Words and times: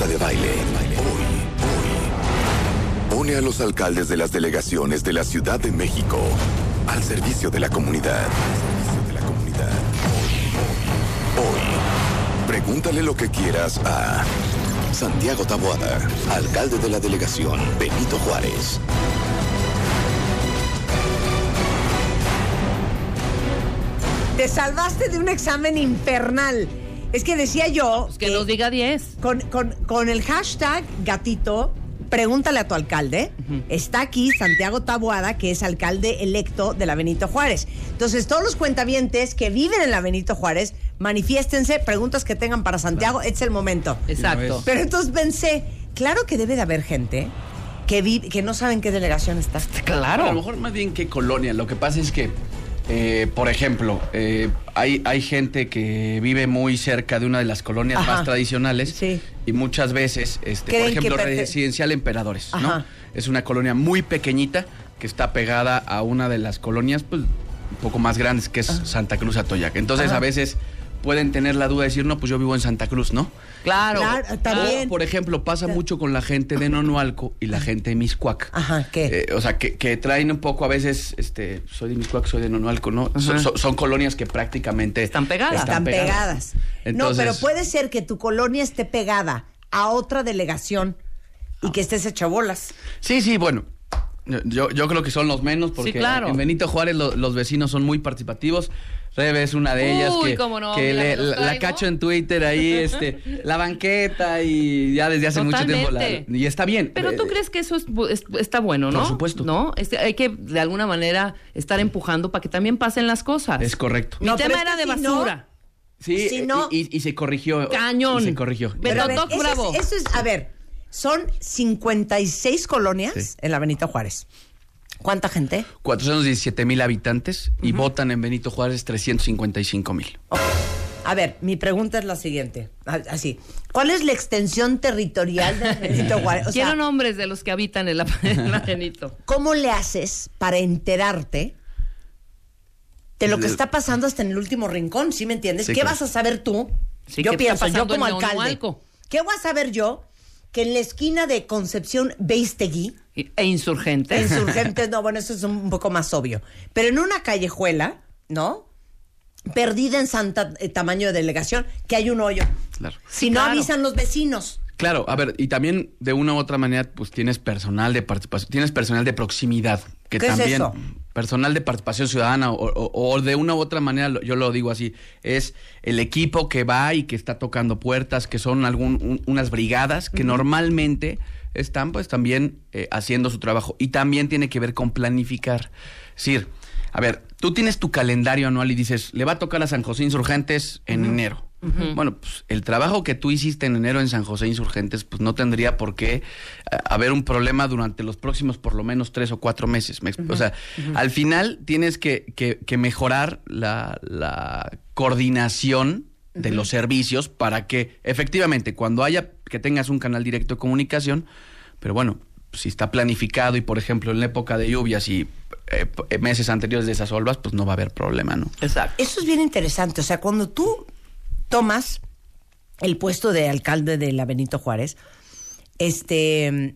De 0.00 0.18
Baile. 0.18 0.50
Hoy, 0.50 0.96
hoy. 0.98 1.24
Pone 3.16 3.36
a 3.36 3.40
los 3.40 3.62
alcaldes 3.62 4.06
de 4.06 4.18
las 4.18 4.32
delegaciones 4.32 5.02
de 5.02 5.14
la 5.14 5.24
Ciudad 5.24 5.58
de 5.58 5.72
México 5.72 6.18
al 6.86 7.02
servicio 7.02 7.48
de 7.48 7.60
la 7.60 7.70
comunidad. 7.70 8.26
Hoy. 11.38 11.60
Pregúntale 12.46 13.02
lo 13.02 13.16
que 13.16 13.30
quieras 13.30 13.80
a 13.86 14.24
Santiago 14.92 15.46
Taboada, 15.46 16.06
alcalde 16.30 16.76
de 16.78 16.90
la 16.90 17.00
delegación 17.00 17.58
Benito 17.78 18.18
Juárez. 18.18 18.78
Te 24.36 24.48
salvaste 24.48 25.08
de 25.08 25.18
un 25.18 25.30
examen 25.30 25.78
infernal. 25.78 26.68
Es 27.14 27.24
que 27.24 27.36
decía 27.36 27.68
yo. 27.68 28.04
Pues 28.06 28.18
que 28.18 28.30
nos 28.30 28.46
diga 28.46 28.70
10. 28.70 29.02
Con, 29.22 29.40
con- 29.42 29.74
con 29.86 30.08
el 30.08 30.20
hashtag 30.22 30.84
gatito, 31.04 31.72
pregúntale 32.10 32.58
a 32.58 32.68
tu 32.68 32.74
alcalde. 32.74 33.30
Está 33.68 34.00
aquí 34.02 34.30
Santiago 34.32 34.82
Taboada, 34.82 35.38
que 35.38 35.50
es 35.52 35.62
alcalde 35.62 36.22
electo 36.24 36.74
de 36.74 36.86
la 36.86 36.94
Benito 36.96 37.28
Juárez. 37.28 37.66
Entonces, 37.90 38.26
todos 38.26 38.42
los 38.42 38.56
cuentavientes 38.56 39.34
que 39.34 39.50
viven 39.50 39.80
en 39.80 39.90
la 39.92 40.00
Benito 40.00 40.34
Juárez, 40.34 40.74
manifiéstense, 40.98 41.78
preguntas 41.78 42.24
que 42.24 42.34
tengan 42.34 42.64
para 42.64 42.78
Santiago, 42.78 43.22
es 43.22 43.40
el 43.42 43.50
momento. 43.50 43.96
Exacto. 44.08 44.62
Pero 44.64 44.80
entonces 44.80 45.10
pensé, 45.12 45.64
claro 45.94 46.26
que 46.26 46.36
debe 46.36 46.56
de 46.56 46.62
haber 46.62 46.82
gente 46.82 47.28
que, 47.86 48.02
vi- 48.02 48.20
que 48.28 48.42
no 48.42 48.54
saben 48.54 48.80
qué 48.80 48.90
delegación 48.90 49.38
está. 49.38 49.60
Claro. 49.84 50.24
A 50.24 50.26
lo 50.28 50.34
mejor 50.34 50.56
más 50.56 50.72
bien 50.72 50.92
que 50.94 51.06
colonia. 51.08 51.52
Lo 51.54 51.66
que 51.68 51.76
pasa 51.76 52.00
es 52.00 52.10
que, 52.12 52.30
eh, 52.88 53.28
por 53.34 53.48
ejemplo, 53.48 54.00
eh, 54.12 54.50
hay, 54.74 55.00
hay 55.04 55.22
gente 55.22 55.68
que 55.68 56.20
vive 56.22 56.46
muy 56.46 56.76
cerca 56.76 57.18
de 57.18 57.26
una 57.26 57.38
de 57.38 57.44
las 57.46 57.62
colonias 57.62 58.00
Ajá. 58.00 58.12
más 58.16 58.24
tradicionales 58.24 58.90
Sí. 58.90 59.20
y 59.46 59.52
muchas 59.52 59.92
veces, 59.92 60.38
este, 60.42 60.72
por 60.78 60.88
ejemplo, 60.90 61.16
residencial 61.16 61.92
Emperadores, 61.92 62.50
Ajá. 62.52 62.78
¿no? 62.78 62.84
Es 63.14 63.28
una 63.28 63.42
colonia 63.44 63.74
muy 63.74 64.02
pequeñita 64.02 64.66
que 64.98 65.06
está 65.06 65.32
pegada 65.32 65.78
a 65.78 66.02
una 66.02 66.28
de 66.28 66.38
las 66.38 66.58
colonias, 66.58 67.02
pues, 67.02 67.22
un 67.22 67.76
poco 67.82 67.98
más 67.98 68.18
grandes, 68.18 68.48
que 68.48 68.60
es 68.60 68.66
Santa 68.66 69.16
Cruz 69.16 69.36
Atoyac. 69.36 69.76
Entonces, 69.76 70.12
a 70.12 70.20
veces 70.20 70.56
pueden 71.04 71.32
tener 71.32 71.54
la 71.54 71.68
duda 71.68 71.82
de 71.82 71.88
decir, 71.88 72.06
no, 72.06 72.18
pues 72.18 72.30
yo 72.30 72.38
vivo 72.38 72.54
en 72.54 72.62
Santa 72.62 72.86
Cruz, 72.86 73.12
¿no? 73.12 73.30
Claro. 73.62 74.00
Claro, 74.00 74.38
también. 74.38 74.86
O, 74.86 74.88
por 74.88 75.02
ejemplo, 75.02 75.44
pasa 75.44 75.68
mucho 75.68 75.98
con 75.98 76.14
la 76.14 76.22
gente 76.22 76.56
de 76.56 76.70
Nonualco 76.70 77.34
y 77.40 77.46
la 77.46 77.60
gente 77.60 77.90
de 77.90 77.96
Miscuac. 77.96 78.48
Ajá, 78.52 78.88
¿qué? 78.90 79.26
Eh, 79.28 79.34
o 79.34 79.40
sea, 79.42 79.58
que, 79.58 79.76
que 79.76 79.98
traen 79.98 80.30
un 80.30 80.38
poco 80.38 80.64
a 80.64 80.68
veces, 80.68 81.14
este, 81.18 81.62
soy 81.70 81.90
de 81.90 81.96
Miscuac, 81.96 82.26
soy 82.26 82.40
de 82.40 82.48
Nonualco, 82.48 82.90
¿no? 82.90 83.12
Son, 83.20 83.74
colonias 83.76 84.16
que 84.16 84.24
prácticamente 84.26 85.02
Están 85.02 85.26
pegadas. 85.26 85.60
Están 85.60 85.84
pegadas. 85.84 86.54
Entonces- 86.84 86.94
no, 86.94 87.32
pero 87.32 87.38
puede 87.38 87.64
ser 87.66 87.90
que 87.90 88.00
tu 88.00 88.16
colonia 88.16 88.62
esté 88.62 88.86
pegada 88.86 89.44
a 89.70 89.88
otra 89.90 90.22
delegación 90.22 90.96
y 91.60 91.70
que 91.70 91.82
estés 91.82 92.06
hecha 92.06 92.26
bolas. 92.26 92.72
Sí, 93.00 93.20
sí, 93.20 93.36
bueno. 93.36 93.64
Yo, 94.44 94.70
yo 94.70 94.88
creo 94.88 95.02
que 95.02 95.10
son 95.10 95.28
los 95.28 95.42
menos 95.42 95.70
porque 95.72 95.92
Sí, 95.92 95.98
claro. 95.98 96.28
en 96.28 96.36
Benito 96.38 96.66
Juárez 96.66 96.96
lo- 96.96 97.14
los 97.14 97.34
vecinos 97.34 97.70
son 97.70 97.82
muy 97.82 97.98
participativos. 97.98 98.70
Rebe 99.16 99.42
es 99.42 99.52
una 99.54 99.74
de 99.76 99.94
ellas 99.94 100.12
Uy, 100.20 100.30
que, 100.30 100.36
cómo 100.36 100.58
no, 100.58 100.74
que 100.74 100.92
le- 100.94 101.16
la, 101.16 101.58
cacho 101.58 101.86
en 101.86 101.98
Twitter 102.00 102.42
ahí, 102.44 102.72
este, 102.72 103.20
la 103.44 103.56
banqueta 103.58 104.42
y 104.42 104.94
ya 104.94 105.08
desde 105.10 105.26
hace 105.28 105.42
mucho 105.42 105.64
tiempo. 105.66 105.90
la- 105.90 106.08
y 106.26 106.46
está 106.46 106.64
bien. 106.64 106.90
Pero 106.94 107.12
tú 107.14 107.24
Eh, 107.24 107.28
crees 107.28 107.50
que 107.50 107.58
eso 107.60 107.76
es 107.76 107.86
bu- 107.86 108.08
es- 108.08 108.24
está 108.40 108.60
bueno, 108.60 108.90
¿no? 108.90 109.00
Por 109.00 109.08
supuesto. 109.08 109.44
¿No? 109.44 109.72
Este, 109.76 109.98
hay 109.98 110.14
que 110.14 110.30
de 110.30 110.58
alguna 110.58 110.86
manera 110.86 111.34
estar 111.52 111.78
empujando 111.78 112.32
para 112.32 112.40
que 112.42 112.48
también 112.48 112.76
pasen 112.78 113.06
las 113.06 113.22
cosas. 113.22 113.60
Es 113.60 113.76
correcto. 113.76 114.16
Mi 114.20 114.26
No, 114.26 114.36
tema 114.36 114.60
era 114.60 114.74
de 114.76 114.82
si 114.84 114.88
no- 115.02 115.14
basura. 115.16 115.48
Sí, 116.00 116.28
Si 116.28 116.42
no- 116.42 116.68
y, 116.70 116.80
y- 116.92 116.96
y 116.96 117.00
se 117.00 117.14
corrigió. 117.14 117.68
Cañón. 117.68 118.22
Y 118.22 118.24
se 118.26 118.34
corrigió. 118.34 118.70
Pero 118.70 118.80
Pero 118.82 119.02
a 119.02 119.06
ver, 119.06 119.16
Doc, 119.16 119.30
eso, 119.30 119.38
bravo. 119.38 119.72
Es, 119.74 119.92
eso 119.92 119.96
es, 119.96 120.14
a 120.14 120.22
ver, 120.22 120.50
son 120.94 121.22
56 121.40 122.68
colonias 122.68 123.14
Sí. 123.14 123.34
en 123.40 123.50
la 123.50 123.58
Benito 123.58 123.88
Juárez. 123.88 124.28
¿Cuánta 125.02 125.28
gente? 125.28 125.64
417 125.82 126.64
mil 126.64 126.80
habitantes 126.80 127.50
y 127.60 127.72
votan 127.72 128.12
en 128.12 128.20
Benito 128.20 128.48
Juárez 128.52 128.84
355 128.84 129.92
mil. 129.92 130.18
A 131.04 131.14
ver, 131.16 131.36
mi 131.40 131.56
pregunta 131.56 131.98
es 131.98 132.04
la 132.04 132.14
siguiente. 132.14 132.70
Así. 132.86 133.40
¿Cuál 133.72 133.90
es 133.90 134.04
la 134.04 134.12
extensión 134.12 134.78
territorial 134.78 135.58
de 135.58 135.72
Benito 135.74 136.20
Juárez? 136.20 136.46
O 136.46 136.52
sea, 136.52 136.64
Quiero 136.66 136.76
nombres 136.76 137.16
de 137.16 137.26
los 137.26 137.42
que 137.42 137.50
habitan 137.50 137.88
en 137.88 137.96
la, 137.96 138.06
en 138.22 138.52
la 138.52 138.60
Benito. 138.60 139.18
¿cómo 139.24 139.54
le 139.54 139.70
haces 139.70 140.30
para 140.38 140.58
enterarte 140.58 141.56
de 143.18 143.28
lo 143.28 143.38
que 143.40 143.46
está 143.48 143.70
pasando 143.72 144.06
hasta 144.06 144.22
en 144.22 144.30
el 144.30 144.38
último 144.38 144.68
rincón? 144.68 145.12
¿Sí 145.12 145.26
me 145.26 145.34
entiendes? 145.34 145.66
Sí, 145.66 145.72
¿Qué 145.74 145.80
claro. 145.80 145.96
vas 145.96 146.02
a 146.02 146.06
saber 146.06 146.38
tú? 146.44 146.70
Sí, 147.08 147.24
yo 147.24 147.32
¿qué 147.32 147.46
está 147.48 147.66
pienso, 147.66 147.78
yo 147.78 147.88
como 147.88 148.04
alcalde. 148.04 148.58
¿Qué 149.08 149.20
voy 149.22 149.34
a 149.36 149.40
saber 149.42 149.72
yo 149.72 150.04
que 150.54 150.62
en 150.62 150.72
la 150.72 150.78
esquina 150.78 151.26
de 151.26 151.46
Concepción 151.46 152.14
Beistegui, 152.18 152.94
E 153.16 153.44
insurgentes. 153.44 154.30
insurgentes, 154.30 154.88
no, 154.90 155.02
bueno, 155.02 155.18
eso 155.18 155.34
es 155.34 155.42
un 155.42 155.68
poco 155.68 155.90
más 155.90 156.14
obvio, 156.14 156.40
pero 156.72 156.88
en 156.88 156.98
una 157.00 157.24
callejuela, 157.24 158.00
¿no? 158.28 158.68
Perdida 159.52 159.98
en 159.98 160.06
Santa 160.06 160.54
eh, 160.60 160.68
tamaño 160.68 161.08
de 161.08 161.12
delegación, 161.12 161.66
que 161.88 161.96
hay 161.96 162.08
un 162.08 162.20
hoyo. 162.20 162.44
Claro. 162.78 162.96
Si 163.08 163.30
no 163.30 163.40
claro. 163.40 163.52
avisan 163.52 163.82
los 163.82 163.96
vecinos. 163.96 164.60
Claro, 164.76 165.04
a 165.08 165.16
ver, 165.16 165.34
y 165.38 165.48
también 165.48 165.90
de 165.98 166.12
una 166.12 166.34
u 166.34 166.36
otra 166.36 166.56
manera, 166.56 166.84
pues 166.94 167.10
tienes 167.10 167.40
personal 167.40 167.92
de 167.92 168.02
participación, 168.02 168.50
tienes 168.50 168.70
personal 168.70 169.04
de 169.04 169.12
proximidad, 169.12 169.80
que 170.18 170.26
¿Qué 170.26 170.32
es 170.32 170.36
también, 170.36 170.62
eso? 170.62 170.74
personal 171.12 171.54
de 171.54 171.60
participación 171.60 172.08
ciudadana, 172.08 172.50
o, 172.50 172.56
o- 172.56 173.12
o 173.14 173.20
de 173.20 173.36
una 173.36 173.54
u 173.54 173.58
otra 173.58 173.80
manera, 173.80 174.12
yo 174.22 174.36
lo 174.36 174.50
digo 174.52 174.70
así, 174.70 174.94
es 175.22 175.54
el 175.82 175.98
equipo 176.00 176.48
que 176.48 176.64
va 176.64 176.92
y 176.94 177.04
que 177.04 177.14
está 177.16 177.38
tocando 177.38 177.78
puertas, 177.80 178.26
que 178.26 178.38
son 178.38 178.64
algún, 178.64 178.98
un- 179.02 179.22
unas 179.26 179.50
brigadas 179.50 180.10
que 180.10 180.24
normalmente 180.24 181.18
están 181.54 181.92
pues 181.92 182.08
también 182.08 182.58
eh, 182.72 182.88
haciendo 182.90 183.30
su 183.30 183.38
trabajo. 183.38 183.76
Y 183.78 183.88
también 183.88 184.28
tiene 184.28 184.48
que 184.48 184.58
ver 184.60 184.74
con 184.74 184.90
planificar. 184.90 185.70
Es 186.16 186.24
decir, 186.24 186.48
a 186.92 187.00
ver, 187.00 187.22
tú 187.40 187.52
tienes 187.54 187.78
tu 187.78 187.90
calendario 187.92 188.48
anual 188.48 188.70
y 188.70 188.74
dices, 188.74 189.14
le 189.14 189.24
va 189.24 189.32
a 189.32 189.38
tocar 189.38 189.62
a 189.62 189.66
San 189.68 189.82
José 189.82 190.02
Insurgentes 190.04 190.82
en 190.86 191.04
enero. 191.04 191.48
Bueno, 191.94 192.16
pues 192.18 192.44
el 192.48 192.62
trabajo 192.62 193.02
que 193.04 193.14
tú 193.14 193.30
hiciste 193.30 193.66
en 193.66 193.76
enero 193.76 194.00
en 194.00 194.08
San 194.08 194.24
José 194.24 194.46
Insurgentes, 194.48 195.04
pues 195.04 195.20
no 195.22 195.34
tendría 195.34 195.76
por 195.76 195.94
qué 195.94 196.14
eh, 196.14 196.22
haber 196.84 197.12
un 197.12 197.22
problema 197.24 197.66
durante 197.68 198.02
los 198.02 198.16
próximos 198.16 198.58
por 198.58 198.74
lo 198.74 198.84
menos 198.84 199.12
tres 199.12 199.32
o 199.32 199.38
cuatro 199.38 199.66
meses. 199.66 200.00
O 200.28 200.36
sea, 200.36 200.52
al 200.94 201.10
final 201.10 201.60
tienes 201.64 201.98
que, 201.98 202.32
que- 202.36 202.58
que 202.66 202.76
mejorar 202.76 203.40
la, 203.46 203.98
la 204.02 204.70
coordinación 205.18 206.06
de 206.34 206.50
los 206.50 206.68
servicios 206.68 207.28
para 207.28 207.66
que 207.68 208.00
efectivamente 208.02 208.74
cuando 208.74 209.04
haya 209.04 209.30
que 209.48 209.60
tengas 209.60 209.88
un 209.88 210.00
canal 210.00 210.24
directo 210.24 210.56
de 210.56 210.58
comunicación, 210.58 211.26
pero 211.78 211.94
bueno, 211.94 212.18
si 212.52 212.68
está 212.68 212.90
planificado 212.90 213.56
y 213.56 213.60
por 213.60 213.78
ejemplo 213.78 214.10
en 214.10 214.18
la 214.18 214.26
época 214.26 214.58
de 214.58 214.68
lluvias 214.68 215.06
y 215.08 215.28
eh, 215.70 216.18
meses 216.18 216.48
anteriores 216.48 216.86
de 216.86 216.92
esas 216.92 217.12
olvas, 217.12 217.36
pues 217.38 217.54
no 217.54 217.64
va 217.64 217.72
a 217.72 217.74
haber 217.74 217.90
problema, 217.92 218.34
¿no? 218.36 218.50
Exacto. 218.60 219.00
Eso 219.02 219.20
es 219.20 219.26
bien 219.26 219.40
interesante. 219.40 220.00
O 220.00 220.04
sea, 220.04 220.18
cuando 220.20 220.48
tú 220.48 220.86
tomas 221.54 222.00
el 222.80 222.96
puesto 222.96 223.32
de 223.32 223.48
alcalde 223.48 223.96
de 223.96 224.12
la 224.12 224.24
Benito 224.24 224.58
Juárez, 224.58 224.96
este, 225.78 226.74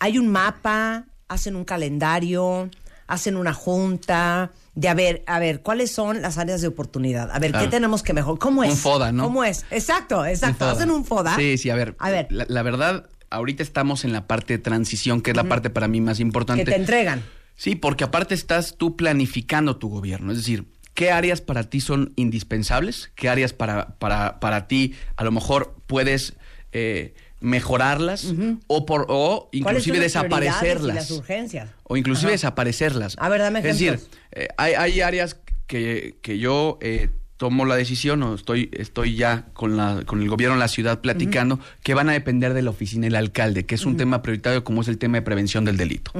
hay 0.00 0.18
un 0.18 0.26
mapa, 0.26 1.04
hacen 1.28 1.54
un 1.54 1.64
calendario, 1.64 2.70
hacen 3.06 3.36
una 3.36 3.54
junta 3.54 4.50
de 4.74 4.88
a 4.88 4.94
ver, 4.94 5.22
a 5.28 5.38
ver, 5.38 5.62
¿cuáles 5.62 5.92
son 5.92 6.22
las 6.22 6.38
áreas 6.38 6.60
de 6.60 6.66
oportunidad? 6.66 7.30
A 7.30 7.38
ver, 7.38 7.52
¿qué 7.52 7.68
tenemos 7.68 8.02
que 8.02 8.12
mejorar? 8.12 8.40
¿Cómo 8.40 8.64
es? 8.64 8.72
Un 8.72 8.76
FODA, 8.78 9.12
¿no? 9.12 9.22
¿Cómo 9.22 9.44
es? 9.44 9.64
Exacto, 9.70 10.26
exacto. 10.26 10.64
Un. 10.64 10.70
Hacen 10.72 10.90
un 10.90 11.04
FODA. 11.04 11.36
Sí, 11.36 11.56
sí, 11.56 11.70
a 11.70 11.76
ver. 11.76 11.94
A 12.00 12.10
ver, 12.10 12.26
La, 12.30 12.46
la 12.48 12.62
verdad, 12.64 13.08
ahorita 13.30 13.62
estamos 13.62 14.04
en 14.04 14.12
la 14.12 14.26
parte 14.26 14.54
de 14.54 14.58
transición, 14.58 15.20
que 15.20 15.30
es 15.30 15.36
la 15.36 15.44
parte 15.44 15.70
para 15.70 15.86
mí 15.86 16.00
más 16.00 16.18
importante. 16.18 16.64
que 16.64 16.70
te 16.72 16.76
entregan. 16.76 17.22
Sí, 17.54 17.76
porque 17.76 18.02
aparte 18.02 18.34
estás 18.34 18.74
tú 18.76 18.96
planificando 18.96 19.76
tu 19.76 19.88
gobierno. 19.88 20.32
Es 20.32 20.38
decir, 20.38 20.66
¿qué 20.94 21.10
áreas 21.10 21.40
para 21.40 21.64
ti 21.64 21.80
son 21.80 22.12
indispensables? 22.16 23.10
¿Qué 23.14 23.28
áreas 23.28 23.52
para, 23.52 23.98
para, 23.98 24.40
para 24.40 24.68
ti 24.68 24.94
a 25.16 25.24
lo 25.24 25.32
mejor 25.32 25.74
puedes 25.86 26.34
eh, 26.72 27.14
mejorarlas 27.40 28.34
o, 28.66 28.86
por, 28.86 29.06
o 29.08 29.48
¿Cuáles 29.50 29.50
son 29.50 29.58
inclusive 29.58 29.98
desaparecerlas? 30.00 30.94
las 30.94 31.10
urgencias? 31.10 31.70
O 31.84 31.96
inclusive 31.96 32.28
Ajá. 32.28 32.32
desaparecerlas. 32.32 33.16
A 33.18 33.28
ver, 33.28 33.40
dame 33.40 33.58
Es 33.60 33.64
decir, 33.64 33.98
eh, 34.32 34.48
hay, 34.56 34.74
hay 34.74 35.00
áreas 35.00 35.36
que, 35.66 36.16
que 36.22 36.38
yo 36.38 36.78
eh, 36.80 37.10
tomo 37.40 37.64
la 37.64 37.74
decisión 37.74 38.22
o 38.22 38.34
estoy, 38.34 38.68
estoy 38.74 39.14
ya 39.16 39.46
con, 39.54 39.74
la, 39.78 40.02
con 40.04 40.20
el 40.20 40.28
gobierno 40.28 40.56
de 40.56 40.60
la 40.60 40.68
ciudad 40.68 41.00
platicando 41.00 41.58
que 41.82 41.94
van 41.94 42.10
a 42.10 42.12
depender 42.12 42.52
de 42.52 42.60
la 42.60 42.68
oficina 42.68 43.04
del 43.06 43.16
alcalde, 43.16 43.64
que 43.64 43.76
es 43.76 43.86
un 43.86 43.96
tema 43.96 44.20
prioritario 44.20 44.62
como 44.62 44.82
es 44.82 44.88
el 44.88 44.98
tema 44.98 45.16
de 45.16 45.22
prevención 45.22 45.64
del 45.64 45.78
delito. 45.78 46.12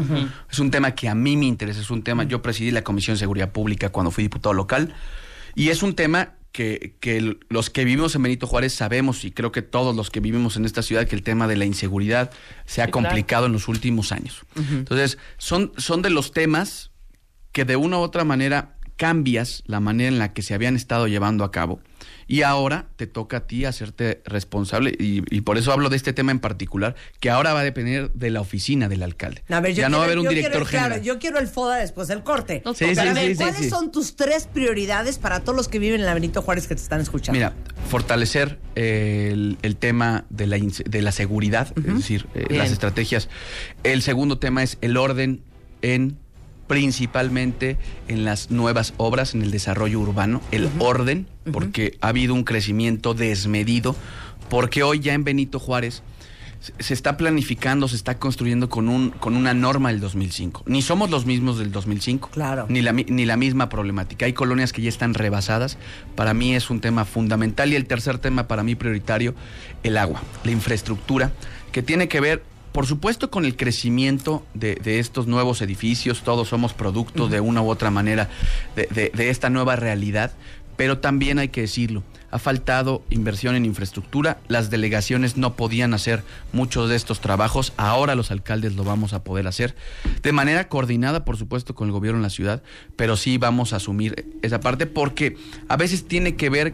Es 0.50 0.58
un 0.60 0.70
tema 0.70 0.94
que 0.94 1.10
a 1.10 1.14
mí 1.14 1.36
me 1.36 1.44
interesa, 1.44 1.78
es 1.82 1.90
un 1.90 2.02
tema, 2.02 2.24
yo 2.24 2.40
presidí 2.40 2.70
la 2.70 2.80
Comisión 2.82 3.16
de 3.16 3.18
Seguridad 3.18 3.52
Pública 3.52 3.90
cuando 3.90 4.10
fui 4.10 4.24
diputado 4.24 4.54
local 4.54 4.94
y 5.54 5.68
es 5.68 5.82
un 5.82 5.94
tema 5.94 6.32
que, 6.52 6.96
que 7.00 7.36
los 7.50 7.68
que 7.68 7.84
vivimos 7.84 8.14
en 8.14 8.22
Benito 8.22 8.46
Juárez 8.46 8.72
sabemos 8.74 9.22
y 9.26 9.30
creo 9.30 9.52
que 9.52 9.60
todos 9.60 9.94
los 9.94 10.08
que 10.10 10.20
vivimos 10.20 10.56
en 10.56 10.64
esta 10.64 10.80
ciudad 10.82 11.06
que 11.06 11.16
el 11.16 11.22
tema 11.22 11.46
de 11.48 11.56
la 11.58 11.66
inseguridad 11.66 12.30
se 12.64 12.80
ha 12.80 12.86
Sí, 12.86 12.90
claro. 12.92 13.08
complicado 13.08 13.44
en 13.44 13.52
los 13.52 13.68
últimos 13.68 14.10
años. 14.12 14.40
Entonces, 14.56 15.18
son, 15.36 15.72
son 15.76 16.00
de 16.00 16.08
los 16.08 16.32
temas 16.32 16.92
que 17.52 17.66
de 17.66 17.76
una 17.76 17.98
u 17.98 18.00
otra 18.00 18.24
manera 18.24 18.76
cambias 19.00 19.62
la 19.66 19.80
manera 19.80 20.08
en 20.08 20.18
la 20.18 20.34
que 20.34 20.42
se 20.42 20.52
habían 20.52 20.76
estado 20.76 21.08
llevando 21.08 21.42
a 21.42 21.50
cabo 21.50 21.80
Y 22.28 22.42
ahora 22.42 22.86
te 22.96 23.06
toca 23.06 23.38
a 23.38 23.46
ti 23.46 23.64
hacerte 23.64 24.20
responsable, 24.26 24.94
y, 24.98 25.22
y 25.34 25.40
por 25.40 25.56
eso 25.56 25.72
hablo 25.72 25.88
de 25.88 25.96
este 25.96 26.12
tema 26.12 26.30
en 26.32 26.38
particular, 26.38 26.94
que 27.18 27.30
ahora 27.30 27.54
va 27.54 27.60
a 27.60 27.64
depender 27.64 28.12
de 28.12 28.28
la 28.30 28.40
oficina 28.42 28.88
del 28.90 29.02
alcalde. 29.02 29.42
A 29.48 29.60
ver, 29.60 29.72
yo 29.74 29.80
ya 29.80 29.88
no 29.88 29.96
va 29.96 30.02
a 30.04 30.06
haber 30.06 30.18
un 30.18 30.28
director 30.28 30.50
quiero- 30.52 30.66
claro, 30.66 30.84
general. 30.96 31.02
yo 31.06 31.18
quiero 31.18 31.38
el 31.40 31.48
FODA 31.48 31.78
después 31.78 32.06
del 32.08 32.22
corte. 32.22 32.60
No, 32.64 32.74
Sí, 32.74 32.84
a 32.84 32.88
ver, 33.14 33.30
sí, 33.30 33.34
¿cuáles 33.36 33.56
sí. 33.56 33.70
son 33.70 33.90
tus 33.90 34.14
tres 34.16 34.46
prioridades 34.46 35.18
para 35.18 35.40
todos 35.40 35.56
los 35.56 35.66
que 35.68 35.78
viven 35.78 36.00
en 36.00 36.06
la 36.06 36.14
Benito 36.14 36.42
Juárez 36.42 36.68
que 36.68 36.74
te 36.76 36.82
están 36.82 37.00
escuchando? 37.00 37.36
Mira, 37.36 37.52
fortalecer 37.88 38.58
eh, 38.76 39.30
el, 39.32 39.58
el 39.62 39.74
tema 39.76 40.24
de 40.30 40.46
la, 40.46 40.56
de 40.58 41.02
la 41.02 41.12
seguridad, 41.12 41.72
es 41.76 41.94
decir, 41.96 42.26
eh, 42.34 42.46
las 42.50 42.70
estrategias. 42.70 43.28
El 43.82 44.02
segundo 44.02 44.38
tema 44.38 44.62
es 44.62 44.78
el 44.82 44.96
orden 44.98 45.42
en 45.82 46.19
principalmente 46.70 47.76
en 48.06 48.24
las 48.24 48.50
nuevas 48.52 48.94
obras, 48.96 49.34
en 49.34 49.42
el 49.42 49.50
desarrollo 49.50 49.98
urbano, 50.00 50.40
el 50.52 50.68
orden, 50.78 51.26
porque 51.52 51.98
ha 52.00 52.08
habido 52.08 52.32
un 52.32 52.44
crecimiento 52.44 53.12
desmedido, 53.12 53.96
porque 54.48 54.82
hoy 54.84 55.00
ya 55.00 55.12
en 55.14 55.24
Benito 55.24 55.58
Juárez 55.58 56.02
se- 56.78 56.94
está 56.94 57.16
planificando, 57.16 57.88
se 57.88 57.96
está 57.96 58.18
construyendo 58.18 58.68
con, 58.68 58.88
un, 58.88 59.10
con 59.10 59.36
una 59.36 59.52
norma 59.52 59.88
del 59.90 59.98
2005. 60.00 60.62
Ni 60.66 60.80
somos 60.80 61.10
los 61.10 61.26
mismos 61.26 61.58
del 61.58 61.72
2005, 61.72 62.30
Claro. 62.32 62.66
ni 62.68 62.82
la, 62.82 62.92
ni 62.92 63.24
la 63.24 63.36
misma 63.36 63.68
problemática. 63.68 64.26
Hay 64.26 64.32
colonias 64.32 64.72
que 64.72 64.80
ya 64.82 64.88
están 64.88 65.14
rebasadas. 65.14 65.76
Para 66.14 66.34
mí 66.34 66.54
es 66.54 66.70
un 66.70 66.80
tema 66.80 67.04
fundamental. 67.04 67.72
Y 67.72 67.76
el 67.76 67.86
tercer 67.86 68.18
tema 68.18 68.46
para 68.46 68.62
mí 68.62 68.74
prioritario, 68.74 69.34
el 69.82 69.96
agua, 69.96 70.22
la 70.44 70.50
infraestructura, 70.52 71.32
que 71.72 71.82
tiene 71.82 72.08
que 72.08 72.20
ver, 72.20 72.42
por 72.72 72.86
supuesto, 72.86 73.30
con 73.30 73.44
el 73.44 73.56
crecimiento 73.56 74.44
de, 74.54 74.74
de 74.76 74.98
estos 75.00 75.26
nuevos 75.26 75.60
edificios. 75.62 76.22
Todos 76.22 76.48
somos 76.48 76.72
producto 76.72 77.28
de 77.28 77.40
una 77.40 77.62
u 77.62 77.68
otra 77.70 77.90
manera 77.90 78.28
de, 78.76 78.86
de- 78.86 79.10
de 79.14 79.30
esta 79.30 79.50
nueva 79.50 79.76
realidad. 79.76 80.32
Pero 80.76 80.98
también 80.98 81.38
hay 81.38 81.48
que 81.48 81.60
decirlo, 81.60 82.02
ha 82.30 82.38
faltado 82.38 83.02
inversión 83.10 83.54
en 83.54 83.66
infraestructura, 83.66 84.38
las 84.48 84.70
delegaciones 84.70 85.36
no 85.36 85.54
podían 85.54 85.92
hacer 85.92 86.22
muchos 86.54 86.88
de 86.88 86.96
estos 86.96 87.20
trabajos, 87.20 87.74
ahora 87.76 88.14
los 88.14 88.30
alcaldes 88.30 88.76
lo 88.76 88.82
vamos 88.84 89.12
a 89.12 89.22
poder 89.22 89.46
hacer, 89.46 89.74
de 90.22 90.32
manera 90.32 90.68
coordinada, 90.68 91.26
por 91.26 91.36
supuesto, 91.36 91.74
con 91.74 91.88
el 91.88 91.92
gobierno 91.92 92.18
en 92.20 92.22
la 92.22 92.30
ciudad, 92.30 92.62
pero 92.96 93.18
sí 93.18 93.36
vamos 93.36 93.74
a 93.74 93.76
asumir 93.76 94.32
esa 94.40 94.60
parte 94.60 94.86
porque 94.86 95.36
a 95.68 95.76
veces 95.76 96.08
tiene 96.08 96.34
que 96.34 96.48
ver 96.48 96.72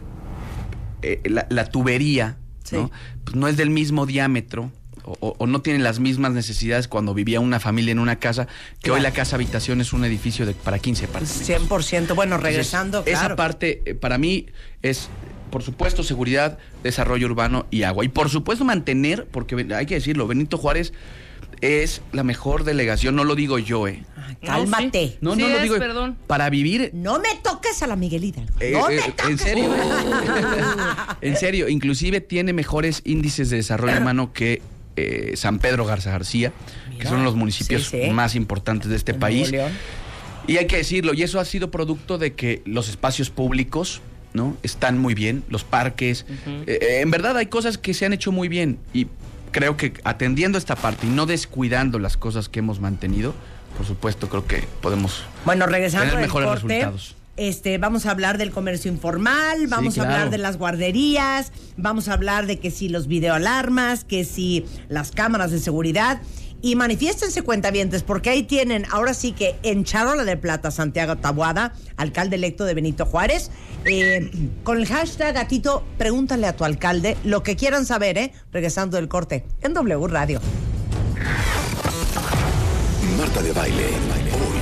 eh, 1.01 1.21
la, 1.25 1.45
la 1.49 1.65
tubería, 1.69 2.37
Sí. 2.63 2.75
¿no? 2.77 2.91
Pues 3.25 3.35
no 3.35 3.47
es 3.49 3.55
del 3.57 3.69
mismo 3.71 4.05
diámetro. 4.05 4.71
O, 5.19 5.47
no 5.47 5.61
tiene 5.61 5.79
las 5.79 5.99
mismas 5.99 6.33
necesidades 6.33 6.89
cuando 6.89 7.13
vivía 7.13 7.39
una 7.39 7.61
familia 7.61 7.93
en 7.93 7.99
una 7.99 8.17
casa, 8.17 8.47
que 8.81 8.91
hoy 8.91 8.99
la 8.99 9.11
casa 9.11 9.37
habitación 9.37 9.79
es 9.79 9.93
un 9.93 10.03
edificio 10.03 10.45
de, 10.45 10.53
para 10.53 10.79
15 10.79 11.05
apartamentos. 11.05 11.49
100%. 11.49 12.13
Bueno, 12.13 12.35
Entonces, 12.35 12.41
regresando, 12.43 13.03
Esa 13.05 13.35
parte, 13.37 13.81
eh, 13.85 13.95
para 13.95 14.17
mí, 14.17 14.47
es, 14.81 15.07
por 15.49 15.63
supuesto, 15.63 16.03
seguridad, 16.03 16.57
desarrollo 16.83 17.27
urbano 17.27 17.67
y 17.71 17.83
agua. 17.83 18.03
Y 18.03 18.09
por 18.09 18.29
supuesto, 18.29 18.65
mantener, 18.65 19.27
porque 19.31 19.65
hay 19.73 19.85
que 19.85 19.95
decirlo, 19.95 20.27
Benito 20.27 20.57
Juárez 20.57 20.91
es 21.61 22.01
la 22.11 22.23
mejor 22.23 22.65
delegación, 22.65 23.15
no 23.15 23.23
lo 23.23 23.33
digo 23.35 23.57
yo, 23.59 23.87
¿eh? 23.87 24.03
Ay, 24.27 24.35
Cálmate. 24.45 25.17
No, 25.21 25.35
Sí 25.35 25.41
no 25.41 25.47
lo 25.47 25.55
es, 25.55 25.63
digo. 25.63 25.77
perdón. 25.77 26.17
Para 26.27 26.49
vivir. 26.49 26.91
No 26.93 27.19
me 27.19 27.29
toques 27.41 27.81
a 27.81 27.87
la 27.87 27.95
Miguelita. 27.95 28.41
eh, 28.59 28.71
no 28.73 28.89
eh, 28.89 28.97
me 28.97 29.11
toques. 29.13 29.29
en 29.29 29.37
serio. 29.39 29.69
en 31.21 31.35
serio, 31.37 31.69
inclusive 31.69 32.21
tiene 32.21 32.53
mejores 32.53 33.01
índices 33.05 33.49
de 33.49 33.57
desarrollo 33.57 33.97
humano 34.01 34.33
que 34.33 34.61
eh, 34.97 35.33
San 35.37 35.59
Pedro 35.59 35.85
Garza 35.85 36.11
García, 36.11 36.51
que 36.99 37.07
son 37.07 37.23
los 37.23 37.35
municipios 37.35 37.87
Sí, 37.87 38.01
sí. 38.03 38.09
más 38.11 38.35
importantes 38.35 38.89
de 38.89 38.95
este 38.97 39.13
En 39.13 39.19
país. 39.19 39.51
Y 40.47 40.57
hay 40.57 40.65
que 40.67 40.77
decirlo, 40.77 41.13
y 41.13 41.23
eso 41.23 41.39
ha 41.39 41.45
sido 41.45 41.71
producto 41.71 42.17
de 42.17 42.33
que 42.33 42.61
los 42.65 42.87
espacios 42.89 43.29
públicos, 43.29 44.01
¿no? 44.33 44.55
Están 44.63 44.97
muy 44.97 45.13
bien, 45.13 45.43
los 45.49 45.63
parques. 45.65 46.25
Eh, 46.47 46.79
eh, 46.81 46.99
en 47.01 47.11
verdad 47.11 47.35
hay 47.37 47.47
cosas 47.47 47.77
que 47.77 47.93
se 47.93 48.05
han 48.05 48.13
hecho 48.13 48.31
muy 48.31 48.47
bien 48.47 48.79
y 48.93 49.07
creo 49.51 49.75
que 49.75 49.93
atendiendo 50.05 50.57
esta 50.57 50.75
parte 50.77 51.05
y 51.07 51.09
no 51.09 51.25
descuidando 51.25 51.99
las 51.99 52.15
cosas 52.15 52.47
que 52.47 52.59
hemos 52.59 52.79
mantenido, 52.79 53.33
por 53.75 53.85
supuesto 53.85 54.29
creo 54.29 54.47
que 54.47 54.63
podemos 54.81 55.23
Bueno, 55.45 55.65
regresando 55.65 56.07
tener 56.11 56.21
mejores 56.25 56.49
corte, 56.49 56.67
resultados. 56.67 57.15
Este, 57.37 57.77
vamos 57.77 58.07
a 58.07 58.11
hablar 58.11 58.39
del 58.39 58.49
comercio 58.49 58.91
informal, 58.91 59.67
vamos 59.67 59.93
a 59.93 60.01
claro. 60.01 60.11
hablar 60.11 60.29
de 60.31 60.39
las 60.39 60.57
guarderías, 60.57 61.51
vamos 61.77 62.09
a 62.09 62.13
hablar 62.13 62.47
de 62.47 62.59
que 62.59 62.71
si 62.71 62.89
los 62.89 63.05
videoalarmas, 63.07 64.03
que 64.03 64.25
si 64.25 64.65
las 64.89 65.11
cámaras 65.11 65.51
de 65.51 65.59
seguridad. 65.59 66.19
Y 66.59 66.75
manifiéstense 66.75 67.43
cuentavientes, 67.43 68.01
porque 68.01 68.31
ahí 68.31 68.41
tienen, 68.41 68.85
ahora 68.89 69.13
sí 69.13 69.31
que 69.31 69.55
en 69.61 69.83
Charola 69.83 70.25
de 70.25 70.37
Plata, 70.37 70.71
Santiago 70.71 71.15
Tabuada, 71.15 71.73
alcalde 71.97 72.35
electo 72.35 72.65
de 72.65 72.73
Benito 72.73 73.05
Juárez, 73.05 73.51
eh, 73.85 74.49
con 74.63 74.79
el 74.79 74.87
hashtag 74.87 75.35
gatito, 75.35 75.85
pregúntale 75.99 76.47
a 76.47 76.55
tu 76.55 76.63
alcalde 76.63 77.15
lo 77.23 77.43
que 77.43 77.55
quieran 77.55 77.85
saber, 77.85 78.17
¿eh? 78.17 78.33
Regresando 78.51 78.97
del 78.97 79.07
corte, 79.07 79.45
en 79.61 79.75
W 79.75 80.07
Radio. 80.07 80.41
Marta 83.17 83.41
de 83.43 83.51
Baile. 83.51 84.56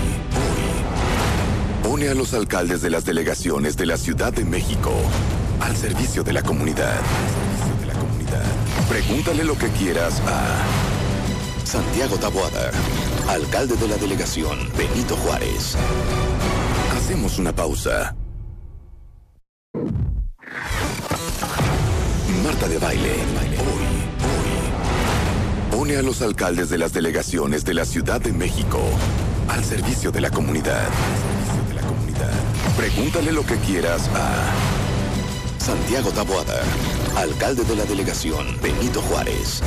Pone 1.96 2.10
a 2.10 2.14
los 2.14 2.34
alcaldes 2.34 2.82
de 2.82 2.90
las 2.90 3.06
delegaciones 3.06 3.78
de 3.78 3.86
la 3.86 3.96
Ciudad 3.96 4.34
de 4.34 4.44
México. 4.44 4.92
Al 5.62 5.78
servicio 5.78 6.26
de 6.26 6.34
la 6.34 6.44
comunidad. 6.44 7.00
Pregúntale 8.90 9.46
lo 9.46 9.58
que 9.58 9.70
quieras 9.70 10.22
a 10.28 11.66
Santiago 11.66 12.18
Taboada, 12.18 12.72
alcalde 13.30 13.78
de 13.78 13.88
la 13.88 13.96
delegación 13.96 14.60
Benito 14.78 15.16
Juárez. 15.16 15.78
Hacemos 16.98 17.40
una 17.40 17.56
pausa. 17.56 18.14
Marta 22.44 22.68
de 22.68 22.78
Baile. 22.78 23.14
Hoy, 23.14 23.86
hoy. 25.72 25.78
Pone 25.78 25.96
a 25.96 26.02
los 26.02 26.22
alcaldes 26.22 26.70
de 26.70 26.78
las 26.78 26.92
delegaciones 26.92 27.64
de 27.64 27.74
la 27.74 27.86
Ciudad 27.86 28.20
de 28.20 28.34
México 28.34 28.82
al 29.48 29.64
servicio 29.64 30.12
de 30.12 30.20
la 30.20 30.30
comunidad. 30.30 30.90
Pregúntale 32.78 33.32
lo 33.32 33.46
que 33.46 33.56
quieras 33.58 34.10
a 34.14 34.52
Santiago 35.58 36.12
Taboada, 36.12 36.62
alcalde 37.16 37.64
de 37.64 37.76
la 37.76 37.86
delegación 37.86 38.46
Benito 38.62 39.02
Juárez. 39.02 39.62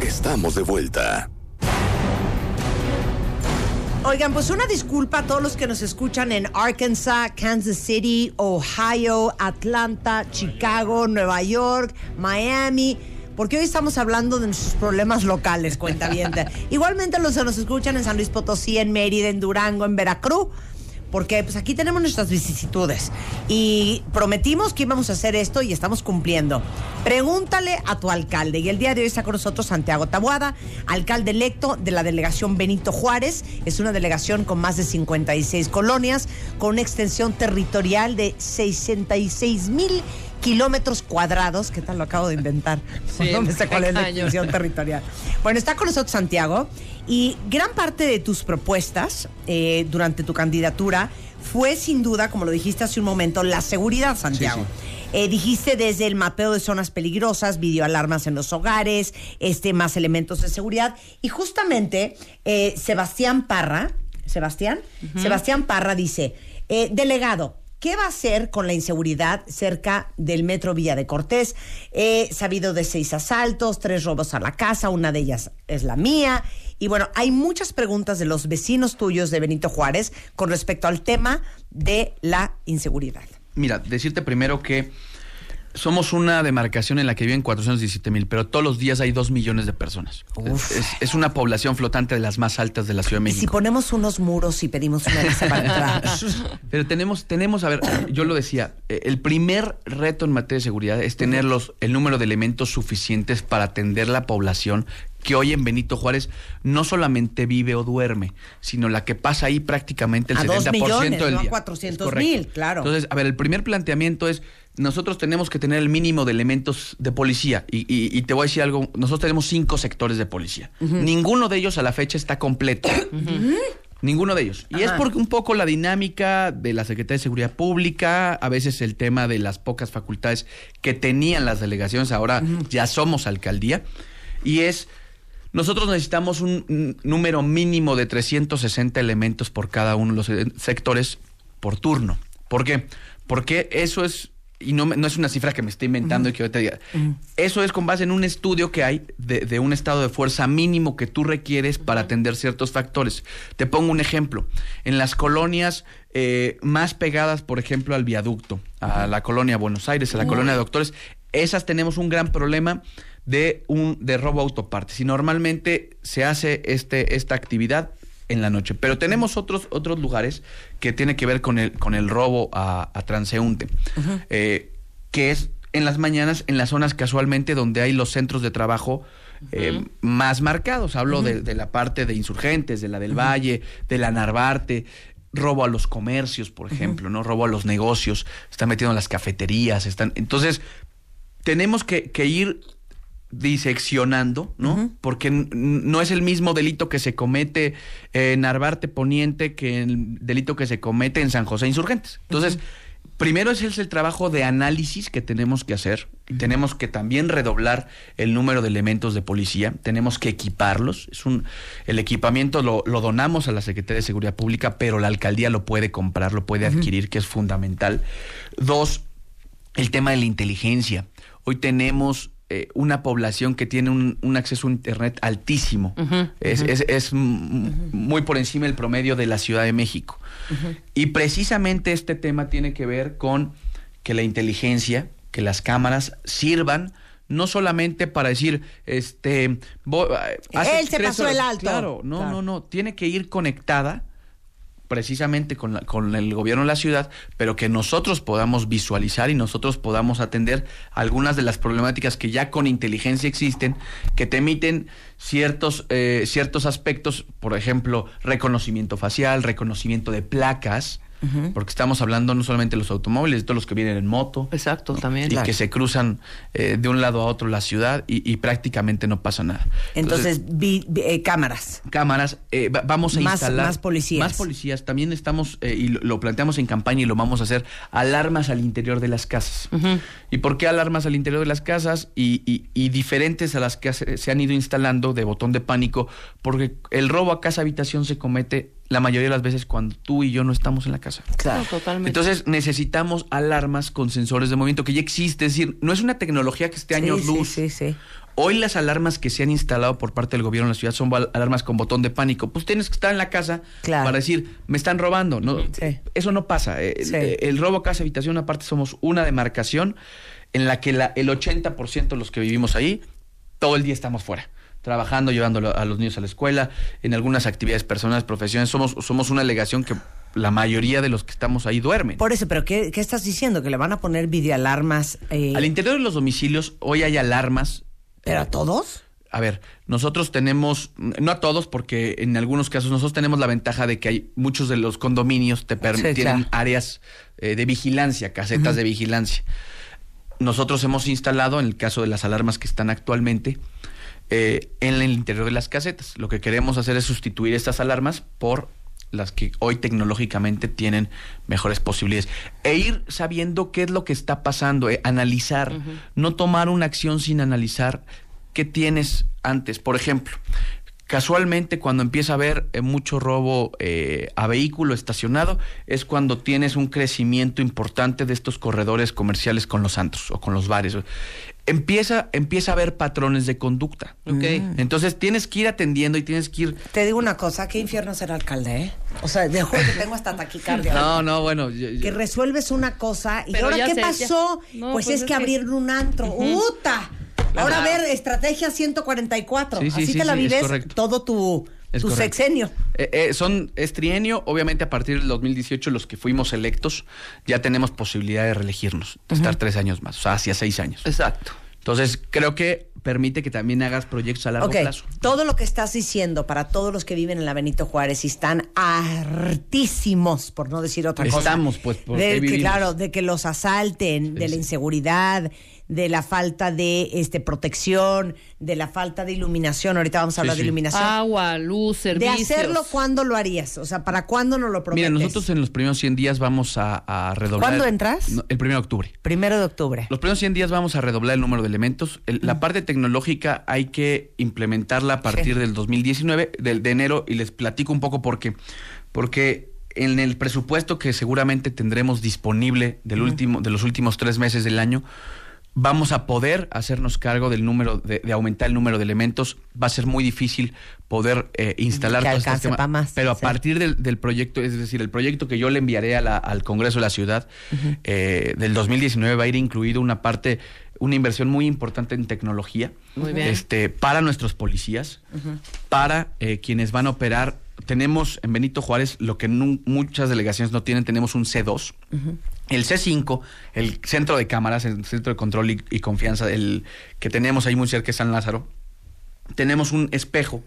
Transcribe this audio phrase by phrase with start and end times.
[0.00, 1.28] Estamos de vuelta.
[4.04, 9.34] Oigan, pues una disculpa a todos los que nos escuchan en Arkansas, Kansas City, Ohio,
[9.38, 12.96] Atlanta, Chicago, Nueva York, Miami,
[13.36, 16.30] porque hoy estamos hablando de nuestros problemas locales, cuenta bien.
[16.70, 20.48] Igualmente los que nos escuchan en San Luis Potosí, en Mérida, en Durango, en Veracruz.
[21.10, 23.12] Porque pues aquí tenemos nuestras vicisitudes
[23.48, 26.62] y prometimos que íbamos a hacer esto y estamos cumpliendo.
[27.04, 28.58] Pregúntale a tu alcalde.
[28.58, 30.54] Y el día de hoy está con nosotros Santiago Tabuada,
[30.86, 33.44] alcalde electo de la delegación Benito Juárez.
[33.64, 40.02] Es una delegación con más de 56 colonias, con una extensión territorial de 66 mil
[40.46, 41.72] kilómetros cuadrados.
[41.72, 42.78] ¿Qué tal lo acabo de inventar?
[43.16, 45.02] Sí, no me sé cuál es la extensión territorial.
[45.42, 46.68] Bueno, está con nosotros Santiago
[47.08, 51.10] y gran parte de tus propuestas eh, durante tu candidatura
[51.40, 54.64] fue sin duda, como lo dijiste hace un momento, la seguridad, Santiago.
[55.12, 60.42] Eh, dijiste desde el mapeo de zonas peligrosas, videoalarmas en los hogares, este, más elementos
[60.42, 60.94] de seguridad.
[61.22, 63.92] Y justamente eh, Sebastián Parra,
[64.26, 64.80] Sebastián,
[65.20, 66.34] Sebastián Parra dice,
[66.68, 71.54] eh, delegado, ¿Qué va a hacer con la inseguridad cerca del metro Villa de Cortés?
[71.92, 75.94] He sabido de seis asaltos, tres robos a la casa, una de ellas es la
[75.94, 76.42] mía.
[76.80, 81.02] Y bueno, hay muchas preguntas de los vecinos tuyos de Benito Juárez con respecto al
[81.02, 83.22] tema de la inseguridad.
[83.54, 84.90] Mira, decirte primero que
[85.76, 89.30] somos una demarcación en la que viven 417 mil, pero todos los días hay 2
[89.30, 90.24] millones de personas.
[90.44, 93.36] Es, es una población flotante de las más altas de la Ciudad de Y si
[93.38, 93.52] México.
[93.52, 96.02] ponemos unos muros y pedimos una visa para entrar.
[96.70, 97.80] Pero tenemos, tenemos, a ver,
[98.10, 101.92] yo lo decía, eh, el primer reto en materia de seguridad es tener los, el
[101.92, 104.86] número de elementos suficientes para atender la población
[105.22, 106.30] que hoy en Benito Juárez
[106.62, 110.72] no solamente vive o duerme, sino la que pasa ahí prácticamente el A 70% dos
[110.72, 111.50] millones, del no a día.
[111.50, 112.30] 400 Es correcto.
[112.30, 112.82] mil, claro.
[112.82, 114.42] Entonces, a ver, el primer planteamiento es,
[114.76, 117.64] nosotros tenemos que tener el mínimo de elementos de policía.
[117.70, 120.70] Y, y- y te voy a decir algo, nosotros tenemos cinco sectores de policía.
[120.80, 122.88] Ninguno de ellos a la fecha está completo.
[124.02, 124.66] Ninguno de ellos.
[124.68, 128.82] Y es porque un poco la dinámica de la Secretaría de Seguridad Pública, a veces
[128.82, 130.46] el tema de las pocas facultades
[130.82, 133.84] que tenían las delegaciones, ahora ya somos alcaldía.
[134.44, 134.88] Y es,
[135.52, 140.44] nosotros necesitamos un, un número mínimo de 360 elementos por cada uno de los eh,
[140.58, 141.18] sectores
[141.58, 142.18] por turno.
[142.48, 142.86] ¿Por qué?
[143.26, 146.38] Porque eso es, y no, no es una cifra que me esté inventando y que
[146.38, 146.78] yo te diga,
[147.36, 150.46] eso es con base en un estudio que hay de, de un estado de fuerza
[150.46, 153.24] mínimo que tú requieres para atender ciertos factores.
[153.56, 154.46] Te pongo un ejemplo.
[154.84, 155.84] En las colonias
[156.14, 160.52] eh, más pegadas, por ejemplo, al viaducto, a la colonia Buenos Aires, a la colonia
[160.52, 160.94] de doctores,
[161.32, 162.82] esas tenemos un gran problema
[163.26, 164.98] de un de robo autopartes.
[165.00, 167.90] Y normalmente se hace este, esta actividad
[168.28, 168.74] en la noche.
[168.74, 170.42] Pero tenemos otros, otros lugares
[170.80, 173.68] que tiene que ver con el, con el robo a, a transeúnte,
[174.30, 174.72] eh,
[175.10, 179.04] que es en las mañanas, en las zonas casualmente donde hay los centros de trabajo
[179.52, 180.96] eh, más marcados.
[180.96, 184.86] Hablo de, de la parte de insurgentes, de la del Valle, de la Narvarte,
[185.32, 187.22] robo a los comercios, por ejemplo, ¿no?
[187.22, 190.12] Robo a los negocios, están metiendo en las cafeterías, están.
[190.14, 190.62] Entonces,
[191.44, 192.60] tenemos que, que ir
[193.38, 194.92] diseccionando, ¿no?
[195.00, 197.74] Porque no es el mismo delito que se comete
[198.12, 202.20] en Narvarte Poniente que el delito que se comete en San José Insurgentes.
[202.22, 202.58] Entonces,
[203.16, 206.08] primero ese es el trabajo de análisis que tenemos que hacer.
[206.38, 209.74] Tenemos que también redoblar el número de elementos de policía.
[209.82, 211.08] Tenemos que equiparlos.
[211.12, 211.44] Es un,
[211.86, 215.64] el equipamiento lo, lo donamos a la Secretaría de Seguridad Pública, pero la alcaldía lo
[215.64, 218.02] puede comprar, lo puede adquirir, que es fundamental.
[218.56, 219.02] Dos,
[219.74, 221.06] el tema de la inteligencia.
[221.44, 225.94] Hoy tenemos eh, una población que tiene un, un acceso a Internet altísimo.
[226.40, 230.20] es es- muy por encima del promedio de la Ciudad de México.
[230.94, 233.52] Y precisamente este tema tiene que ver con
[234.02, 236.92] que la inteligencia, que las cámaras sirvan
[237.28, 239.58] no solamente para decir, este,
[240.54, 241.60] hace Él se pasó el alto.
[241.62, 242.30] Claro, no, Claro.
[242.30, 244.04] no, no, tiene que ir conectada
[244.88, 249.34] precisamente con, la- con el gobierno de la ciudad, pero que nosotros podamos visualizar y
[249.34, 253.76] nosotros podamos atender algunas de las problemáticas que ya con inteligencia existen,
[254.14, 254.88] que te emiten
[255.18, 261.00] ciertos, eh, ciertos aspectos, por ejemplo, reconocimiento facial, reconocimiento de placas,
[261.54, 264.48] porque estamos hablando no solamente de los automóviles, de todos los que vienen en moto.
[264.52, 265.32] Exacto, también.
[265.32, 266.20] Y que se cruzan
[266.54, 269.66] eh, de un lado a otro la ciudad y, y prácticamente no pasa nada.
[269.94, 271.82] Entonces, vi- vi- eh, cámaras.
[271.90, 274.18] cámaras, eh, va- vamos a Más- instalar más policías.
[274.20, 274.84] Más policías.
[274.84, 278.60] También estamos, y lo, lo planteamos en campaña y lo vamos a hacer, alarmas al
[278.60, 279.68] interior de las casas.
[280.30, 282.08] ¿Y por qué alarmas al interior de las casas?
[282.14, 285.60] Y, y- y diferentes a las que se, se han ido instalando de botón de
[285.60, 286.08] pánico,
[286.42, 290.22] porque el robo a casa habitación se comete la mayoría de las veces cuando tú
[290.22, 291.22] y yo no estamos en la casa.
[291.36, 291.62] Claro.
[291.62, 292.08] No, totalmente.
[292.10, 296.18] Entonces necesitamos alarmas con sensores de movimiento que ya existe, es decir, no es una
[296.18, 297.48] tecnología que esté años sí, luz.
[297.48, 297.96] Sí, sí, sí.
[298.38, 301.10] Hoy las alarmas que se han instalado por parte del gobierno de la ciudad son
[301.32, 302.50] alarmas con botón de pánico.
[302.50, 304.04] Pues tienes que estar en la casa Claro.
[304.04, 305.40] para decir, me están robando.
[305.40, 305.98] No, Sí.
[306.14, 306.82] Eso no pasa.
[306.82, 307.14] Eh, Sí.
[307.14, 309.96] eh, El, robo casa habitación, aparte somos una demarcación
[310.52, 313.00] en la que la- el 80% de los que vivimos ahí,
[313.58, 314.50] todo el día estamos fuera.
[314.86, 316.70] Trabajando, llevando a los niños a la escuela,
[317.02, 318.68] en algunas actividades personales, profesiones.
[318.70, 319.96] Somos, somos una delegación que
[320.34, 322.18] la mayoría de los que estamos ahí duermen.
[322.18, 323.64] Por eso, pero ¿qué, qué estás diciendo?
[323.64, 325.18] ¿Que le van a poner videoalarmas?
[325.30, 327.82] Eh, Al interior de los domicilios, hoy hay alarmas
[328.22, 329.02] ¿Pero a todos?
[329.32, 333.88] A ver, nosotros tenemos, no a todos, porque en algunos casos nosotros tenemos la ventaja
[333.88, 336.48] de que hay muchos de los condominios te perm- Sí, tienen claro.
[336.52, 337.00] áreas
[337.38, 339.42] eh, de vigilancia, casetas de vigilancia.
[340.38, 343.58] Nosotros hemos instalado, en el caso de las alarmas que están actualmente,
[344.30, 346.16] eh, en el interior de las casetas.
[346.18, 348.68] Lo que queremos hacer es sustituir estas alarmas por
[349.10, 351.08] las que hoy tecnológicamente tienen
[351.46, 352.28] mejores posibilidades.
[352.64, 355.72] E ir sabiendo qué es lo que está pasando, eh, analizar,
[356.14, 358.04] no tomar una acción sin analizar
[358.52, 359.78] qué tienes antes.
[359.78, 360.36] Por ejemplo,
[361.06, 366.76] casualmente cuando empieza a haber eh, mucho robo eh, a vehículo estacionado, es cuando tienes
[366.76, 370.96] un crecimiento importante de estos corredores comerciales con los antros o con los bares.
[371.66, 374.16] Empieza, empieza a haber patrones de conducta.
[374.24, 374.42] Ok.
[374.78, 376.76] Entonces tienes que ir atendiendo y tienes que ir...
[376.92, 378.92] Te digo una cosa, qué infierno ser alcalde, ¿eh?
[379.22, 380.94] O sea, de que tengo hasta taquicardia.
[380.94, 381.70] No, no, bueno.
[381.70, 384.60] yo- yo- Que resuelves una cosa y Pero ahora qué sé, pasó?
[384.74, 386.32] No, pues, pues es es que que- abrieron un antro.
[386.34, 387.10] ¡Uta!
[387.56, 389.80] Ahora a ver, estrategia 144.
[389.80, 390.62] Sí, sí, Así sí, te la vives
[390.94, 392.36] todo tu, Es tu correcto.
[392.36, 392.70] sexenio.
[392.94, 397.04] Eh, eh, son, es trienio, obviamente a partir del 2018 los que fuimos electos
[397.46, 401.02] ya tenemos posibilidad de reelegirnos, de estar tres años más, o sea, hacia seis años.
[401.04, 401.52] Exacto.
[401.86, 405.04] Entonces creo que permite que también hagas proyectos a largo plazo.
[405.20, 408.26] todo lo que estás diciendo para todos los que viven en la Benito Juárez y
[408.26, 411.38] están hartísimos, por no decir otra cosa.
[411.38, 414.56] Estamos, pues, porque de que, claro, de que los asalten, de la sí.
[414.56, 415.52] inseguridad,
[415.88, 419.96] de la falta de este protección, de la falta de iluminación.
[419.96, 421.02] Ahorita vamos a Sí, hablar de iluminación.
[421.02, 422.50] Agua, luz, de servicios.
[422.50, 423.78] hacerlo, ¿cuándo lo harías?
[423.78, 425.10] O sea, ¿para cuándo nos lo prometes?
[425.12, 427.70] Mira, nosotros en los primeros 100 días vamos a, a redoblar.
[427.70, 428.30] ¿Cuándo entras?
[428.30, 429.12] No, el 1 de octubre.
[429.22, 430.06] Primero de octubre.
[430.10, 432.20] Los primeros 100 días vamos a redoblar el número de elementos.
[432.26, 435.60] El- La parte tecnológica hay que implementarla a partir Sí.
[435.60, 438.54] del 2019, del, de enero, y les platico un poco por qué.
[439.12, 444.62] Porque en el presupuesto que seguramente tendremos disponible del último, de los últimos tres meses
[444.64, 445.02] del año,
[445.78, 449.58] vamos a poder hacernos cargo del número, de, de aumentar el número de elementos.
[449.80, 450.72] Va a ser muy difícil
[451.06, 453.42] poder eh, instalar Que alcance temas, pa' más, Pero a sí.
[453.42, 456.64] partir del, del proyecto, es decir, el proyecto que yo le enviaré a la- al
[456.64, 457.46] Congreso de la Ciudad
[458.04, 460.58] eh, del 2019 va a ir incluido una parte,
[460.98, 462.90] una inversión muy importante en tecnología.
[463.14, 463.46] Muy bien.
[463.48, 465.20] Este, para nuestros policías,
[465.90, 467.58] para eh, quienes van a operar.
[467.84, 471.92] Tenemos en Benito Juárez lo que muchas delegaciones no tienen, tenemos un C2.
[472.68, 473.40] El C5,
[473.74, 476.84] el centro de cámaras, el centro de control y, y confianza, el
[477.20, 478.66] que tenemos ahí muy cerca de San Lázaro,
[479.54, 480.64] tenemos un espejo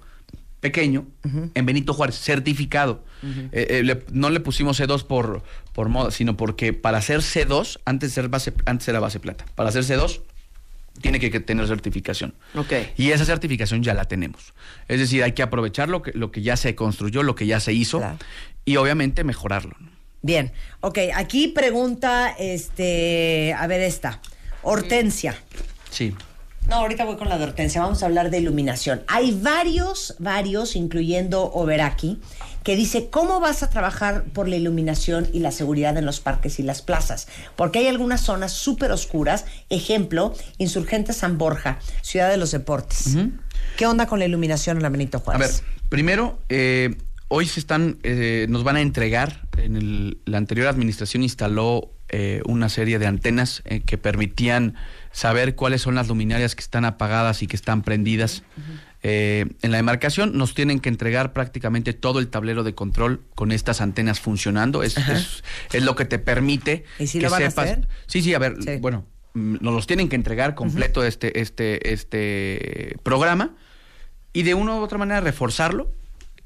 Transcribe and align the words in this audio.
pequeño 0.62 1.06
en 1.54 1.66
Benito 1.66 1.94
Juárez, 1.94 2.16
certificado. 2.20 3.04
Eh, 3.24 3.68
eh, 3.70 3.84
le- 3.84 4.04
no 4.12 4.30
le 4.30 4.40
pusimos 4.40 4.80
C2 4.80 5.06
por, 5.06 5.44
por 5.74 5.90
moda, 5.90 6.12
sino 6.12 6.36
porque 6.38 6.74
para 6.74 6.98
hacer 6.98 7.20
C2, 7.22 7.80
antes, 7.86 8.12
ser 8.14 8.28
base, 8.30 8.54
antes 8.66 8.88
era 8.88 9.00
base 9.00 9.20
plata. 9.20 9.46
Para 9.56 9.70
hacer 9.70 9.84
C2, 9.84 10.22
tiene 11.02 11.20
que, 11.20 11.32
que 11.32 11.40
tener 11.40 11.66
certificación. 11.68 12.34
Ok. 12.56 12.74
Y 12.98 13.12
esa 13.12 13.24
certificación 13.26 13.84
ya 13.84 13.94
la 13.94 14.06
tenemos. 14.06 14.54
Es 14.90 15.00
decir, 15.00 15.24
hay 15.24 15.32
que 15.32 15.44
aprovechar 15.44 15.88
lo 15.88 16.02
que, 16.02 16.12
lo 16.14 16.32
que 16.32 16.42
ya 16.42 16.58
se 16.58 16.76
construyó, 16.76 17.24
lo 17.24 17.36
que 17.36 17.46
ya 17.46 17.60
se 17.62 17.72
hizo, 17.74 18.00
Claro. 18.00 18.18
y 18.66 18.76
obviamente 18.78 19.24
mejorarlo. 19.24 19.76
¿no? 19.80 19.90
Bien, 20.22 20.52
ok, 20.82 20.98
aquí 21.16 21.48
pregunta, 21.48 22.36
este, 22.38 23.54
a 23.58 23.68
ver 23.68 23.82
esta, 23.82 24.22
Hortensia. 24.64 25.36
Sí. 25.90 26.14
No, 26.68 26.76
ahorita 26.76 27.06
voy 27.06 27.16
con 27.16 27.30
la 27.30 27.38
de 27.38 27.46
Hortensia, 27.46 27.82
vamos 27.82 28.04
a 28.04 28.06
hablar 28.06 28.30
de 28.30 28.38
iluminación. 28.38 29.02
Hay 29.08 29.32
varios, 29.32 30.16
varios, 30.20 30.76
incluyendo 30.76 31.52
Overaki, 31.52 32.20
que 32.64 32.76
dice, 32.76 33.10
¿cómo 33.10 33.40
vas 33.40 33.64
a 33.64 33.70
trabajar 33.70 34.26
por 34.26 34.48
la 34.48 34.58
iluminación 34.58 35.28
y 35.34 35.40
la 35.40 35.52
seguridad 35.52 35.98
en 35.98 36.06
los 36.06 36.20
parques 36.20 36.60
y 36.60 36.64
las 36.64 36.84
plazas? 36.84 37.28
Porque 37.56 37.80
hay 37.80 37.88
algunas 37.88 38.22
zonas 38.22 38.52
súper 38.52 38.92
oscuras, 38.92 39.46
ejemplo, 39.70 40.36
Insurgente 40.58 41.14
San 41.14 41.38
Borja, 41.40 41.80
Ciudad 42.02 42.30
de 42.30 42.38
los 42.38 42.52
Deportes. 42.52 43.16
¿Qué 43.78 43.88
onda 43.88 44.06
con 44.06 44.20
la 44.20 44.26
iluminación 44.26 44.78
en 44.78 44.84
la 44.84 44.90
Benito 44.90 45.18
A 45.26 45.38
ver, 45.38 45.38
Juárez? 45.38 45.64
primero, 45.88 46.40
eh, 46.50 46.96
hoy 47.30 47.46
se 47.46 47.60
están, 47.60 47.98
eh, 48.04 48.46
nos 48.50 48.64
van 48.64 48.76
a 48.76 48.82
entregar, 48.82 49.48
en 49.58 49.76
el- 49.78 50.18
la 50.26 50.38
anterior 50.38 50.68
administración 50.68 51.24
instaló 51.24 51.92
eh, 52.12 52.42
una 52.46 52.70
serie 52.70 52.98
de 52.98 53.06
antenas 53.06 53.62
eh, 53.66 53.82
que 53.82 54.00
permitían 54.00 54.74
saber 55.12 55.54
cuáles 55.54 55.84
son 55.84 55.94
las 55.94 56.08
luminarias 56.08 56.56
que 56.56 56.62
están 56.62 56.84
apagadas 56.84 57.44
y 57.44 57.48
que 57.48 57.56
están 57.56 57.84
prendidas. 57.84 58.42
Eh, 59.04 59.46
en 59.62 59.70
la 59.70 59.78
demarcación 59.78 60.36
nos 60.36 60.56
tienen 60.56 60.80
que 60.80 60.90
entregar 60.90 61.34
prácticamente 61.34 61.94
todo 61.94 62.18
el 62.18 62.28
tablero 62.30 62.64
de 62.64 62.74
control 62.74 63.22
con 63.36 63.52
estas 63.52 63.80
antenas 63.80 64.20
funcionando. 64.20 64.82
Es, 64.82 64.98
es- 64.98 65.44
es 65.72 65.84
lo 65.84 65.96
que 65.96 66.06
te 66.06 66.18
permite 66.18 66.84
¿Y 66.98 67.06
si 67.06 67.20
que 67.20 67.26
lo 67.26 67.32
van 67.32 67.44
a 67.44 67.50
sepas. 67.52 67.66
hacer? 67.70 67.88
Sí, 68.08 68.24
sí, 68.24 68.34
a 68.34 68.40
ver, 68.40 68.56
Sí. 68.60 68.78
bueno, 68.82 69.06
mm, 69.36 69.58
nos 69.62 69.74
los 69.76 69.86
tienen 69.86 70.10
que 70.10 70.16
entregar 70.16 70.56
completo 70.56 71.04
este, 71.04 71.40
este, 71.42 71.94
este 71.94 72.98
programa 73.04 73.56
y 74.34 74.42
de 74.44 74.56
una 74.56 74.74
u 74.76 74.80
otra 74.82 74.98
manera 74.98 75.22
reforzarlo. 75.22 75.94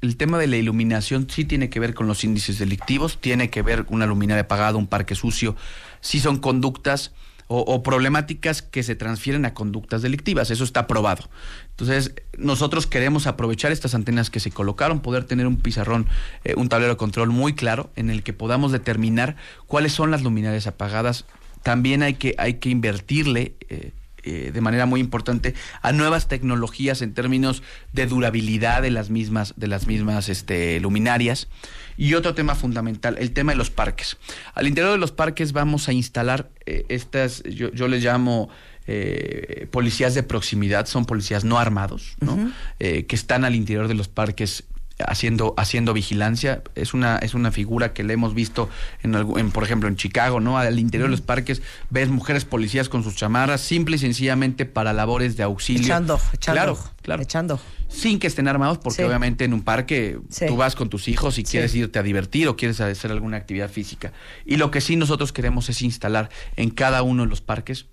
El 0.04 0.18
tema 0.18 0.38
de 0.38 0.46
la 0.46 0.58
iluminación 0.58 1.28
sí 1.30 1.46
tiene 1.46 1.70
que 1.70 1.80
ver 1.80 1.94
con 1.94 2.06
los 2.06 2.24
índices 2.24 2.58
delictivos, 2.58 3.18
tiene 3.22 3.48
que 3.48 3.62
ver 3.62 3.86
una 3.88 4.04
luminaria 4.04 4.42
apagada, 4.42 4.76
un 4.76 4.86
parque 4.86 5.14
sucio, 5.14 5.56
sí 6.02 6.20
son 6.20 6.36
conductas 6.36 7.12
o, 7.46 7.60
o 7.60 7.82
problemáticas 7.82 8.60
que 8.60 8.82
se 8.82 8.96
transfieren 8.96 9.46
a 9.46 9.54
conductas 9.54 10.02
delictivas, 10.02 10.50
eso 10.50 10.62
está 10.62 10.86
probado. 10.86 11.30
Entonces, 11.70 12.12
nosotros 12.36 12.86
queremos 12.86 13.26
aprovechar 13.26 13.72
estas 13.72 13.94
antenas 13.94 14.28
que 14.28 14.40
se 14.40 14.50
colocaron, 14.50 15.00
poder 15.00 15.24
tener 15.24 15.46
un 15.46 15.56
pizarrón, 15.56 16.06
eh, 16.44 16.52
un 16.54 16.68
tablero 16.68 16.92
de 16.92 16.98
control 16.98 17.30
muy 17.30 17.54
claro 17.54 17.90
en 17.96 18.10
el 18.10 18.22
que 18.22 18.34
podamos 18.34 18.72
determinar 18.72 19.36
cuáles 19.66 19.94
son 19.94 20.10
las 20.10 20.22
luminarias 20.22 20.66
apagadas. 20.66 21.24
También 21.62 22.02
hay 22.02 22.12
que, 22.16 22.34
hay 22.36 22.54
que 22.54 22.68
invertirle 22.68 23.54
eh, 23.70 23.92
eh, 24.24 24.50
de 24.52 24.60
manera 24.60 24.86
muy 24.86 25.00
importante 25.00 25.54
a 25.82 25.92
nuevas 25.92 26.28
tecnologías 26.28 27.02
en 27.02 27.14
términos 27.14 27.62
de 27.92 28.06
durabilidad 28.06 28.82
de 28.82 28.90
las 28.90 29.10
mismas, 29.10 29.54
de 29.56 29.68
las 29.68 29.86
mismas 29.86 30.28
este, 30.28 30.80
luminarias. 30.80 31.48
Y 31.96 32.14
otro 32.14 32.34
tema 32.34 32.54
fundamental, 32.56 33.16
el 33.20 33.30
tema 33.30 33.52
de 33.52 33.58
los 33.58 33.70
parques. 33.70 34.16
Al 34.54 34.66
interior 34.66 34.92
de 34.92 34.98
los 34.98 35.12
parques 35.12 35.52
vamos 35.52 35.88
a 35.88 35.92
instalar 35.92 36.50
eh, 36.66 36.86
estas, 36.88 37.42
yo, 37.44 37.70
yo 37.72 37.86
les 37.86 38.02
llamo 38.02 38.50
eh, 38.86 39.66
policías 39.70 40.14
de 40.14 40.22
proximidad, 40.22 40.84
son 40.86 41.06
policías 41.06 41.42
no 41.42 41.58
armados, 41.58 42.16
¿no? 42.20 42.52
Eh, 42.80 43.06
que 43.06 43.16
están 43.16 43.46
al 43.46 43.54
interior 43.54 43.88
de 43.88 43.94
los 43.94 44.08
parques 44.08 44.64
haciendo 45.06 45.54
haciendo 45.56 45.92
vigilancia 45.92 46.62
es 46.76 46.94
una 46.94 47.18
es 47.18 47.34
una 47.34 47.50
figura 47.50 47.92
que 47.92 48.04
le 48.04 48.12
hemos 48.14 48.32
visto 48.32 48.68
en, 49.02 49.14
en, 49.14 49.50
por 49.50 49.64
ejemplo 49.64 49.88
en 49.88 49.96
Chicago 49.96 50.38
no 50.38 50.56
al 50.56 50.78
interior 50.78 51.08
de 51.08 51.10
los 51.10 51.20
parques 51.20 51.62
ves 51.90 52.08
mujeres 52.10 52.44
policías 52.44 52.88
con 52.88 53.02
sus 53.02 53.16
chamarras 53.16 53.60
simple 53.60 53.96
y 53.96 53.98
sencillamente 53.98 54.66
para 54.66 54.92
labores 54.92 55.36
de 55.36 55.42
auxilio 55.42 55.82
Echando, 55.84 56.20
echando, 56.32 56.62
claro 56.74 56.78
claro 57.02 57.22
echando. 57.24 57.60
sin 57.88 58.20
que 58.20 58.28
estén 58.28 58.46
armados 58.46 58.78
porque 58.78 58.98
Sí. 58.98 59.02
obviamente 59.02 59.44
en 59.44 59.52
un 59.52 59.62
parque 59.62 60.18
Sí. 60.28 60.46
tú 60.46 60.56
vas 60.56 60.76
con 60.76 60.88
tus 60.88 61.08
hijos 61.08 61.38
y 61.38 61.44
Sí. 61.44 61.50
quieres 61.52 61.74
irte 61.74 61.98
a 61.98 62.02
divertir 62.04 62.46
o 62.46 62.54
quieres 62.56 62.80
hacer 62.80 63.10
alguna 63.10 63.36
actividad 63.36 63.68
física 63.70 64.12
y 64.46 64.58
lo 64.58 64.70
que 64.70 64.80
sí 64.80 64.94
nosotros 64.94 65.32
queremos 65.32 65.68
es 65.70 65.82
instalar 65.82 66.30
en 66.56 66.70
cada 66.70 67.02
uno 67.02 67.24
de 67.24 67.28
los 67.30 67.40
parques 67.40 67.86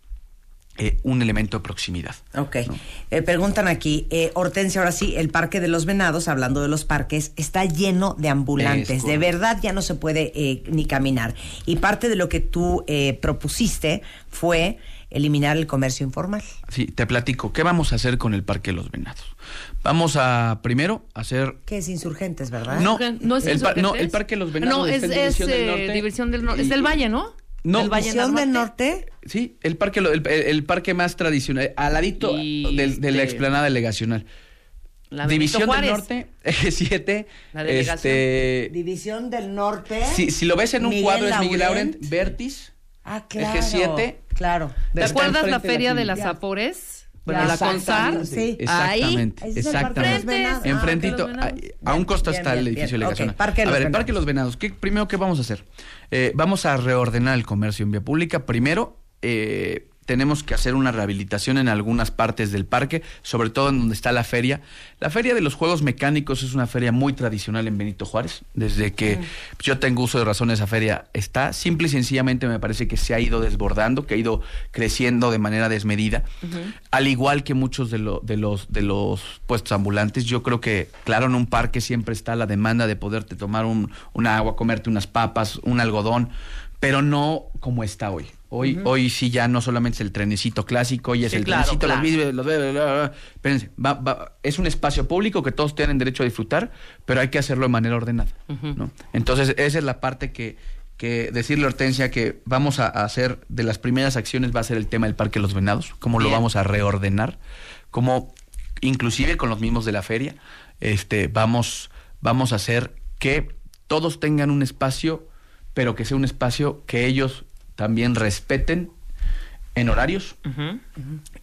eh, 0.78 0.98
un 1.04 1.22
elemento 1.22 1.58
de 1.58 1.64
proximidad 1.64 2.16
Ok. 2.36 2.56
Eh, 3.12 3.22
preguntan 3.22 3.68
aquí, 3.68 4.08
eh, 4.10 4.32
Hortensia, 4.36 4.82
ahora 4.82 4.92
sí, 4.94 5.16
el 5.18 5.30
Parque 5.30 5.60
de 5.60 5.68
los 5.68 5.86
Venados, 5.86 6.28
hablando 6.28 6.62
de 6.62 6.68
los 6.70 6.86
parques, 6.86 7.34
está 7.36 7.66
lleno 7.66 8.16
de 8.18 8.30
ambulantes. 8.30 8.90
Es 9.00 9.04
De 9.04 9.18
verdad 9.18 9.60
ya 9.62 9.74
no 9.74 9.82
se 9.82 9.96
puede 9.96 10.32
eh, 10.34 10.64
ni 10.72 10.86
caminar. 10.86 11.36
Y 11.66 11.76
parte 11.78 12.08
de 12.10 12.16
lo 12.16 12.30
que 12.30 12.40
tú 12.40 12.84
eh, 12.88 13.20
propusiste 13.22 14.02
fue 14.30 14.78
eliminar 15.10 15.58
el 15.58 15.68
comercio 15.68 16.06
informal. 16.06 16.42
Sí, 16.70 16.86
te 16.86 17.06
platico. 17.06 17.52
¿Qué 17.52 17.64
vamos 17.64 17.92
a 17.92 17.96
hacer 17.96 18.18
con 18.18 18.34
el 18.34 18.44
Parque 18.44 18.72
de 18.72 18.78
los 18.78 18.90
Venados? 18.92 19.26
Vamos 19.84 20.16
a, 20.16 20.60
primero, 20.64 21.04
hacer... 21.14 21.58
Que 21.66 21.80
es 21.80 21.90
insurgentes, 21.90 22.50
¿verdad? 22.50 22.80
No, 22.80 22.98
¿No 23.20 23.36
es 23.38 23.46
el 23.46 23.60
par- 23.60 23.76
no, 23.76 23.90
Insurgentes? 23.90 24.02
el 24.06 24.10
Parque 24.10 24.36
de 24.36 24.40
los 24.40 24.54
Venados 24.54 24.78
No, 24.78 24.86
es, 24.86 25.04
es 25.04 25.10
División 25.38 25.50
del 25.50 25.60
eh, 25.62 25.66
Norte. 25.68 25.92
División 25.94 26.32
del 26.32 26.46
Norte. 26.46 26.62
Es 26.62 26.70
del 26.70 26.82
Valle, 26.86 27.10
¿no? 27.10 27.34
No, 27.64 27.80
del 27.80 27.90
Valle 27.90 28.10
División 28.12 28.36
del 28.36 28.52
Norte. 28.52 29.06
Sí, 29.26 29.58
el 29.62 29.78
parque, 29.78 30.02
lo- 30.02 30.12
el, 30.12 30.26
el- 30.28 30.42
el 30.48 30.64
parque 30.64 30.94
más 30.94 31.16
tradicional, 31.16 31.74
al 31.78 31.94
ladito 31.94 32.36
Y 32.38 32.76
de, 32.76 32.88
la 32.88 32.94
este- 32.94 33.24
explanada 33.24 33.64
delegacional. 33.66 34.26
La 35.10 35.28
División 35.28 35.66
Juárez. 35.66 35.90
del 35.90 35.98
Norte, 36.00 36.28
eje 36.44 36.72
7. 36.72 37.28
La 37.54 37.64
delegación. 37.64 37.96
Este, 37.96 38.70
División 38.72 39.30
del 39.30 39.54
Norte. 39.54 40.02
si, 40.16 40.32
si 40.32 40.46
lo 40.46 40.56
ves 40.56 40.74
en 40.74 40.86
un 40.86 40.90
Miguel 40.92 41.04
cuadro 41.04 41.28
es 41.28 41.40
Miguel 41.40 41.60
Laurent. 41.60 41.94
Laurent, 41.96 42.10
Vertis, 42.10 42.74
Ah, 43.04 43.26
claro. 43.28 43.50
Eje 43.60 43.62
7. 43.68 44.20
Claro. 44.36 44.72
¿Te 44.94 45.04
acuerdas 45.04 45.34
la 45.34 45.40
enfrente 45.40 45.46
de 45.48 45.52
la 45.52 45.60
feria 45.60 45.94
de 45.94 46.06
las 46.06 46.20
Afores? 46.22 47.01
Bueno, 47.24 47.46
la 47.46 47.58
CONSAR. 47.58 48.14
exactamente, 48.16 48.26
sí. 48.26 48.58
Ahí. 48.68 49.02
Exactamente, 49.02 49.48
es 49.48 49.56
los 49.58 49.66
exactamente. 49.66 50.46
Ah, 50.46 50.62
Enfrentito, 50.64 51.28
los 51.28 51.38
a, 51.86 51.94
un 51.94 52.06
costo 52.06 52.32
Bien, 52.32 52.42
está 52.42 52.54
el 52.56 52.68
edificio 52.68 52.98
bien. 52.98 53.10
de 53.10 53.26
la 53.26 53.32
Ok, 53.32 53.36
Parque 53.38 53.62
de 53.62 53.68
a 53.68 53.72
ver, 53.72 53.82
el. 53.84 53.92
Parque 53.92 54.08
de 54.08 54.14
los 54.14 54.26
Venados, 54.26 54.58
¿qué, 54.58 54.72
primero, 54.72 55.08
¿qué 55.08 55.18
vamos 55.18 55.38
a 55.38 55.42
hacer? 55.42 55.64
Eh, 56.10 56.32
vamos 56.34 56.66
a 56.66 56.78
reordenar 56.78 57.36
el 57.38 57.46
comercio 57.46 57.84
en 57.84 57.92
vía 57.92 58.02
pública. 58.02 58.46
Primero, 58.48 58.98
eh, 59.22 59.91
tenemos 60.06 60.44
que 60.44 60.54
hacer 60.54 60.74
una 60.76 60.92
rehabilitación 60.92 61.58
en 61.58 61.68
algunas 61.70 62.12
partes 62.12 62.52
del 62.52 62.66
parque, 62.66 63.02
sobre 63.22 63.50
todo 63.50 63.70
en 63.70 63.80
donde 63.80 63.94
está 63.96 64.12
la 64.12 64.24
feria. 64.24 64.60
La 65.00 65.10
feria 65.10 65.34
de 65.36 65.42
los 65.42 65.54
juegos 65.54 65.84
mecánicos 65.84 66.44
es 66.44 66.54
una 66.54 66.68
feria 66.68 66.92
muy 66.92 67.14
tradicional 67.14 67.68
en 67.68 67.78
Benito 67.78 68.06
Juárez. 68.06 68.42
Desde 68.54 68.94
que 68.94 69.20
yo 69.60 69.80
tengo 69.80 70.04
uso 70.04 70.18
de 70.20 70.26
razón, 70.26 70.52
esa 70.52 70.68
feria 70.68 71.06
está. 71.14 71.54
Simple 71.54 71.88
y 71.88 71.92
sencillamente 71.92 72.48
me 72.48 72.60
parece 72.60 72.88
que 72.88 72.98
se 72.98 73.14
ha 73.14 73.20
ido 73.20 73.40
desbordando, 73.42 74.06
que 74.06 74.16
ha 74.16 74.18
ido 74.18 74.42
creciendo 74.72 75.32
de 75.32 75.38
manera 75.40 75.70
desmedida. 75.70 76.24
Al 76.90 77.08
igual 77.08 77.44
que 77.44 77.54
muchos 77.54 77.92
de, 77.92 78.00
lo- 78.00 78.20
de 78.24 78.38
los, 78.38 78.72
de 78.72 78.82
los 78.82 79.42
puestos 79.46 79.72
ambulantes, 79.72 80.26
yo 80.26 80.44
creo 80.44 80.60
que, 80.62 80.90
claro, 81.04 81.28
en 81.28 81.36
un 81.36 81.46
parque 81.46 81.80
siempre 81.80 82.14
está 82.14 82.36
la 82.36 82.48
demanda 82.48 82.88
de 82.88 82.96
poderte 82.96 83.36
tomar 83.36 83.66
un, 83.66 83.92
un 84.14 84.28
agua, 84.28 84.56
comerte 84.56 84.90
unas 84.90 85.08
papas, 85.08 85.58
un 85.64 85.80
algodón, 85.80 86.30
pero 86.82 87.02
no 87.02 87.46
como 87.62 87.86
está 87.86 88.12
hoy. 88.12 88.26
Hoy, 88.50 88.78
hoy 88.84 89.10
sí 89.10 89.30
ya 89.30 89.48
no 89.48 89.62
solamente 89.62 89.96
es 89.96 90.02
el 90.02 90.12
trenecito 90.12 90.66
clásico, 90.66 91.12
hoy 91.12 91.24
es 91.24 91.32
Sí, 91.32 91.38
el 91.38 91.46
claro, 91.46 91.78
trenecito, 91.78 91.88
claro. 91.88 92.34
los 92.34 92.46
los 92.46 92.74
bla. 92.74 93.14
Espérense, 93.36 93.70
va- 93.84 93.94
va- 93.94 94.34
es 94.44 94.60
un 94.60 94.68
espacio 94.68 95.08
público 95.08 95.42
que 95.42 95.54
todos 95.54 95.74
tienen 95.74 95.98
derecho 95.98 96.24
a 96.24 96.26
disfrutar, 96.26 96.72
pero 97.06 97.22
hay 97.22 97.30
que 97.30 97.40
hacerlo 97.40 97.64
de 97.64 97.70
manera 97.70 97.96
ordenada. 97.96 98.30
¿no? 98.76 98.92
Entonces, 99.14 99.56
esa 99.58 99.78
es 99.78 99.84
la 99.86 100.02
parte 100.02 100.34
que, 100.34 100.58
que 100.98 101.30
decirle 101.32 101.64
a 101.64 101.68
Hortensia 101.68 102.12
que 102.12 102.42
vamos 102.44 102.80
a, 102.80 102.88
hacer, 102.88 103.40
de 103.48 103.64
las 103.64 103.78
primeras 103.78 104.18
acciones 104.18 104.54
va 104.54 104.60
a 104.60 104.64
ser 104.64 104.76
el 104.76 104.88
tema 104.88 105.06
del 105.08 105.16
Parque 105.16 105.40
de 105.40 105.44
los 105.44 105.54
Venados, 105.54 105.94
cómo 106.00 106.20
lo 106.20 106.30
vamos 106.30 106.58
a 106.58 106.64
reordenar, 106.64 107.40
cómo 107.90 108.34
inclusive 108.82 109.38
con 109.38 109.50
los 109.50 109.62
mismos 109.62 109.86
de 109.86 109.92
la 109.94 110.02
feria, 110.02 110.36
este, 110.82 111.28
vamos, 111.30 111.90
vamos 112.20 112.52
a 112.52 112.58
hacer 112.58 112.96
que 113.20 113.56
todos 113.88 114.20
tengan 114.20 114.50
un 114.52 114.62
espacio, 114.62 115.28
pero 115.74 115.96
que 115.96 116.06
sea 116.06 116.18
un 116.18 116.26
espacio 116.26 116.84
que 116.86 117.06
ellos 117.06 117.46
también 117.76 118.16
respeten 118.16 118.92
en 119.74 119.88
horarios, 119.88 120.36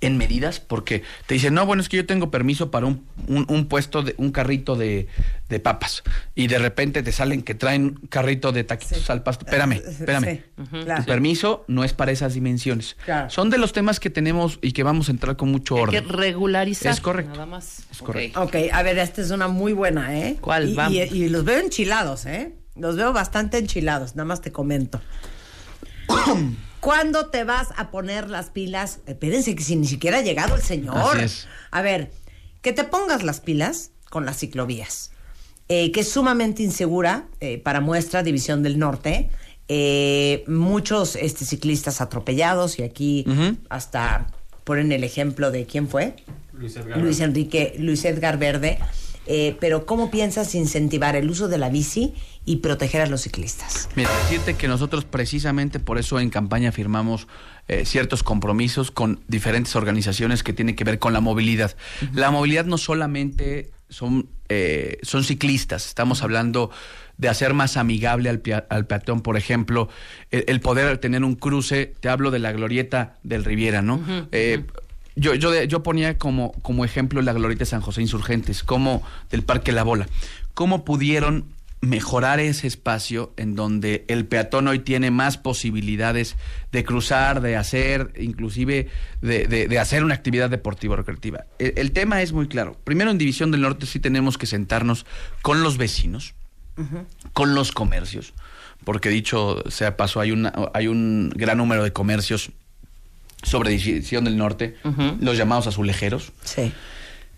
en 0.03 0.19
medidas, 0.19 0.61
porque 0.61 1.03
te 1.27 1.33
dicen, 1.33 1.55
no, 1.55 1.64
bueno, 1.64 1.81
es 1.81 1.88
que 1.88 1.97
yo 1.97 2.05
tengo 2.05 2.31
permiso 2.31 2.71
para 2.71 2.85
un, 2.85 3.03
un- 3.27 3.47
un 3.49 3.67
puesto, 3.69 4.03
de 4.03 4.14
un 4.19 4.33
carrito 4.33 4.77
de, 4.77 5.09
de 5.49 5.61
papas, 5.61 6.03
y 6.35 6.47
de 6.47 6.59
repente 6.59 7.03
te 7.03 7.11
salen 7.11 7.41
que 7.41 7.55
traen 7.55 7.85
un 7.85 8.07
carrito 8.11 8.53
de 8.53 8.64
taquitos 8.64 9.09
al 9.09 9.23
pasto. 9.23 9.47
Espérame, 9.47 9.73
espérame. 9.88 10.25
Sí, 10.61 10.69
claro. 10.85 11.03
Tu 11.05 11.07
permiso 11.07 11.64
no 11.69 11.85
es 11.85 11.95
para 11.95 12.12
esas 12.12 12.35
dimensiones. 12.35 12.99
Claro. 13.07 13.31
Son 13.31 13.49
de 13.49 13.57
los 13.57 13.73
temas 13.73 13.99
que 13.99 14.11
tenemos 14.11 14.59
y 14.61 14.73
que 14.73 14.83
vamos 14.83 15.09
a 15.09 15.12
entrar 15.12 15.37
con 15.37 15.51
mucho 15.51 15.77
Hay 15.77 15.85
que 15.87 15.99
orden. 16.01 16.09
regularizar. 16.11 16.93
Es 16.93 17.01
correcto. 17.01 17.33
Nada 17.33 17.47
más. 17.47 17.85
Es 17.91 17.99
correcto. 18.03 18.43
Ok, 18.43 18.57
a 18.71 18.83
ver, 18.83 18.99
esta 18.99 19.23
es 19.23 19.31
una 19.31 19.49
muy 19.49 19.73
buena, 19.73 20.19
¿eh? 20.19 20.37
¿Cuál? 20.38 20.69
Y, 20.69 20.75
Vamos. 20.75 20.93
y- 20.93 20.99
y 21.01 21.29
los 21.31 21.45
veo 21.45 21.61
enchilados, 21.61 22.27
¿eh? 22.27 22.53
Los 22.79 22.97
veo 22.97 23.12
bastante 23.12 23.59
enchilados, 23.59 24.17
nada 24.17 24.27
más 24.27 24.41
te 24.41 24.53
comento. 24.53 25.01
¿Cuándo 26.81 27.27
te 27.27 27.45
vas 27.45 27.69
a 27.77 27.91
poner 27.91 28.31
las 28.31 28.51
pilas? 28.51 29.01
Espérense 29.07 29.55
que 29.55 29.64
si 29.64 29.77
ni 29.77 29.87
siquiera 29.87 30.19
ha 30.19 30.23
llegado 30.23 30.55
el 30.55 30.62
señor. 30.62 30.97
Así 30.97 31.23
es. 31.23 31.49
A 31.71 31.83
ver, 31.83 32.11
que 32.62 32.73
te 32.73 32.85
pongas 32.85 33.23
las 33.23 33.41
pilas 33.41 33.91
con 34.11 34.25
las 34.25 34.38
ciclovías, 34.38 35.11
eh, 35.69 35.93
que 35.93 36.01
es 36.01 36.11
sumamente 36.11 36.62
insegura 36.62 37.27
eh, 37.41 37.59
para 37.59 37.81
muestra 37.81 38.23
División 38.23 38.62
del 38.62 38.79
Norte. 38.79 39.31
Eh, 39.71 40.45
muchos 40.47 41.14
este, 41.17 41.45
ciclistas 41.45 42.01
atropellados 42.01 42.79
y 42.79 42.85
aquí 42.85 43.27
hasta 43.69 44.29
ponen 44.64 44.93
el 44.93 45.05
ejemplo 45.05 45.51
de 45.51 45.67
quién 45.67 45.88
fue. 45.88 46.14
Luis 46.53 47.21
Enrique, 47.21 47.75
Luis 47.79 48.05
Edgar 48.05 48.38
Verde. 48.38 48.79
Eh, 49.31 49.57
pero 49.61 49.85
¿cómo 49.85 50.11
piensas 50.11 50.55
incentivar 50.55 51.14
el 51.14 51.29
uso 51.29 51.49
de 51.49 51.59
la 51.59 51.69
bici 51.69 52.14
y 52.47 52.57
proteger 52.57 53.03
a 53.03 53.07
los 53.07 53.21
ciclistas? 53.21 53.91
Mira, 53.95 54.11
decirte 54.23 54.55
que 54.55 54.69
nosotros 54.69 55.05
precisamente 55.05 55.81
por 55.81 55.99
eso 55.99 56.19
en 56.19 56.31
campaña 56.31 56.73
firmamos 56.73 57.29
eh, 57.69 57.85
ciertos 57.85 58.23
compromisos 58.23 58.91
con 58.91 59.21
diferentes 59.29 59.77
organizaciones 59.77 60.43
que 60.43 60.55
tienen 60.55 60.75
que 60.75 60.85
ver 60.85 60.99
con 60.99 61.12
la 61.12 61.21
movilidad. 61.21 61.77
La 62.14 62.31
movilidad 62.31 62.64
no 62.64 62.79
solamente 62.79 63.71
son, 63.91 64.31
eh, 64.49 64.97
son 65.03 65.25
ciclistas, 65.25 65.87
estamos 65.87 66.23
hablando 66.23 66.71
de 67.19 67.29
hacer 67.29 67.53
más 67.53 67.77
amigable 67.77 68.31
al, 68.31 68.43
al 68.71 68.87
peatón, 68.87 69.21
por 69.21 69.37
ejemplo, 69.37 69.91
el, 70.31 70.45
el 70.47 70.61
poder 70.61 70.97
tener 70.99 71.25
un 71.25 71.35
cruce, 71.35 71.93
te 72.01 72.09
hablo 72.09 72.31
de 72.31 72.38
la 72.38 72.53
glorieta 72.53 73.19
del 73.23 73.45
Riviera, 73.45 73.83
¿no? 73.83 74.01
Eh, 74.33 74.64
yo, 75.18 75.35
yo, 75.35 75.62
yo 75.64 75.83
ponía 75.83 76.18
como, 76.18 76.52
como 76.62 76.85
ejemplo 76.85 77.20
la 77.22 77.33
glorieta 77.33 77.61
de 77.61 77.66
San 77.66 77.81
José 77.81 78.00
Insurgentes, 78.02 78.62
como 78.62 79.02
del 79.31 79.42
Parque 79.42 79.72
La 79.72 79.83
Bola. 79.83 80.09
¿Cómo 80.54 80.85
pudieron 80.85 81.44
mejorar 81.81 82.40
ese 82.40 82.66
espacio 82.66 83.33
en 83.37 83.54
donde 83.54 84.04
el 84.09 84.26
peatón 84.26 84.66
hoy 84.66 84.81
tiene 84.81 85.12
más 85.12 85.38
posibilidades 85.38 86.35
de 86.72 86.83
cruzar, 86.83 87.40
de 87.40 87.54
hacer, 87.57 88.12
inclusive 88.18 88.88
de, 89.22 89.46
de- 89.46 89.68
de 89.68 89.78
hacer 89.78 90.02
una 90.02 90.14
actividad 90.14 90.50
deportiva 90.50 90.94
o 90.94 90.96
recreativa? 90.96 91.44
El, 91.61 91.74
el 91.76 91.92
tema 91.92 92.20
es 92.20 92.33
muy 92.33 92.48
claro. 92.48 92.76
Primero, 92.83 93.12
en 93.12 93.18
División 93.18 93.52
del 93.52 93.61
Norte 93.61 93.87
sí 93.87 94.00
tenemos 94.00 94.37
que 94.38 94.46
sentarnos 94.46 95.07
con 95.42 95.62
los 95.62 95.76
vecinos, 95.78 96.35
con 97.33 97.54
los 97.54 97.70
comercios, 97.72 98.35
porque 98.85 99.09
dicho 99.09 99.62
sea 99.70 99.96
paso, 99.96 100.20
hay, 100.20 100.31
una, 100.33 100.52
hay 100.74 100.87
un 100.88 101.31
gran 101.35 101.59
número 101.59 101.83
de 101.85 101.92
comercios 101.92 102.50
sobre 103.42 103.70
División 103.70 104.24
del 104.24 104.37
Norte, 104.37 104.77
los 105.20 105.37
llamados 105.37 105.66
azulejeros, 105.66 106.33
Sí. 106.42 106.72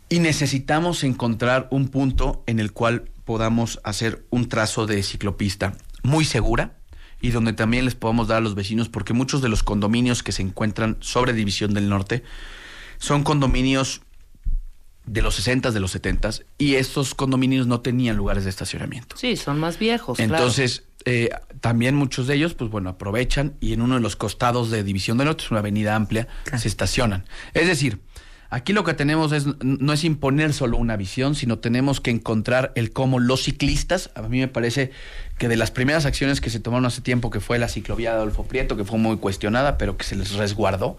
y 0.08 0.18
necesitamos 0.20 1.04
encontrar 1.04 1.68
un 1.70 1.88
punto 1.88 2.42
en 2.46 2.58
el 2.60 2.72
cual 2.72 3.04
podamos 3.24 3.80
hacer 3.84 4.24
un 4.30 4.48
trazo 4.48 4.86
de 4.86 5.02
ciclopista 5.02 5.74
muy 6.02 6.24
segura 6.24 6.76
y 7.20 7.30
donde 7.30 7.52
también 7.52 7.84
les 7.84 7.94
podamos 7.94 8.28
dar 8.28 8.38
a 8.38 8.40
los 8.40 8.54
vecinos, 8.54 8.88
porque 8.88 9.12
muchos 9.12 9.42
de 9.42 9.48
los 9.50 9.62
condominios 9.62 10.22
que 10.22 10.32
se 10.32 10.42
encuentran 10.42 10.96
sobre 11.00 11.32
División 11.34 11.74
del 11.74 11.88
Norte 11.88 12.24
son 12.98 13.22
condominios 13.22 14.00
de 15.06 15.22
los 15.22 15.34
60 15.36 15.70
de 15.70 15.80
los 15.80 15.90
70 15.92 16.30
y 16.58 16.74
estos 16.76 17.14
condominios 17.14 17.66
no 17.66 17.80
tenían 17.80 18.16
lugares 18.16 18.44
de 18.44 18.50
estacionamiento. 18.50 19.16
Sí, 19.16 19.36
son 19.36 19.58
más 19.58 19.78
viejos. 19.78 20.18
claro. 20.18 20.34
Entonces, 20.34 20.84
eh, 21.04 21.30
también 21.60 21.94
muchos 21.94 22.26
de 22.26 22.34
ellos, 22.34 22.54
pues 22.54 22.70
bueno, 22.70 22.90
aprovechan 22.90 23.54
y 23.60 23.72
en 23.72 23.82
uno 23.82 23.94
de 23.94 24.00
los 24.00 24.16
costados 24.16 24.70
de 24.70 24.82
División 24.82 25.18
del 25.18 25.26
Norte, 25.26 25.44
es 25.44 25.50
una 25.50 25.60
avenida 25.60 25.94
amplia, 25.94 26.28
se 26.56 26.68
estacionan. 26.68 27.24
Es 27.54 27.66
decir, 27.66 28.00
aquí 28.50 28.72
lo 28.72 28.84
que 28.84 28.94
tenemos 28.94 29.32
es 29.32 29.46
no 29.62 29.92
es 29.92 30.04
imponer 30.04 30.52
solo 30.52 30.76
una 30.76 30.96
visión, 30.96 31.34
sino 31.34 31.58
tenemos 31.58 32.00
que 32.00 32.10
encontrar 32.10 32.72
el 32.74 32.92
cómo 32.92 33.18
los 33.18 33.44
ciclistas, 33.44 34.10
a 34.14 34.22
mí 34.22 34.40
me 34.40 34.48
parece 34.48 34.90
que 35.38 35.48
de 35.48 35.56
las 35.56 35.70
primeras 35.70 36.04
acciones 36.04 36.40
que 36.40 36.50
se 36.50 36.60
tomaron 36.60 36.84
hace 36.84 37.00
tiempo, 37.00 37.30
que 37.30 37.40
fue 37.40 37.58
la 37.58 37.68
ciclovía 37.68 38.10
de 38.10 38.16
Adolfo 38.16 38.44
Prieto, 38.44 38.76
que 38.76 38.84
fue 38.84 38.98
muy 38.98 39.16
cuestionada, 39.16 39.78
pero 39.78 39.96
que 39.96 40.04
se 40.04 40.16
les 40.16 40.32
resguardó, 40.32 40.98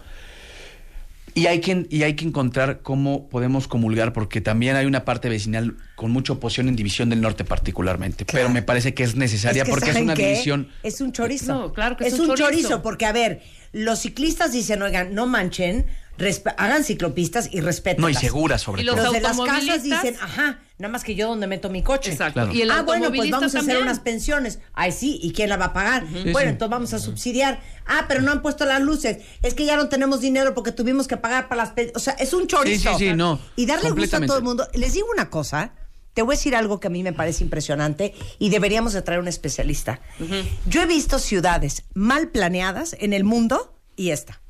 y 1.34 1.46
hay, 1.46 1.60
que, 1.60 1.86
y 1.88 2.02
hay 2.02 2.14
que 2.14 2.24
encontrar 2.24 2.80
cómo 2.82 3.28
podemos 3.28 3.68
comulgar, 3.68 4.12
porque 4.12 4.40
también 4.40 4.76
hay 4.76 4.86
una 4.86 5.04
parte 5.04 5.28
vecinal 5.28 5.76
con 5.94 6.10
mucha 6.10 6.34
oposición 6.34 6.68
en 6.68 6.76
División 6.76 7.08
del 7.10 7.20
Norte 7.20 7.44
particularmente. 7.44 8.24
Claro. 8.24 8.46
Pero 8.46 8.54
me 8.54 8.62
parece 8.62 8.92
que 8.94 9.02
es 9.02 9.14
necesaria 9.16 9.64
que, 9.64 9.70
porque 9.70 9.86
es 9.86 9.92
¿saben 9.92 10.04
una 10.04 10.14
qué? 10.14 10.28
división... 10.28 10.68
Es 10.82 11.00
un 11.00 11.12
chorizo. 11.12 11.52
No, 11.54 11.72
claro 11.72 11.96
que 11.96 12.06
es, 12.06 12.14
es 12.14 12.20
un 12.20 12.30
un 12.30 12.36
chorizo. 12.36 12.62
chorizo. 12.68 12.82
porque 12.82 13.06
a 13.06 13.12
ver, 13.12 13.40
los 13.72 14.00
ciclistas 14.00 14.52
dicen, 14.52 14.82
oigan, 14.82 15.14
no 15.14 15.26
manchen, 15.26 15.86
hagan 16.56 16.84
ciclopistas 16.84 17.48
y 17.52 17.60
respeten. 17.60 18.02
No, 18.02 18.08
y 18.08 18.14
segura 18.14 18.58
sobre 18.58 18.82
Y 18.82 18.84
los 18.84 18.96
todo. 18.96 19.04
Los 19.06 19.14
de 19.14 19.20
las 19.20 19.40
casas 19.40 19.82
dicen, 19.82 20.16
ajá, 20.20 20.60
nada 20.78 20.92
más 20.92 21.04
que 21.04 21.14
yo 21.14 21.28
donde 21.28 21.46
meto 21.46 21.68
mi 21.70 21.82
coche. 21.82 22.12
Exacto. 22.12 22.34
Claro. 22.34 22.52
Y 22.52 22.62
el 22.62 22.70
ah, 22.70 22.82
bueno, 22.82 23.10
pues 23.12 23.30
vamos 23.30 23.54
a 23.54 23.58
hacer 23.58 23.78
unas 23.78 24.00
pensiones. 24.00 24.60
Ay, 24.72 24.92
sí, 24.92 25.18
¿y 25.22 25.32
quién 25.32 25.48
la 25.48 25.56
va 25.56 25.66
a 25.66 25.72
pagar? 25.72 26.04
Sí, 26.06 26.32
bueno, 26.32 26.48
sí. 26.48 26.52
entonces 26.52 26.70
vamos 26.70 26.94
a 26.94 26.98
subsidiar. 26.98 27.60
Ah, 27.86 28.04
pero 28.08 28.22
no 28.22 28.30
han 28.30 28.42
puesto 28.42 28.64
las 28.64 28.80
luces. 28.80 29.18
Es 29.42 29.54
que 29.54 29.64
ya 29.64 29.76
no 29.76 29.88
tenemos 29.88 30.20
dinero 30.20 30.54
porque 30.54 30.72
tuvimos 30.72 31.08
que 31.08 31.16
pagar 31.16 31.48
para 31.48 31.62
las 31.62 31.72
pensiones. 31.72 31.96
O 31.96 32.00
sea, 32.00 32.14
es 32.14 32.32
un 32.32 32.46
chorizo. 32.46 32.92
Sí, 32.92 33.04
sí, 33.04 33.10
sí, 33.10 33.16
no, 33.16 33.40
Y 33.56 33.66
darle 33.66 33.90
gusto 33.90 34.16
a 34.16 34.26
todo 34.26 34.38
el 34.38 34.44
mundo. 34.44 34.68
Les 34.74 34.92
digo 34.92 35.08
una 35.12 35.30
cosa. 35.30 35.72
Te 36.14 36.20
voy 36.20 36.34
a 36.34 36.36
decir 36.36 36.54
algo 36.54 36.78
que 36.78 36.88
a 36.88 36.90
mí 36.90 37.02
me 37.02 37.14
parece 37.14 37.42
impresionante 37.42 38.12
y 38.38 38.50
deberíamos 38.50 38.92
de 38.92 39.00
traer 39.00 39.18
un 39.18 39.28
especialista. 39.28 40.00
Yo 40.66 40.82
he 40.82 40.86
visto 40.86 41.18
ciudades 41.18 41.84
mal 41.94 42.28
planeadas 42.28 42.94
en 43.00 43.14
el 43.14 43.24
mundo 43.24 43.72
y 43.96 44.10
esta. 44.10 44.40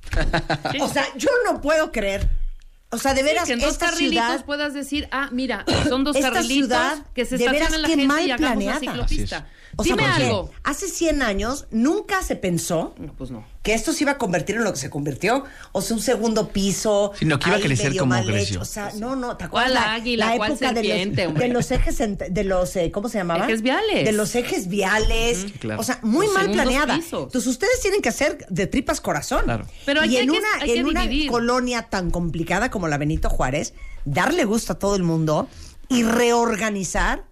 Sí. 0.72 0.78
O 0.80 0.88
sea, 0.88 1.06
yo 1.16 1.30
no 1.44 1.60
puedo 1.60 1.90
creer. 1.92 2.28
O 2.90 2.98
sea, 2.98 3.14
de 3.14 3.20
Sí, 3.20 3.26
veras, 3.26 3.46
que 3.46 3.52
en 3.54 3.60
dos 3.60 3.70
esta 3.72 3.86
carrilitos 3.86 4.24
ciudad... 4.26 4.44
puedas 4.44 4.74
decir, 4.74 5.08
ah, 5.12 5.30
mira, 5.32 5.64
son 5.88 6.04
dos 6.04 6.14
Esta 6.14 6.30
carrilitos 6.30 6.68
ciudad, 6.68 7.06
que 7.14 7.24
se 7.24 7.38
de 7.38 7.48
veras, 7.48 7.70
la 7.78 7.88
qué 7.88 7.94
gente 7.94 8.06
mal 8.06 8.26
y 8.26 8.30
hagamos 8.30 8.52
planeada. 8.52 8.74
la 8.74 8.80
ciclopista. 8.80 9.48
O 9.76 9.84
sea, 9.84 9.96
Dime 9.96 10.06
algo. 10.06 10.50
hace 10.64 10.86
100 10.86 11.22
años 11.22 11.66
nunca 11.70 12.22
se 12.22 12.36
pensó 12.36 12.94
No, 12.98 13.14
pues 13.14 13.30
no. 13.30 13.44
que 13.62 13.72
esto 13.72 13.92
se 13.92 14.04
iba 14.04 14.12
a 14.12 14.18
convertir 14.18 14.56
en 14.56 14.64
lo 14.64 14.72
que 14.72 14.78
se 14.78 14.90
convirtió, 14.90 15.44
o 15.72 15.80
sea, 15.80 15.96
un 15.96 16.02
segundo 16.02 16.48
piso. 16.48 17.12
Sino 17.18 17.38
que 17.38 17.48
iba 17.48 17.56
a 17.56 17.60
crecer 17.60 17.96
como 17.96 18.22
creció. 18.24 18.60
O 18.60 18.64
sea, 18.66 18.90
no, 18.96 19.16
no, 19.16 19.36
¿te 19.38 19.44
acuerdas? 19.44 19.72
¿Cuál 19.72 19.74
la- 19.74 19.94
águila? 19.94 20.26
la 20.26 20.36
¿Cuál 20.36 20.50
época 20.52 20.72
de 20.74 20.82
los, 21.16 21.26
hombre? 21.26 21.46
de 21.48 21.52
los 21.54 21.70
ejes, 21.70 21.98
de 21.98 22.44
los, 22.44 22.76
eh, 22.76 22.90
¿cómo 22.92 23.08
se 23.08 23.18
llamaba? 23.18 23.44
Ejes 23.46 23.62
viales. 23.62 24.04
De 24.04 24.12
los 24.12 24.34
ejes 24.34 24.68
viales. 24.68 25.46
claro. 25.58 25.80
O 25.80 25.84
sea, 25.84 25.98
muy 26.02 26.26
Los 26.26 26.34
mal 26.34 26.50
planeada. 26.50 26.96
pisos. 26.96 27.24
Entonces, 27.24 27.46
ustedes 27.46 27.80
tienen 27.80 28.02
que 28.02 28.10
hacer 28.10 28.46
de 28.50 28.66
tripas 28.66 29.00
corazón. 29.00 29.44
Claro. 29.44 29.66
Pero 29.86 30.04
y 30.04 30.16
en 30.18 30.30
que- 30.30 30.38
una, 30.38 30.48
en 30.66 30.86
una 30.86 31.06
colonia 31.30 31.82
tan 31.88 32.10
complicada 32.10 32.70
como 32.70 32.88
la 32.88 32.98
Benito 32.98 33.30
Juárez, 33.30 33.72
darle 34.04 34.44
gusto 34.44 34.74
a 34.74 34.78
todo 34.78 34.96
el 34.96 35.02
mundo 35.02 35.48
y 35.88 36.02
reorganizar, 36.02 37.24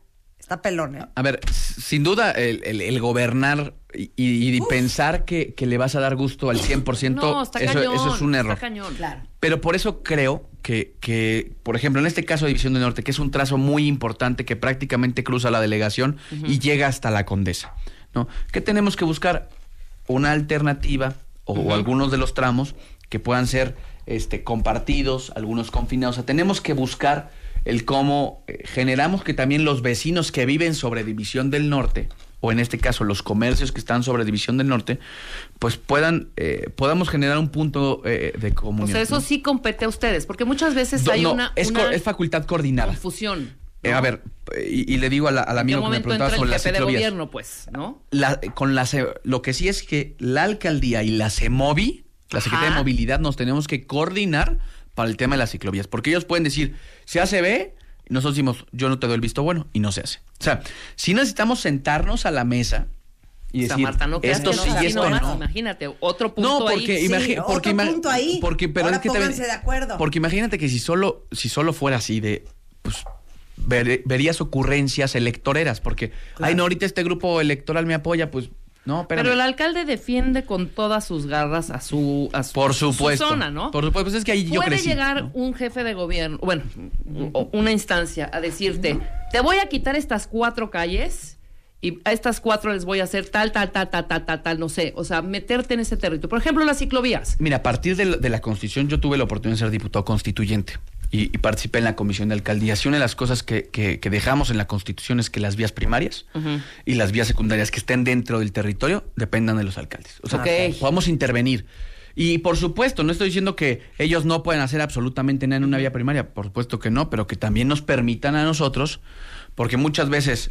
está 0.51 0.63
pelón, 0.63 0.97
¿eh? 0.97 1.07
A 1.15 1.23
ver, 1.23 1.39
sin 1.53 2.03
duda, 2.03 2.33
el, 2.33 2.63
el- 2.65 2.81
el 2.81 2.99
gobernar 3.01 3.75
y, 3.95 4.11
y- 4.17 4.57
y 4.57 4.61
pensar 4.63 5.25
que, 5.25 5.55
que 5.55 5.65
le 5.67 5.79
vas 5.79 5.95
a 5.95 6.01
dar 6.01 6.17
gusto 6.17 6.51
al 6.51 6.59
100%, 6.59 7.15
No, 7.15 7.43
está 7.43 7.61
eso, 7.61 7.75
cañón. 7.75 7.95
eso 7.95 8.15
es 8.17 8.21
un 8.21 8.35
error. 8.35 8.55
Está 8.55 8.67
cañón. 8.67 8.93
Claro. 8.97 9.23
Pero 9.39 9.61
por 9.61 9.77
eso 9.77 10.03
creo 10.03 10.49
que, 10.63 10.97
que, 11.01 11.53
por 11.63 11.77
ejemplo, 11.77 12.01
en 12.01 12.07
este 12.09 12.25
caso 12.25 12.47
de 12.47 12.49
División 12.49 12.73
del 12.73 12.83
Norte, 12.83 13.05
que 13.05 13.13
es 13.13 13.21
un 13.21 13.31
trazo 13.31 13.59
muy 13.59 13.87
importante 13.87 14.45
que 14.45 14.57
prácticamente 14.57 15.23
cruza 15.23 15.53
la 15.53 15.61
delegación 15.61 16.17
y 16.45 16.59
llega 16.59 16.89
hasta 16.89 17.13
la 17.13 17.25
Condesa, 17.25 17.75
¿no? 18.13 18.27
Que 18.53 18.61
tenemos 18.61 18.97
que 18.97 19.05
buscar 19.05 19.49
una 20.09 20.33
alternativa 20.33 21.15
o, 21.45 21.53
o 21.55 21.75
algunos 21.75 22.11
de 22.11 22.19
los 22.19 22.35
tramos 22.35 22.75
que 23.09 23.21
puedan 23.21 23.47
ser 23.47 23.77
este, 24.07 24.43
compartidos, 24.43 25.33
algunos 25.37 25.71
confinados. 25.71 26.15
O 26.15 26.19
sea, 26.19 26.27
tenemos 26.27 26.61
que 26.61 26.73
buscar 26.75 27.31
el 27.65 27.85
cómo 27.85 28.45
eh, 28.47 28.63
generamos 28.65 29.23
que 29.25 29.35
también 29.35 29.65
los 29.65 29.83
vecinos 29.83 30.33
que 30.33 30.47
viven 30.47 30.75
sobre 30.75 31.05
División 31.05 31.51
del 31.51 31.69
Norte, 31.69 32.09
o 32.41 32.53
en 32.53 32.59
este 32.61 32.79
caso 32.79 33.05
los 33.05 33.23
comercios 33.23 33.71
que 33.73 33.79
están 33.81 34.03
sobre 34.03 34.25
División 34.25 34.57
del 34.57 34.69
Norte, 34.69 34.99
pues 35.59 35.77
puedan, 35.77 36.29
eh, 36.37 36.71
podamos 36.75 37.11
generar 37.11 37.37
un 37.39 37.51
punto 37.51 38.01
eh, 38.07 38.33
de 38.39 38.49
O 38.51 38.55
comunión. 38.55 38.89
sea, 38.93 39.03
eso 39.03 39.17
¿no? 39.17 39.21
sí 39.21 39.43
compete 39.43 39.85
a 39.85 39.89
ustedes, 39.89 40.25
porque 40.27 40.45
muchas 40.45 40.75
veces 40.75 41.05
Do- 41.05 41.13
hay 41.13 41.23
no, 41.23 41.33
una, 41.33 41.53
es, 41.57 41.71
una 41.71 41.93
es 41.93 42.03
facultad 42.03 42.45
coordinada. 42.47 42.89
confusión. 42.93 43.57
Eh, 43.83 43.93
a 43.93 44.01
ver, 44.03 44.23
y, 44.63 44.93
y 44.93 44.99
le 44.99 45.09
digo 45.09 45.29
a 45.29 45.31
la- 45.33 45.41
al 45.43 45.57
¿En 45.59 45.67
qué 45.67 45.73
amigo 45.75 45.91
que 45.91 45.97
me 45.97 46.01
preguntaba 46.01 46.31
sobre 46.37 46.51
las 46.51 46.63
jefe 46.63 46.73
de 46.73 46.79
ciclovías. 46.79 47.01
gobierno, 47.01 47.31
pues, 47.31 47.67
no? 47.73 48.03
La- 48.11 48.39
con 48.55 48.75
la 48.75 48.87
lo 49.25 49.43
que 49.43 49.53
sí 49.55 49.69
es 49.69 49.83
que 49.83 50.17
la 50.19 50.43
alcaldía 50.45 51.03
y 51.03 51.11
la 51.11 51.31
CEMOVI, 51.31 52.05
la 52.31 52.41
Secretaría 52.41 52.69
Ajá. 52.69 52.77
de 52.79 52.81
Movilidad, 52.83 53.21
nos 53.21 53.37
tenemos 53.37 53.69
que 53.69 53.87
coordinar 53.87 54.59
para 55.01 55.09
el 55.11 55.17
tema 55.17 55.35
de 55.35 55.39
las 55.39 55.51
ciclovías. 55.51 55.87
Porque 55.87 56.11
ellos 56.11 56.27
pueden 56.27 56.45
decir, 56.45 56.77
se 57.07 57.21
hace 57.21 57.41
ve, 57.41 57.75
y 58.09 58.13
nosotros 58.13 58.35
decimos, 58.35 58.67
yo 58.73 58.91
no 58.91 58.99
te 58.99 59.07
doy 59.07 59.15
el 59.15 59.21
visto 59.23 59.43
bueno, 59.43 59.67
y 59.73 59.81
no 59.81 59.93
se 59.93 60.03
hace. 60.03 60.19
O 60.39 60.45
sea, 60.45 60.61
si 60.95 61.15
necesitamos 61.15 61.61
sentarnos 61.61 62.27
a 62.27 62.31
la 62.31 62.45
mesa 62.45 62.87
y 63.51 63.65
o 63.65 63.67
sea, 63.67 63.77
decir, 63.77 63.83
Marta, 63.85 64.07
no 64.07 64.21
esto 64.23 64.53
sí 64.53 64.69
y 64.83 64.87
esto 64.87 65.09
no. 65.09 65.35
Imagínate, 65.37 65.91
otro 66.01 66.35
punto 66.35 66.51
No, 66.51 66.59
porque 66.67 66.97
ahí. 66.97 67.07
imagi- 67.09 67.27
Sí, 67.27 67.37
porque 67.47 67.71
otro 67.71 67.87
punto 67.93 68.11
ahí. 68.11 68.39
Porque, 68.43 68.69
pero 68.69 68.87
Ahora 68.87 68.97
es 68.99 69.03
que 69.03 69.09
te- 69.09 69.15
pónganse 69.19 69.43
de 69.45 69.53
acuerdo. 69.53 69.97
Porque 69.97 70.19
imagínate 70.19 70.59
que 70.59 70.69
si 70.69 70.79
solo, 70.79 71.25
si 71.33 71.49
solo 71.49 71.73
fuera 71.73 71.97
así 71.97 72.21
de, 72.21 72.45
pues, 72.83 72.97
ver- 73.57 74.03
verías 74.05 74.41
ocurrencias 74.43 75.15
electoreras, 75.15 75.81
porque, 75.81 76.13
ay, 76.41 76.55
no, 76.55 76.63
ahorita 76.65 76.85
este 76.85 77.03
grupo 77.03 77.41
electoral 77.41 77.87
me 77.87 77.95
apoya, 77.95 78.31
pues, 78.31 78.51
no, 78.85 79.03
espérame. 79.03 79.23
Pero 79.25 79.35
el 79.35 79.41
alcalde 79.41 79.85
defiende 79.85 80.45
con 80.45 80.69
todas 80.69 81.05
sus 81.05 81.27
garras 81.27 81.71
a 81.71 81.81
su, 81.81 82.31
a 82.33 82.43
su, 82.43 82.53
Por 82.55 82.75
su 82.75 82.93
supuesto. 82.93 83.29
zona, 83.29 83.51
¿no? 83.51 83.71
Por 83.71 83.85
supuesto, 83.85 84.05
pues 84.11 84.15
es 84.17 84.25
que 84.25 84.33
ahí 84.33 84.45
yo 84.45 84.55
Puede 84.57 84.71
crecí. 84.71 84.89
llegar 84.89 85.25
¿no? 85.25 85.31
un 85.35 85.55
jefe 85.55 85.85
de 85.85 85.95
gobierno, 85.95 86.39
bueno, 86.39 86.63
una 87.53 87.73
instancia 87.73 88.31
a 88.33 88.41
decirte, 88.41 88.99
te 89.33 89.41
voy 89.41 89.59
a 89.59 89.67
quitar 89.69 89.97
estas 89.97 90.27
cuatro 90.27 90.71
calles 90.71 91.37
y 91.83 91.99
a 92.05 92.13
estas 92.13 92.41
cuatro 92.41 92.73
les 92.73 92.85
voy 92.85 93.01
a 93.01 93.05
hacer 93.05 93.29
tal, 93.29 93.53
tal, 93.53 93.71
tal, 93.71 93.89
tal, 93.91 94.07
tal, 94.07 94.25
tal, 94.27 94.43
tal, 94.43 94.59
no 94.59 94.69
sé, 94.69 94.93
o 94.97 95.05
sea, 95.05 95.23
meterte 95.23 95.75
en 95.75 95.81
ese 95.81 95.97
territorio. 95.97 96.29
Por 96.29 96.39
ejemplo, 96.39 96.65
las 96.65 96.79
ciclovías. 96.79 97.37
Mira, 97.39 97.59
a 97.59 97.63
partir 97.63 97.97
de 97.97 98.05
la, 98.05 98.17
de 98.19 98.29
la 98.29 98.41
Constitución, 98.41 98.89
yo 98.89 99.01
tuve 99.01 99.17
la 99.17 99.25
oportunidad 99.25 99.57
de 99.57 99.61
ser 99.61 99.71
diputado 99.71 100.05
constituyente 100.05 100.75
y, 101.11 101.23
y 101.23 101.39
participé 101.39 101.79
en 101.79 101.85
la 101.85 101.97
comisión 101.97 102.29
de 102.29 102.35
alcaldías. 102.35 102.85
Y 102.85 102.89
una 102.89 102.97
de 102.99 103.01
las 103.01 103.17
cosas 103.17 103.43
que, 103.43 103.69
que- 103.69 103.99
que 104.01 104.11
dejamos 104.11 104.51
en 104.51 104.59
la 104.59 104.67
Constitución 104.67 105.19
es 105.21 105.29
que 105.31 105.41
las 105.41 105.57
vías 105.57 105.73
primarias 105.73 106.27
y 106.85 106.95
las 106.95 107.11
vías 107.13 107.27
secundarias 107.27 107.71
que 107.71 107.79
estén 107.79 108.05
dentro 108.05 108.39
del 108.39 108.53
territorio 108.53 109.05
dependan 109.17 109.57
de 109.57 109.65
los 109.65 109.77
alcaldes. 109.79 110.19
O 110.23 110.29
sea, 110.29 110.41
Ok. 110.41 110.77
podamos 110.79 111.09
intervenir. 111.09 111.67
Y 112.17 112.39
por 112.39 112.57
supuesto, 112.57 113.03
no 113.05 113.13
estoy 113.13 113.29
diciendo 113.29 113.55
que 113.57 113.83
ellos 113.99 114.25
no 114.25 114.43
pueden 114.43 114.61
hacer 114.63 114.81
absolutamente 114.81 115.47
nada 115.47 115.59
en 115.59 115.65
una 115.65 115.79
vía 115.79 115.93
primaria, 115.93 116.29
por 116.35 116.47
supuesto 116.47 116.79
que 116.79 116.91
no, 116.91 117.09
pero 117.09 117.27
que 117.27 117.37
también 117.37 117.69
nos 117.69 117.83
permitan 117.83 118.35
a 118.35 118.43
nosotros, 118.45 119.01
porque 119.55 119.77
muchas 119.77 120.09
veces 120.09 120.51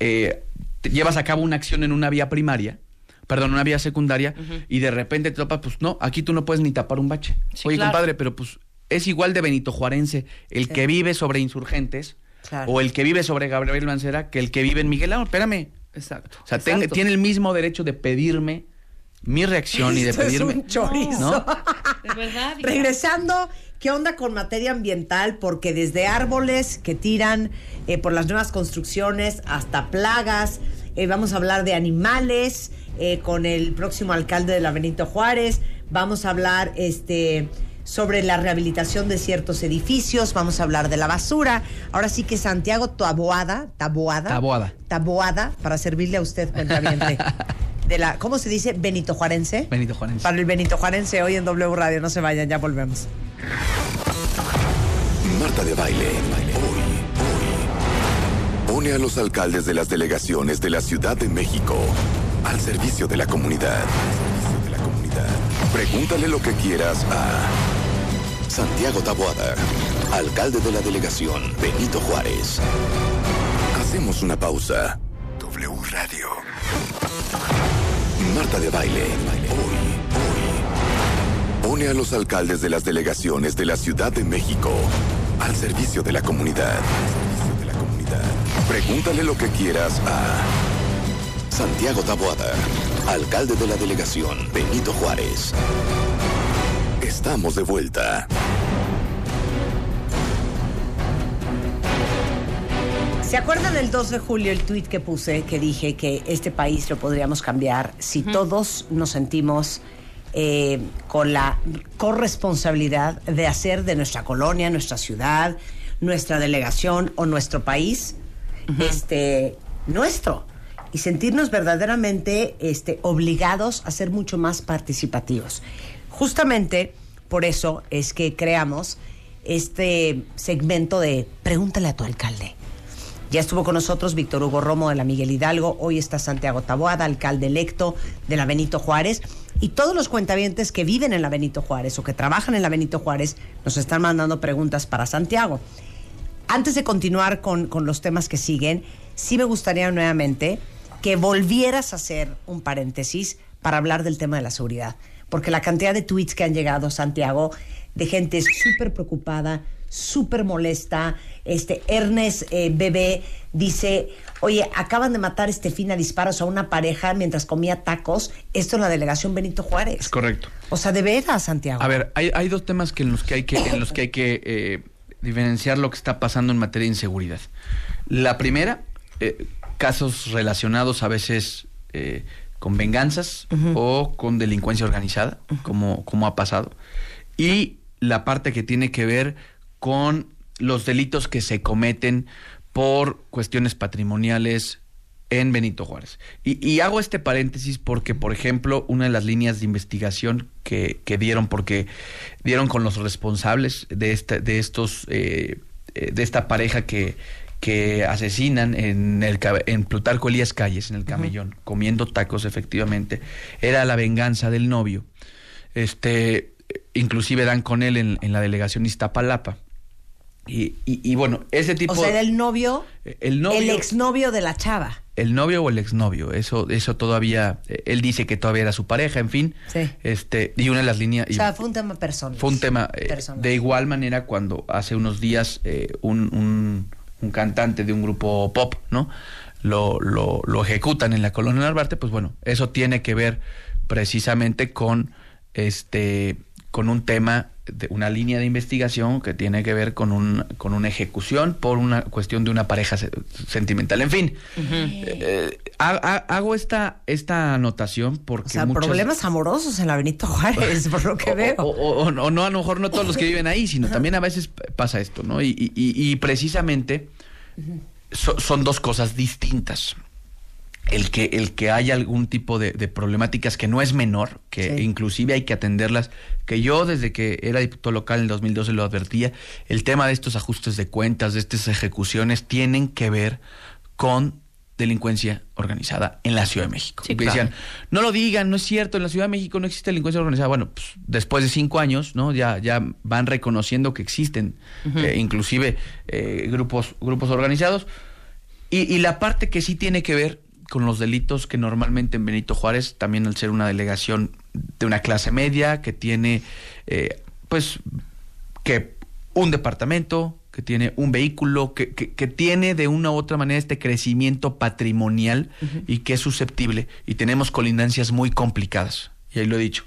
eh, 0.00 0.42
llevas 0.82 1.16
a 1.16 1.24
cabo 1.24 1.42
una 1.42 1.56
acción 1.56 1.82
en 1.84 1.92
una 1.92 2.10
vía 2.10 2.28
primaria, 2.28 2.78
perdón, 3.26 3.52
una 3.52 3.64
vía 3.64 3.78
secundaria, 3.78 4.34
y 4.68 4.78
de 4.78 4.90
repente 4.90 5.30
te 5.30 5.36
topas, 5.36 5.60
pues 5.62 5.76
no, 5.80 5.98
aquí 6.00 6.22
tú 6.22 6.32
no 6.32 6.44
puedes 6.44 6.60
ni 6.62 6.72
tapar 6.72 6.98
un 6.98 7.08
bache. 7.08 7.36
Sí, 7.54 7.68
Oye, 7.68 7.76
claro. 7.76 7.90
compadre, 7.92 8.14
pero 8.14 8.34
pues 8.36 8.58
es 8.96 9.06
igual 9.06 9.32
de 9.34 9.40
Benito 9.40 9.72
Juarense 9.72 10.26
el 10.50 10.68
que 10.68 10.86
vive 10.86 11.14
sobre 11.14 11.40
insurgentes 11.40 12.16
Claro. 12.48 12.72
o 12.72 12.80
el 12.80 12.92
que 12.92 13.04
vive 13.04 13.22
sobre 13.22 13.46
Gabriel 13.48 13.86
Mancera 13.86 14.28
que 14.28 14.38
el 14.40 14.50
que 14.50 14.62
vive 14.62 14.80
en 14.80 14.88
Miguel 14.88 15.12
Ángel. 15.12 15.26
Espérame. 15.26 15.68
Exacto. 15.94 16.38
O 16.42 16.46
sea, 16.46 16.58
ten- 16.58 16.88
tiene 16.90 17.10
el 17.10 17.18
mismo 17.18 17.52
derecho 17.54 17.84
de 17.84 17.92
pedirme 17.92 18.64
mi 19.22 19.46
reacción 19.46 19.96
y 19.96 20.02
de 20.02 20.10
Esto 20.10 20.22
es 20.22 20.28
pedirme. 20.28 20.54
un 20.54 20.66
chorizo. 20.66 21.20
¿no? 21.20 21.40
De 22.02 22.14
verdad. 22.16 22.56
Regresando, 22.60 23.48
¿qué 23.78 23.92
onda 23.92 24.16
con 24.16 24.34
materia 24.34 24.72
ambiental? 24.72 25.38
Porque 25.38 25.72
desde 25.72 26.08
árboles 26.08 26.78
que 26.82 26.96
tiran 26.96 27.52
eh, 27.86 27.98
por 27.98 28.12
las 28.12 28.26
nuevas 28.26 28.50
construcciones 28.50 29.40
hasta 29.46 29.92
plagas, 29.92 30.58
eh, 30.96 31.06
vamos 31.06 31.32
a 31.32 31.36
hablar 31.36 31.62
de 31.64 31.74
animales 31.74 32.72
eh, 32.98 33.20
con 33.22 33.46
el 33.46 33.72
próximo 33.74 34.12
alcalde 34.12 34.52
de 34.52 34.60
la 34.60 34.72
Benito 34.72 35.06
Juárez, 35.06 35.60
vamos 35.90 36.24
a 36.24 36.30
hablar 36.30 36.72
este 36.76 37.48
sobre 37.84 38.22
la 38.22 38.36
rehabilitación 38.36 39.08
de 39.08 39.18
ciertos 39.18 39.62
edificios, 39.62 40.34
vamos 40.34 40.60
a 40.60 40.64
hablar 40.64 40.88
de 40.88 40.96
la 40.96 41.06
basura. 41.06 41.62
Ahora 41.92 42.08
sí 42.08 42.24
que 42.24 42.36
Santiago 42.36 42.90
Taboada, 42.90 43.68
Taboada, 43.76 44.30
Taboada. 44.30 44.74
Taboada, 44.88 45.52
para 45.62 45.78
servirle 45.78 46.18
a 46.18 46.20
usted, 46.20 46.52
cuentaviente. 46.52 47.18
De 47.86 47.98
la, 47.98 48.18
¿Cómo 48.18 48.38
se 48.38 48.48
dice? 48.48 48.74
Benito 48.74 49.14
Juarense. 49.14 49.66
Benito 49.70 49.94
Juarense. 49.94 50.22
Para 50.22 50.38
el 50.38 50.44
Benito 50.44 50.78
Juarense 50.78 51.22
hoy 51.22 51.36
en 51.36 51.44
W 51.44 51.74
Radio. 51.74 52.00
No 52.00 52.10
se 52.10 52.20
vayan, 52.20 52.48
ya 52.48 52.58
volvemos. 52.58 53.08
Marta 55.40 55.64
de 55.64 55.74
Baile. 55.74 56.06
Hoy, 56.06 56.44
hoy. 56.54 56.82
Pone 58.72 58.92
a 58.92 58.98
los 58.98 59.18
alcaldes 59.18 59.66
de 59.66 59.74
las 59.74 59.88
delegaciones 59.88 60.60
de 60.60 60.70
la 60.70 60.80
Ciudad 60.80 61.16
de 61.16 61.28
México 61.28 61.76
al 62.44 62.60
servicio 62.60 63.06
de 63.06 63.16
la 63.16 63.26
comunidad. 63.26 63.82
Al 63.82 63.88
servicio 63.88 64.64
de 64.64 64.70
la 64.70 64.78
comunidad. 64.78 65.51
Pregúntale 65.72 66.28
lo 66.28 66.40
que 66.40 66.52
quieras 66.52 67.04
a 67.10 67.48
Santiago 68.48 69.00
Taboada, 69.00 69.56
alcalde 70.12 70.60
de 70.60 70.70
la 70.72 70.80
delegación 70.80 71.52
Benito 71.60 71.98
Juárez. 72.00 72.60
Hacemos 73.80 74.22
una 74.22 74.38
pausa. 74.38 75.00
W 75.40 75.74
Radio. 75.90 76.28
Marta 78.34 78.60
de 78.60 78.70
Baile. 78.70 79.02
Hoy, 79.02 79.48
hoy. 79.50 81.68
Pone 81.68 81.88
a 81.88 81.94
los 81.94 82.12
alcaldes 82.12 82.60
de 82.60 82.68
las 82.68 82.84
delegaciones 82.84 83.56
de 83.56 83.64
la 83.64 83.76
Ciudad 83.76 84.12
de 84.12 84.24
México 84.24 84.70
al 85.40 85.56
servicio 85.56 86.02
de 86.02 86.12
la 86.12 86.20
comunidad. 86.20 86.78
Pregúntale 88.68 89.24
lo 89.24 89.36
que 89.36 89.48
quieras 89.48 90.00
a 90.06 90.42
Santiago 91.54 92.02
Taboada, 92.02 92.52
alcalde 93.06 93.54
de 93.56 93.66
la 93.66 93.76
delegación 93.76 94.38
Benito 94.52 94.92
Juárez. 94.92 95.52
Estamos 97.00 97.54
de 97.54 97.62
vuelta. 97.62 98.26
¿Se 103.22 103.36
acuerdan 103.36 103.76
el 103.76 103.90
2 103.90 104.10
de 104.10 104.18
julio 104.18 104.52
el 104.52 104.60
tuit 104.60 104.86
que 104.86 105.00
puse 105.00 105.42
que 105.42 105.58
dije 105.58 105.96
que 105.96 106.22
este 106.26 106.50
país 106.50 106.90
lo 106.90 106.96
podríamos 106.96 107.40
cambiar 107.40 107.94
si 107.98 108.22
todos 108.22 108.86
nos 108.90 109.10
sentimos 109.10 109.80
eh, 110.34 110.80
con 111.08 111.32
la 111.32 111.58
corresponsabilidad 111.96 113.22
de 113.22 113.46
hacer 113.46 113.84
de 113.84 113.96
nuestra 113.96 114.24
colonia, 114.24 114.70
nuestra 114.70 114.98
ciudad, 114.98 115.56
nuestra 116.00 116.38
delegación 116.38 117.12
o 117.16 117.26
nuestro 117.26 117.64
país 117.64 118.16
este 118.78 119.56
nuestro 119.86 120.44
y 120.92 120.98
sentirnos 120.98 121.50
verdaderamente 121.50 122.54
este, 122.60 122.98
obligados 123.02 123.82
a 123.86 123.90
ser 123.90 124.10
mucho 124.10 124.38
más 124.38 124.62
participativos. 124.62 125.62
Justamente 126.10 126.92
por 127.28 127.44
eso 127.44 127.82
es 127.90 128.12
que 128.12 128.36
creamos 128.36 128.98
este 129.44 130.22
segmento 130.36 131.00
de 131.00 131.26
Pregúntale 131.42 131.88
a 131.88 131.96
tu 131.96 132.04
alcalde. 132.04 132.54
Ya 133.30 133.40
estuvo 133.40 133.64
con 133.64 133.72
nosotros 133.72 134.14
Víctor 134.14 134.42
Hugo 134.42 134.60
Romo 134.60 134.90
de 134.90 134.94
la 134.94 135.04
Miguel 135.04 135.30
Hidalgo, 135.30 135.78
hoy 135.80 135.96
está 135.96 136.18
Santiago 136.18 136.60
Taboada, 136.60 137.06
alcalde 137.06 137.46
electo 137.46 137.94
de 138.28 138.36
la 138.36 138.44
Benito 138.44 138.78
Juárez, 138.78 139.22
y 139.58 139.70
todos 139.70 139.94
los 139.94 140.10
cuentavientes 140.10 140.70
que 140.70 140.84
viven 140.84 141.14
en 141.14 141.22
la 141.22 141.30
Benito 141.30 141.62
Juárez 141.62 141.98
o 141.98 142.04
que 142.04 142.12
trabajan 142.12 142.54
en 142.54 142.60
la 142.60 142.68
Benito 142.68 142.98
Juárez 142.98 143.36
nos 143.64 143.78
están 143.78 144.02
mandando 144.02 144.38
preguntas 144.38 144.84
para 144.84 145.06
Santiago. 145.06 145.60
Antes 146.46 146.74
de 146.74 146.84
continuar 146.84 147.40
con, 147.40 147.68
con 147.68 147.86
los 147.86 148.02
temas 148.02 148.28
que 148.28 148.36
siguen, 148.36 148.84
sí 149.14 149.38
me 149.38 149.44
gustaría 149.44 149.90
nuevamente 149.90 150.58
que 151.02 151.16
volvieras 151.16 151.92
a 151.92 151.96
hacer 151.96 152.28
un 152.46 152.60
paréntesis 152.60 153.38
para 153.60 153.76
hablar 153.76 154.04
del 154.04 154.18
tema 154.18 154.36
de 154.36 154.42
la 154.42 154.50
seguridad. 154.50 154.96
Porque 155.28 155.50
la 155.50 155.60
cantidad 155.60 155.92
de 155.94 156.02
tweets 156.02 156.34
que 156.34 156.44
han 156.44 156.54
llegado, 156.54 156.90
Santiago, 156.90 157.50
de 157.94 158.06
gente 158.06 158.40
súper 158.42 158.94
preocupada, 158.94 159.62
súper 159.88 160.44
molesta. 160.44 161.16
Este, 161.44 161.82
Ernest 161.86 162.44
eh, 162.50 162.70
Bebé 162.72 163.22
dice, 163.52 164.08
oye, 164.40 164.68
acaban 164.74 165.12
de 165.12 165.18
matar 165.18 165.50
este 165.50 165.70
fin 165.70 165.90
a 165.90 165.96
disparos 165.96 166.40
a 166.40 166.46
una 166.46 166.70
pareja 166.70 167.12
mientras 167.14 167.44
comía 167.44 167.82
tacos. 167.84 168.32
Esto 168.54 168.76
en 168.76 168.82
la 168.82 168.88
delegación 168.88 169.34
Benito 169.34 169.62
Juárez. 169.62 170.00
Es 170.00 170.08
correcto. 170.08 170.48
O 170.70 170.76
sea, 170.76 170.92
de 170.92 171.02
veras, 171.02 171.42
Santiago. 171.42 171.82
A 171.82 171.88
ver, 171.88 172.10
hay, 172.14 172.30
hay 172.34 172.48
dos 172.48 172.64
temas 172.64 172.92
que 172.92 173.02
en 173.02 173.12
los 173.12 173.22
que 173.22 173.34
hay 173.34 173.42
que, 173.42 173.58
en 173.58 173.80
los 173.80 173.92
que 173.92 174.02
hay 174.02 174.08
que 174.08 174.40
eh, 174.44 174.82
diferenciar 175.20 175.76
lo 175.78 175.90
que 175.90 175.96
está 175.96 176.20
pasando 176.20 176.52
en 176.52 176.58
materia 176.58 176.84
de 176.84 176.94
inseguridad. 176.94 177.40
La 178.08 178.38
primera, 178.38 178.82
eh, 179.20 179.46
casos 179.82 180.30
relacionados 180.30 181.02
a 181.02 181.08
veces 181.08 181.66
eh, 181.92 182.24
con 182.60 182.76
venganzas 182.76 183.48
o 183.74 184.14
con 184.16 184.38
delincuencia 184.38 184.86
organizada, 184.86 185.40
como, 185.64 186.04
como 186.04 186.28
ha 186.28 186.36
pasado. 186.36 186.70
Y 187.36 187.78
la 187.98 188.24
parte 188.24 188.52
que 188.52 188.62
tiene 188.62 188.92
que 188.92 189.06
ver 189.06 189.34
con 189.80 190.28
los 190.60 190.86
delitos 190.86 191.26
que 191.26 191.40
se 191.40 191.62
cometen 191.62 192.26
por 192.72 193.24
cuestiones 193.30 193.74
patrimoniales 193.74 194.78
en 195.30 195.50
Benito 195.50 195.84
Juárez. 195.84 196.20
Y, 196.44 196.64
y 196.64 196.78
hago 196.78 197.00
este 197.00 197.18
paréntesis 197.18 197.78
porque, 197.78 198.14
por 198.14 198.32
ejemplo, 198.32 198.84
una 198.86 199.06
de 199.06 199.10
las 199.10 199.24
líneas 199.24 199.58
de 199.58 199.64
investigación 199.64 200.48
que, 200.62 201.00
que 201.04 201.18
dieron, 201.18 201.48
porque 201.48 201.88
dieron 202.44 202.68
con 202.68 202.84
los 202.84 202.98
responsables 202.98 203.88
de, 203.90 204.12
este, 204.12 204.38
de 204.38 204.60
estos, 204.60 205.06
eh, 205.08 205.58
eh, 205.96 206.12
de 206.12 206.22
esta 206.22 206.46
pareja 206.46 206.82
que, 206.82 207.16
que 207.62 208.04
asesinan 208.04 208.74
en, 208.74 209.22
el, 209.22 209.38
en 209.66 209.84
Plutarco 209.84 210.28
Elías 210.28 210.52
Calles, 210.52 210.90
en 210.90 210.96
el 210.96 211.04
camellón, 211.04 211.54
comiendo 211.62 212.06
tacos, 212.06 212.44
efectivamente, 212.44 213.20
era 213.60 213.84
la 213.84 213.94
venganza 213.94 214.50
del 214.50 214.68
novio. 214.68 215.04
Este, 215.76 216.54
inclusive 216.92 217.44
dan 217.44 217.62
con 217.62 217.84
él 217.84 217.96
en, 217.98 218.18
en 218.20 218.32
la 218.32 218.40
delegación 218.40 218.84
Iztapalapa. 218.84 219.58
Y, 220.48 220.74
y, 220.86 221.08
y 221.08 221.14
bueno, 221.14 221.44
ese 221.52 221.76
tipo... 221.76 221.92
o 221.92 221.96
sea, 221.96 222.08
era 222.08 222.18
el 222.20 222.36
novio, 222.36 222.84
el 223.20 223.40
novio, 223.40 223.58
el 223.60 223.70
exnovio 223.70 224.32
de 224.32 224.40
la 224.40 224.56
chava. 224.56 225.00
el 225.14 225.32
novio 225.32 225.62
o 225.62 225.70
el 225.70 225.78
exnovio, 225.78 226.32
eso, 226.32 226.68
eso 226.68 226.96
todavía, 226.96 227.60
eh, 227.68 227.84
él 227.86 228.00
dice 228.00 228.26
que 228.26 228.36
todavía 228.36 228.62
era 228.62 228.72
su 228.72 228.88
pareja, 228.88 229.20
en 229.20 229.30
fin. 229.30 229.54
Sí. 229.68 229.88
Este, 230.02 230.52
y 230.56 230.68
una 230.68 230.80
de 230.80 230.86
las 230.86 230.98
líneas. 230.98 231.28
O 231.28 231.30
y 231.30 231.34
sea, 231.34 231.52
fue 231.52 231.66
un 231.66 231.72
tema 231.72 231.94
personal. 231.94 232.36
fue 232.36 232.50
un 232.50 232.58
tema. 232.58 232.90
eh, 232.94 233.06
Personal. 233.06 233.40
de 233.40 233.54
igual 233.54 233.86
manera, 233.86 234.24
cuando 234.26 234.64
hace 234.66 234.96
unos 234.96 235.20
días 235.20 235.60
eh, 235.62 235.92
un, 236.00 236.22
un- 236.34 236.88
un 237.22 237.30
cantante 237.30 237.84
de 237.84 237.92
un 237.92 238.02
grupo 238.02 238.52
pop, 238.52 238.74
¿no? 238.90 239.08
Lo, 239.62 239.98
lo, 240.00 240.42
lo 240.44 240.62
ejecutan 240.64 241.12
en 241.12 241.22
la 241.22 241.32
colonia 241.32 241.62
Narvarte, 241.62 241.96
pues 241.96 242.10
bueno, 242.12 242.32
eso 242.42 242.70
tiene 242.70 243.00
que 243.00 243.14
ver 243.14 243.40
precisamente 243.86 244.72
con 244.72 245.12
este 245.54 246.36
con 246.70 246.88
un 246.88 247.04
tema 247.04 247.48
de 247.66 247.86
una 247.90 248.10
línea 248.10 248.38
de 248.40 248.44
investigación 248.46 249.20
que 249.20 249.34
tiene 249.34 249.62
que 249.62 249.72
ver 249.72 249.94
con 249.94 250.10
un 250.10 250.44
con 250.56 250.72
una 250.74 250.88
ejecución 250.88 251.54
por 251.54 251.78
una 251.78 252.02
cuestión 252.02 252.42
de 252.42 252.50
una 252.50 252.66
pareja 252.66 252.96
se- 252.96 253.10
sentimental. 253.46 254.00
En 254.00 254.10
fin, 254.10 254.34
eh, 254.56 255.58
ha- 255.78 256.00
ha- 256.02 256.34
hago 256.34 256.54
esta 256.56 257.02
esta 257.06 257.54
anotación 257.54 258.16
porque 258.16 258.48
O 258.48 258.50
sea, 258.50 258.66
problemas 258.66 259.24
amorosos 259.24 259.78
en 259.78 259.86
la 259.86 259.96
Benito 259.96 260.26
Juárez, 260.26 260.88
por 260.88 261.04
lo 261.04 261.16
que 261.16 261.30
o- 261.30 261.36
veo. 261.36 261.54
O, 261.58 262.04
o- 262.04 262.10
no, 262.10 262.44
a 262.44 262.50
lo 262.50 262.58
mejor 262.58 262.80
no 262.80 262.90
todos 262.90 263.06
los 263.06 263.16
que 263.16 263.26
viven 263.26 263.46
ahí, 263.46 263.68
sino 263.68 263.88
también 263.88 264.14
a 264.16 264.20
veces 264.20 264.50
pasa 264.82 265.00
esto, 265.00 265.22
¿no? 265.22 265.40
Y, 265.40 265.48
y- 265.48 265.72
y- 265.74 266.10
y 266.12 266.16
precisamente 266.16 267.08
so- 268.10 268.38
son 268.40 268.64
dos 268.64 268.80
cosas 268.80 269.16
distintas. 269.16 269.96
El 270.90 271.10
que, 271.10 271.30
el 271.34 271.52
que 271.52 271.70
haya 271.70 271.94
algún 271.94 272.26
tipo 272.26 272.58
de, 272.58 272.72
de 272.72 272.88
problemáticas 272.88 273.56
que 273.56 273.68
no 273.68 273.80
es 273.80 273.92
menor, 273.92 274.40
que 274.50 274.76
Sí. 274.76 274.82
inclusive 274.82 275.32
hay 275.34 275.42
que 275.42 275.52
atenderlas, 275.54 276.10
que 276.44 276.60
yo 276.60 276.84
desde 276.86 277.12
que 277.12 277.38
era 277.44 277.60
diputado 277.60 277.92
local 277.92 278.18
en 278.18 278.22
el 278.24 278.28
2012 278.28 278.72
lo 278.72 278.82
advertía, 278.82 279.32
el 279.68 279.84
tema 279.84 280.08
de 280.08 280.12
estos 280.12 280.34
ajustes 280.34 280.76
de 280.76 280.88
cuentas, 280.88 281.34
de 281.34 281.38
estas 281.40 281.68
ejecuciones, 281.68 282.42
tienen 282.48 282.88
que 282.88 283.10
ver 283.10 283.38
con 283.94 284.41
delincuencia 284.82 285.42
organizada 285.54 286.20
en 286.24 286.34
la 286.34 286.46
Ciudad 286.46 286.66
de 286.66 286.72
México. 286.72 287.04
Sí, 287.04 287.14
Que 287.14 287.24
claro. 287.24 287.32
decían, 287.32 287.54
no 287.90 288.02
lo 288.02 288.12
digan, 288.12 288.50
no 288.50 288.56
es 288.56 288.62
cierto, 288.62 288.96
en 288.96 289.02
la 289.02 289.08
Ciudad 289.08 289.24
de 289.24 289.30
México 289.30 289.58
no 289.60 289.66
existe 289.66 289.90
delincuencia 289.90 290.20
organizada. 290.20 290.48
Bueno, 290.48 290.70
pues, 290.70 290.92
después 291.06 291.44
de 291.44 291.50
cinco 291.50 291.78
años, 291.80 292.14
¿no? 292.14 292.32
Ya, 292.32 292.58
ya 292.58 292.82
van 293.02 293.26
reconociendo 293.26 293.94
que 293.94 294.02
existen, 294.02 294.56
eh, 294.96 295.14
inclusive 295.16 295.76
eh, 296.08 296.48
grupos, 296.50 296.94
grupos 297.00 297.30
organizados. 297.30 297.86
Y, 298.70 298.80
y 298.92 298.98
la 298.98 299.18
parte 299.18 299.50
que 299.50 299.60
sí 299.60 299.74
tiene 299.74 300.02
que 300.02 300.14
ver 300.14 300.40
con 300.70 300.86
los 300.86 300.98
delitos 300.98 301.46
que 301.46 301.58
normalmente 301.58 302.16
en 302.16 302.24
Benito 302.24 302.54
Juárez, 302.54 302.96
también 302.96 303.26
al 303.26 303.36
ser 303.36 303.50
una 303.50 303.66
delegación 303.66 304.34
de 304.54 304.86
una 304.86 305.00
clase 305.00 305.30
media, 305.30 305.82
que 305.82 305.92
tiene, 305.92 306.40
eh, 306.86 307.20
pues, 307.48 307.80
que 308.64 308.96
un 309.34 309.50
departamento, 309.50 310.38
que 310.52 310.62
tiene 310.62 310.92
un 310.96 311.10
vehículo, 311.12 311.72
que, 311.74 311.94
que- 311.94 312.12
que 312.12 312.26
tiene 312.26 312.74
de 312.74 312.86
una 312.86 313.10
u 313.10 313.14
otra 313.14 313.36
manera 313.38 313.58
este 313.58 313.78
crecimiento 313.78 314.58
patrimonial 314.58 315.48
y 315.86 315.98
que 316.00 316.12
es 316.12 316.20
susceptible. 316.20 316.88
Y 317.06 317.14
tenemos 317.14 317.50
colindancias 317.50 318.12
muy 318.12 318.30
complicadas. 318.30 319.10
Y 319.34 319.38
ahí 319.40 319.46
lo 319.46 319.56
he 319.56 319.60
dicho. 319.60 319.84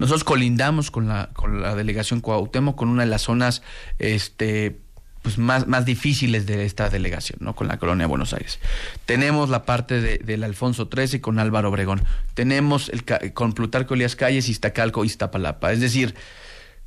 Nosotros 0.00 0.24
colindamos 0.24 0.90
con 0.90 1.06
la, 1.06 1.30
con 1.34 1.62
la 1.62 1.76
delegación 1.76 2.20
Cuauhtémoc, 2.20 2.74
con 2.76 2.88
una 2.88 3.04
de 3.04 3.08
las 3.08 3.22
zonas 3.22 3.62
este, 4.00 4.76
pues 5.22 5.38
más, 5.38 5.68
más 5.68 5.84
difíciles 5.84 6.46
de 6.46 6.64
esta 6.64 6.88
delegación, 6.90 7.38
¿no? 7.40 7.54
Con 7.54 7.68
la 7.68 7.78
colonia 7.78 8.04
de 8.06 8.08
Buenos 8.08 8.32
Aires. 8.34 8.58
Tenemos 9.06 9.50
la 9.50 9.64
parte 9.64 10.00
de- 10.00 10.18
del 10.18 10.42
Alfonso 10.42 10.88
XIII 10.92 11.20
con 11.20 11.38
Álvaro 11.38 11.68
Obregón. 11.68 12.02
Tenemos 12.34 12.88
el, 12.88 13.04
con 13.34 13.52
Plutarco 13.52 13.94
Elías 13.94 14.16
Calles, 14.16 14.48
Iztacalco, 14.48 15.04
Iztapalapa. 15.04 15.72
Es 15.72 15.78
decir, 15.78 16.16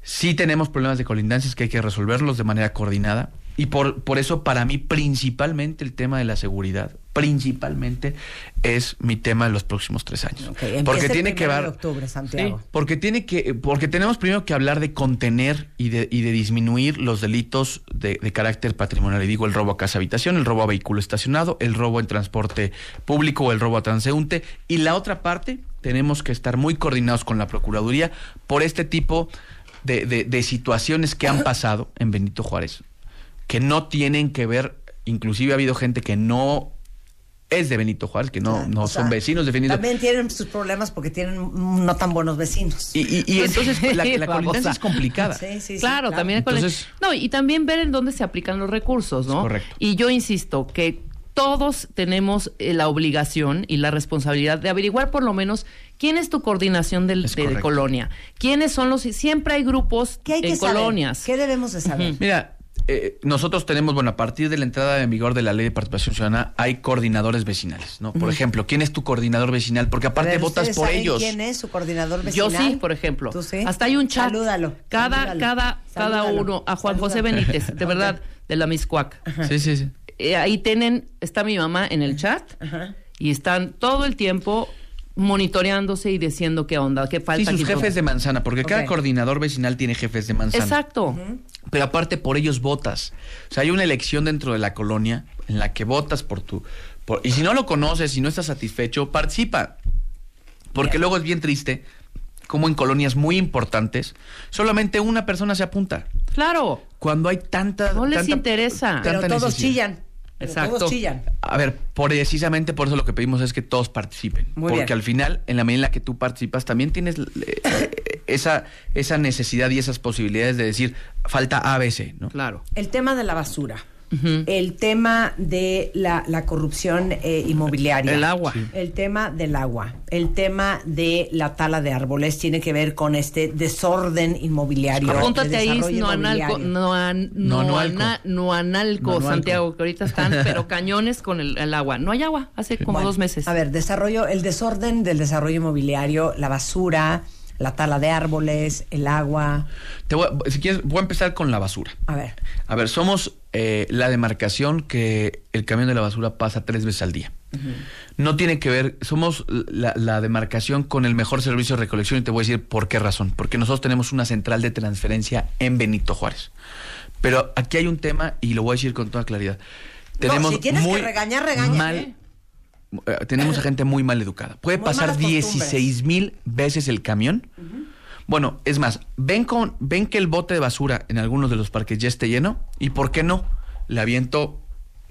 sí 0.04 0.34
tenemos 0.34 0.70
problemas 0.70 0.98
de 0.98 1.06
colindancias 1.06 1.56
que 1.56 1.64
hay 1.64 1.70
que 1.70 1.82
resolverlos 1.82 2.38
de 2.38 2.44
manera 2.44 2.74
coordinada. 2.74 3.32
Y 3.58 3.68
por, 3.68 4.04
por 4.04 4.18
eso, 4.18 4.44
para 4.44 4.66
mí, 4.66 4.78
principalmente 4.78 5.84
el 5.84 5.94
tema 5.94 6.18
de 6.18 6.24
la 6.24 6.36
seguridad, 6.36 6.96
principalmente 7.14 8.16
es 8.64 8.96
mi 9.00 9.18
tema 9.18 9.46
de 9.46 9.52
los 9.52 9.64
próximos 9.64 10.06
tres 10.06 10.26
años. 10.26 10.52
Porque 10.86 11.10
tiene 11.10 11.36
que 11.36 11.48
ver. 11.48 11.66
octubre, 11.66 12.08
Santiago. 12.08 12.60
Sí, 12.60 12.66
porque 12.72 12.96
tiene 12.96 13.26
que, 13.26 13.54
porque 13.54 13.88
tenemos 13.88 14.18
primero 14.18 14.46
que 14.46 14.54
hablar 14.54 14.80
de 14.80 14.94
contener 14.94 15.68
y 15.78 15.90
de, 15.90 16.08
y 16.10 16.22
de 16.22 16.32
disminuir 16.32 16.98
los 16.98 17.20
delitos 17.22 17.82
de, 17.94 18.18
de 18.22 18.34
carácter 18.34 18.76
patrimonial. 18.76 19.22
Y 19.24 19.28
digo 19.28 19.46
el 19.46 19.54
robo 19.54 19.72
a 19.72 19.78
casa 19.78 20.00
habitación, 20.00 20.38
el 20.38 20.46
robo 20.46 20.64
a 20.64 20.68
vehículo 20.68 21.00
estacionado, 21.00 21.58
el 21.60 21.74
robo 21.74 22.00
en 22.00 22.08
transporte 22.08 22.72
público 23.06 23.44
o 23.44 23.52
el 23.52 23.60
robo 23.60 23.78
a 23.78 23.84
transeúnte. 23.84 24.44
Y 24.68 24.78
la 24.78 24.96
otra 24.96 25.22
parte, 25.22 25.60
tenemos 25.82 26.24
que 26.24 26.32
estar 26.32 26.58
muy 26.58 26.76
coordinados 26.76 27.26
con 27.26 27.38
la 27.38 27.48
Procuraduría 27.48 28.12
por 28.48 28.64
este 28.64 28.86
tipo 28.86 29.28
de, 29.28 29.32
de- 29.84 30.24
de 30.26 30.44
situaciones 30.44 31.15
que 31.15 31.28
han 31.28 31.44
pasado 31.44 31.89
en 31.98 32.12
Benito 32.12 32.44
Juárez, 32.44 32.84
que 33.48 33.60
no 33.60 33.88
tienen 33.88 34.32
que 34.32 34.46
ver, 34.46 34.76
inclusive 35.06 35.52
ha 35.54 35.56
habido 35.56 35.76
gente 35.76 36.02
que 36.02 36.15
no 36.15 36.72
es 37.50 37.67
de 37.67 37.76
Benito 37.76 38.08
Juárez, 38.08 38.32
que 38.32 38.39
no, 38.39 38.54
Claro, 38.54 38.67
no 38.70 38.84
o 38.84 38.88
son 38.88 39.04
sea, 39.04 39.10
vecinos 39.10 39.46
de 39.46 39.52
Benito 39.52 39.74
También 39.74 40.00
tienen 40.00 40.30
sus 40.32 40.48
problemas 40.48 40.89
porque 40.89 41.10
tienen 41.10 41.36
no 41.86 41.96
tan 41.98 42.13
buenos 42.13 42.38
vecinos. 42.38 42.91
Y, 42.96 43.02
y- 43.02 43.24
y 43.28 43.39
Pues 43.39 43.50
entonces 43.58 43.78
sí, 43.78 43.94
la, 43.94 44.06
la 44.06 44.26
colindancia 44.26 44.72
es 44.72 44.80
complicada. 44.80 45.34
Sí, 45.34 45.60
sí, 45.60 45.74
sí, 45.76 45.80
claro, 45.80 46.12
también 46.12 46.39
Entonces- 46.39 46.88
no 47.02 47.13
y 47.13 47.28
también 47.28 47.65
ver 47.65 47.80
en 47.80 47.91
dónde 47.91 48.13
se 48.13 48.24
aplican 48.24 48.58
los 48.58 48.70
recursos, 48.70 49.28
¿no? 49.28 49.34
Es 49.34 49.41
correcto. 49.41 49.76
Y 49.80 49.96
yo 49.98 50.10
insisto 50.10 50.65
que 50.67 51.02
todos 51.34 51.89
tenemos 51.94 52.52
eh, 52.60 52.74
la 52.74 52.88
obligación 52.88 53.65
y 53.67 53.78
la 53.78 53.91
responsabilidad 53.91 54.58
de 54.60 54.70
averiguar 54.70 55.12
por 55.12 55.24
lo 55.24 55.34
menos 55.34 55.65
quién 56.02 56.18
es 56.18 56.32
tu 56.32 56.42
coordinación 56.42 57.06
del- 57.06 57.26
Es 57.26 57.36
de, 57.36 57.60
colonia, 57.60 58.10
quiénes 58.40 58.72
son 58.72 58.90
los 58.90 59.04
siempre 59.04 59.54
hay 59.54 59.64
grupos 59.64 60.20
¿Qué 60.24 60.34
hay 60.34 60.42
que 60.42 60.50
en 60.50 60.58
saber? 60.58 60.78
colonias. 60.78 61.24
¿Qué 61.24 61.38
debemos 61.38 61.74
de 61.74 61.82
saber? 61.82 62.16
Mira, 62.20 62.58
eh, 62.88 63.20
nosotros 63.22 63.68
tenemos, 63.68 63.94
bueno, 63.94 64.10
a 64.10 64.16
partir 64.16 64.50
de 64.50 64.58
la 64.58 64.66
entrada 64.66 65.04
en 65.04 65.12
vigor 65.12 65.36
de 65.36 65.44
la 65.44 65.54
ley 65.54 65.66
de 65.66 65.72
participación 65.72 66.16
ciudadana, 66.16 66.56
hay 66.58 66.78
coordinadores 66.82 67.46
vecinales, 67.46 68.02
¿no? 68.02 68.14
Por 68.14 68.32
ejemplo, 68.32 68.66
¿quién 68.66 68.82
es 68.82 68.92
tu 68.92 69.04
coordinador 69.04 69.52
vecinal? 69.52 69.90
Porque 69.90 70.08
aparte 70.08 70.32
ver, 70.32 70.40
votas 70.40 70.64
¿ustedes 70.64 70.78
por 70.78 70.88
saben 70.88 71.02
ellos. 71.02 71.20
¿Quién 71.20 71.40
es 71.40 71.58
su 71.58 71.70
coordinador 71.70 72.24
Yo 72.34 72.48
vecinal? 72.50 72.72
sí, 72.72 72.78
por 72.78 72.92
ejemplo. 72.92 73.30
¿Tú 73.30 73.44
sí? 73.44 73.64
Hasta 73.68 73.86
hay 73.86 73.96
un 73.98 74.08
chat. 74.08 74.32
Salúdalo. 74.32 74.74
Cada, 74.90 75.18
salúdalo, 75.18 75.40
cada, 75.40 75.82
cada 75.94 76.24
uno. 76.24 76.64
A 76.66 76.76
Juan 76.76 76.98
José. 76.98 77.22
Benítez, 77.22 77.68
de 77.76 77.86
verdad, 77.94 78.20
de 78.50 78.56
la 78.56 78.66
Miscuac. 78.66 79.22
Sí, 79.48 79.60
sí, 79.60 79.78
sí. 79.78 79.90
Eh, 80.18 80.36
ahí 80.36 80.58
tienen, 80.58 81.10
está 81.22 81.44
mi 81.44 81.58
mamá 81.60 81.86
en 81.88 82.02
el 82.02 82.16
chat 82.18 82.44
Ajá. 82.60 82.96
y 83.20 83.30
están 83.30 83.74
todo 83.74 84.06
el 84.06 84.16
tiempo 84.16 84.68
monitoreándose 85.15 86.12
y 86.12 86.17
diciendo 86.17 86.67
qué 86.67 86.78
onda, 86.78 87.08
qué 87.10 87.17
Sí, 87.19 87.24
falta. 87.26 87.52
sus 87.52 87.62
qué 87.62 87.65
jefes 87.76 87.95
de 87.95 88.02
manzana, 88.02 88.43
porque 88.43 88.63
cada 88.63 88.86
coordinador 88.86 89.39
vecinal 89.39 89.78
tiene 89.78 89.95
jefes 89.95 90.28
de 90.28 90.34
manzana. 90.34 90.63
Exacto. 90.63 91.15
Pero 91.69 91.86
aparte 91.86 92.17
por 92.17 92.38
ellos 92.38 92.62
votas. 92.62 93.13
O 93.50 93.54
sea, 93.54 93.63
hay 93.63 93.71
una 93.71 93.84
elección 93.84 94.26
dentro 94.26 94.54
de 94.54 94.60
la 94.60 94.74
colonia 94.74 95.26
en 95.47 95.60
la 95.60 95.74
que 95.74 95.84
votas 95.84 96.24
por 96.24 96.41
tu... 96.41 96.63
por- 97.06 97.21
y 97.24 97.32
si 97.32 97.43
no 97.43 97.54
lo 97.54 97.65
conoces, 97.65 98.12
si 98.12 98.21
no 98.21 98.30
estás 98.30 98.47
satisfecho, 98.47 99.12
participa. 99.12 99.78
Porque 100.74 100.97
luego 101.00 101.17
es 101.17 101.24
bien 101.24 101.41
triste 101.41 101.84
como 102.47 102.67
en 102.67 102.74
colonias 102.74 103.15
muy 103.15 103.38
importantes, 103.38 104.13
solamente 104.50 105.00
una 105.00 105.26
persona 105.26 105.56
se 105.56 105.63
apunta. 105.63 106.06
Claro. 106.34 106.84
Cuando 107.00 107.30
hay 107.30 107.38
tanta... 107.38 107.93
No 107.93 108.06
les 108.06 108.19
tanta- 108.19 108.34
interesa. 108.34 109.00
Pero 109.04 109.21
todos 109.21 109.43
necesidad. 109.43 109.58
chillan. 109.69 110.00
Exacto. 110.42 110.78
Todos 110.78 110.92
chillan. 110.92 111.24
A 111.42 111.58
ver, 111.58 111.76
precisamente 111.94 112.74
por 112.74 112.88
eso 112.88 112.96
lo 112.96 113.06
que 113.06 113.14
pedimos 113.14 113.42
es 113.42 113.54
que 113.54 113.62
todos 113.62 113.90
participen. 113.90 114.48
Muy 114.56 114.70
porque 114.70 114.86
bien. 114.86 114.94
al 114.94 115.04
final, 115.04 115.42
en 115.48 115.58
la 115.58 115.64
medida 115.64 115.78
en 115.78 115.82
la 115.82 115.92
que 115.92 116.00
tú 116.00 116.18
participas, 116.18 116.66
también 116.66 116.92
tienes 116.92 117.16
eh, 117.20 118.22
esa, 118.28 118.66
esa 118.94 119.18
necesidad 119.18 119.70
y 119.70 119.80
esas 119.80 120.00
posibilidades 120.00 120.58
de 120.58 120.66
decir, 120.66 120.96
falta 121.26 121.58
ABC, 121.58 122.16
¿no? 122.20 122.30
Claro. 122.30 122.64
El 122.76 122.89
tema 122.89 123.16
de 123.16 123.24
la 123.24 123.34
basura. 123.34 123.86
El 124.45 124.74
tema 124.74 125.34
de 125.38 125.91
la, 125.93 126.24
la 126.28 126.45
corrupción 126.45 127.12
eh, 127.14 127.45
inmobiliaria. 127.47 128.14
El 128.14 128.24
agua. 128.24 128.51
Sí. 128.53 128.66
El 128.74 128.91
tema 128.91 129.32
del 129.32 129.55
agua. 129.55 129.95
El 130.09 130.34
tema 130.34 130.82
de 130.86 131.30
la 131.32 131.55
tala 131.55 131.82
de 131.82 131.93
árboles 131.93 132.38
tiene 132.38 132.59
que 132.59 132.74
ver 132.74 132.93
con 132.95 133.16
este 133.16 133.47
desorden 133.47 134.38
inmobiliario. 134.39 135.12
Apúntate 135.12 135.55
ahí, 135.55 135.70
inmobiliario. 135.70 136.57
Noan- 136.57 137.32
No. 137.34 137.64
Noana- 137.64 138.20
Noanalco, 138.26 139.12
Noanalco. 139.12 139.22
Santiago, 139.22 139.76
que 139.78 139.84
ahorita 139.84 140.05
están, 140.05 140.32
pero 140.43 140.68
cañones 140.68 141.22
con 141.22 141.39
el, 141.39 141.57
el 141.57 141.74
agua. 141.74 141.97
No 141.97 142.12
hay 142.12 142.24
agua, 142.24 142.49
hace 142.55 142.78
como 142.78 142.93
Bueno, 142.93 143.07
dos 143.07 143.18
meses. 143.18 143.47
A 143.47 143.53
ver, 143.53 143.72
desarrollo, 143.72 144.28
el 144.28 144.41
desorden 144.41 145.03
del 145.03 145.18
desarrollo 145.18 145.55
inmobiliario, 145.57 146.34
la 146.38 146.49
basura, 146.49 147.24
la 147.57 147.76
tala 147.76 147.99
de 147.99 148.09
árboles, 148.09 148.86
el 148.91 149.07
agua. 149.07 149.68
Te 150.07 150.16
voy 150.16 150.28
a- 150.28 150.49
si 150.49 150.59
quieres, 150.59 150.82
voy 150.84 150.97
a 150.97 151.01
empezar 151.01 151.34
con 151.34 151.51
la 151.51 151.59
basura. 151.59 151.91
A 152.07 152.16
ver. 152.16 152.34
A 152.68 152.76
ver, 152.76 152.89
somos 152.89 153.36
eh, 153.54 153.86
la 153.89 154.10
demarcación 154.10 154.82
que 154.82 155.41
el 155.54 155.66
camión 155.66 155.88
de 155.89 155.95
la 155.95 156.02
basura 156.02 156.38
pasa 156.38 156.66
tres 156.66 156.86
veces 156.86 157.02
al 157.02 157.12
día. 157.12 157.32
No 158.16 158.38
tiene 158.38 158.60
que 158.60 158.70
ver, 158.70 158.97
somos 159.02 159.43
la, 159.49 159.91
la 159.97 160.22
demarcación 160.22 160.84
con 160.84 161.06
el 161.06 161.16
mejor 161.16 161.41
servicio 161.41 161.76
de 161.76 161.82
recolección 161.82 162.20
y 162.20 162.24
te 162.24 162.32
voy 162.32 162.41
a 162.41 162.47
decir 162.47 162.64
por 162.64 162.88
qué 162.88 162.97
razón. 162.97 163.34
Porque 163.36 163.58
nosotros 163.58 163.82
tenemos 163.82 164.14
una 164.14 164.24
central 164.24 164.62
de 164.62 164.72
transferencia 164.72 165.49
en 165.60 165.78
Benito 165.78 166.16
Juárez. 166.16 166.52
Pero 167.20 167.52
aquí 167.58 167.76
hay 167.78 167.88
un 167.88 167.97
tema 167.97 168.36
y 168.39 168.54
lo 168.54 168.64
voy 168.64 168.74
a 168.74 168.76
decir 168.78 168.93
con 168.93 169.10
toda 169.10 169.26
claridad. 169.26 169.60
Tenemos 170.18 170.54
si 170.54 170.60
tienes 170.60 170.84
que 170.84 170.88
muy 170.89 171.02
regañar, 171.02 171.43
regaña, 171.45 171.74
mal- 171.74 171.95
¿eh? 171.97 172.14
eh, 173.06 173.26
tenemos 173.28 173.58
a 173.58 173.62
gente 173.62 173.84
muy 173.84 174.02
mal 174.04 174.22
educada. 174.22 174.56
Puede 174.62 174.78
Muy 174.78 174.86
pasar 174.86 175.08
malas 175.10 175.18
costumbres. 175.22 175.52
16 175.72 176.04
mil 176.04 176.34
veces 176.45 176.88
el 176.88 177.02
camión. 177.02 177.47
Bueno, 178.28 178.59
es 178.65 178.80
más, 178.80 178.99
ven 179.17 179.45
con, 179.45 179.76
ven 179.80 180.07
que 180.07 180.17
el 180.17 180.28
bote 180.28 180.53
de 180.53 180.59
basura 180.59 181.05
en 181.07 181.17
algunos 181.17 181.49
de 181.49 181.55
los 181.55 181.69
parques 181.69 181.97
ya 181.97 182.07
esté 182.07 182.30
lleno 182.30 182.59
y 182.80 182.91
por 182.91 183.11
qué 183.11 183.24
no 183.24 183.45
le 183.88 184.01
aviento 184.01 184.59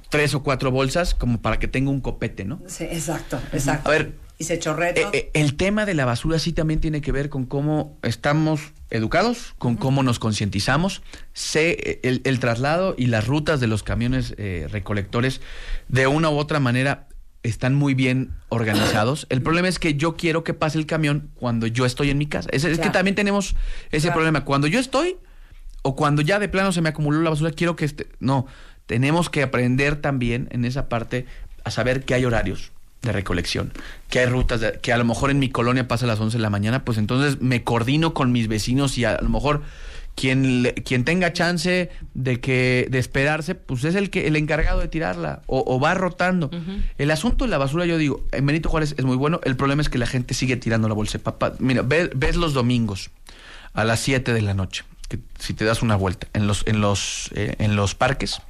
tres 0.09 0.35
o 0.35 0.43
cuatro 0.43 0.71
bolsas 0.71 1.15
como 1.15 1.41
para 1.41 1.59
que 1.59 1.69
tenga 1.69 1.91
un 1.91 2.01
copete, 2.01 2.45
¿no? 2.45 2.61
Sí, 2.67 2.85
exacto, 2.85 3.41
exacto. 3.53 3.89
A 3.89 3.93
ver, 3.93 4.15
y 4.39 4.45
se 4.45 4.59
chorreta. 4.59 5.01
Eh, 5.01 5.09
eh, 5.13 5.31
el 5.35 5.57
tema 5.57 5.87
de 5.87 5.95
la 5.95 6.05
basura 6.05 6.39
sí 6.39 6.53
también 6.53 6.81
tiene 6.81 7.01
que 7.01 7.13
ver 7.13 7.29
con 7.29 7.45
cómo 7.45 7.99
estamos 8.03 8.73
educados, 8.91 9.55
con 9.59 9.77
cómo 9.77 10.03
nos 10.03 10.19
concientizamos. 10.19 11.03
Sé 11.33 11.77
eh, 11.79 12.01
el, 12.03 12.23
el 12.25 12.41
traslado 12.41 12.95
y 12.97 13.07
las 13.07 13.27
rutas 13.27 13.61
de 13.61 13.67
los 13.67 13.83
camiones 13.83 14.35
eh, 14.39 14.67
recolectores 14.71 15.41
de 15.89 16.07
una 16.07 16.31
u 16.31 16.39
otra 16.39 16.59
manera 16.59 17.07
están 17.43 17.75
muy 17.75 17.95
bien 17.95 18.33
organizados. 18.51 19.27
El 19.31 19.43
problema 19.43 19.69
es 19.69 19.79
que 19.79 19.95
yo 19.95 20.17
quiero 20.17 20.45
que 20.45 20.55
pase 20.55 20.79
el 20.79 20.87
camión 20.87 21.31
cuando 21.35 21.67
yo 21.67 21.87
estoy 21.87 22.11
en 22.11 22.19
mi 22.19 22.27
casa. 22.27 22.49
Es, 22.53 22.65
es 22.65 22.79
que 22.79 22.91
también 22.91 23.15
tenemos 23.15 23.57
ese 23.91 24.09
Claro. 24.09 24.15
problema. 24.15 24.45
Cuando 24.45 24.67
yo 24.67 24.79
estoy 24.79 25.17
o 25.83 25.97
cuando 25.97 26.21
ya 26.23 26.39
de 26.39 26.49
plano 26.49 26.73
se 26.73 26.83
me 26.83 26.91
acumuló 26.91 27.21
la 27.23 27.31
basura, 27.31 27.51
quiero 27.53 27.77
que 27.77 27.87
esté... 27.87 28.07
No, 28.21 28.47
tenemos 28.87 29.31
que 29.31 29.43
aprender 29.43 29.97
también 29.97 30.49
en 30.51 30.65
esa 30.65 30.89
parte 30.89 31.25
a 31.65 31.71
saber 31.71 32.05
que 32.05 32.13
hay 32.15 32.25
horarios 32.27 32.73
de 33.03 33.13
recolección, 33.13 33.73
que 34.11 34.19
hay 34.19 34.27
rutas, 34.27 34.61
de- 34.61 34.79
que 34.83 34.93
a 34.93 34.99
lo 34.99 35.07
mejor 35.07 35.31
en 35.31 35.39
mi 35.39 35.49
colonia 35.49 35.89
pasa 35.89 36.05
a 36.05 36.09
las 36.09 36.21
11 36.21 36.37
de 36.37 36.43
la 36.43 36.51
mañana, 36.51 36.85
pues 36.85 36.99
entonces 36.99 37.41
me 37.41 37.65
coordino 37.65 38.13
con 38.13 38.31
mis 38.33 38.47
vecinos 38.49 38.99
y 38.99 39.05
a, 39.07 39.19
lo 39.23 39.29
mejor 39.31 39.63
quien, 40.21 40.63
le- 40.63 40.75
quien 40.75 41.05
tenga 41.05 41.33
chance 41.33 41.89
de 42.15 42.41
que 42.41 42.87
de 42.91 42.99
esperarse, 42.99 43.55
pues 43.55 43.85
es 43.85 43.95
el 43.95 44.11
que 44.11 44.27
el 44.27 44.37
encargado 44.37 44.81
de 44.81 44.89
tirarla 44.89 45.41
o, 45.47 45.65
o 45.67 45.81
va 45.81 45.95
rotando. 45.95 46.51
El 46.99 47.11
asunto 47.11 47.45
de 47.47 47.51
la 47.51 47.57
basura, 47.59 47.87
yo 47.87 47.97
digo, 47.97 48.25
en 48.33 48.45
Benito 48.45 48.69
Juárez 48.69 48.95
es 48.99 49.05
muy 49.05 49.17
bueno, 49.17 49.41
el 49.45 49.57
problema 49.57 49.81
es 49.81 49.89
que 49.89 49.97
la 49.99 50.07
gente 50.07 50.35
sigue 50.35 50.57
tirando 50.57 50.89
la 50.89 50.95
bolsa 50.95 51.17
de 51.19 51.25
papa. 51.25 51.55
Mira, 51.59 51.83
ve- 51.83 52.11
ves 52.15 52.37
los 52.37 52.53
domingos 52.53 53.11
a 53.73 53.85
las 53.85 54.01
7 54.01 54.35
de 54.35 54.43
la 54.43 54.53
noche, 54.53 54.85
que 55.09 55.19
si 55.39 55.55
te 55.55 55.65
das 55.65 55.81
una 55.83 55.97
vuelta 55.97 56.27
en 56.35 56.47
los 56.47 56.67
en 56.67 56.81
los 56.83 57.31
eh, 57.35 57.55
en 57.59 57.75
los 57.77 57.95
parques 57.95 58.43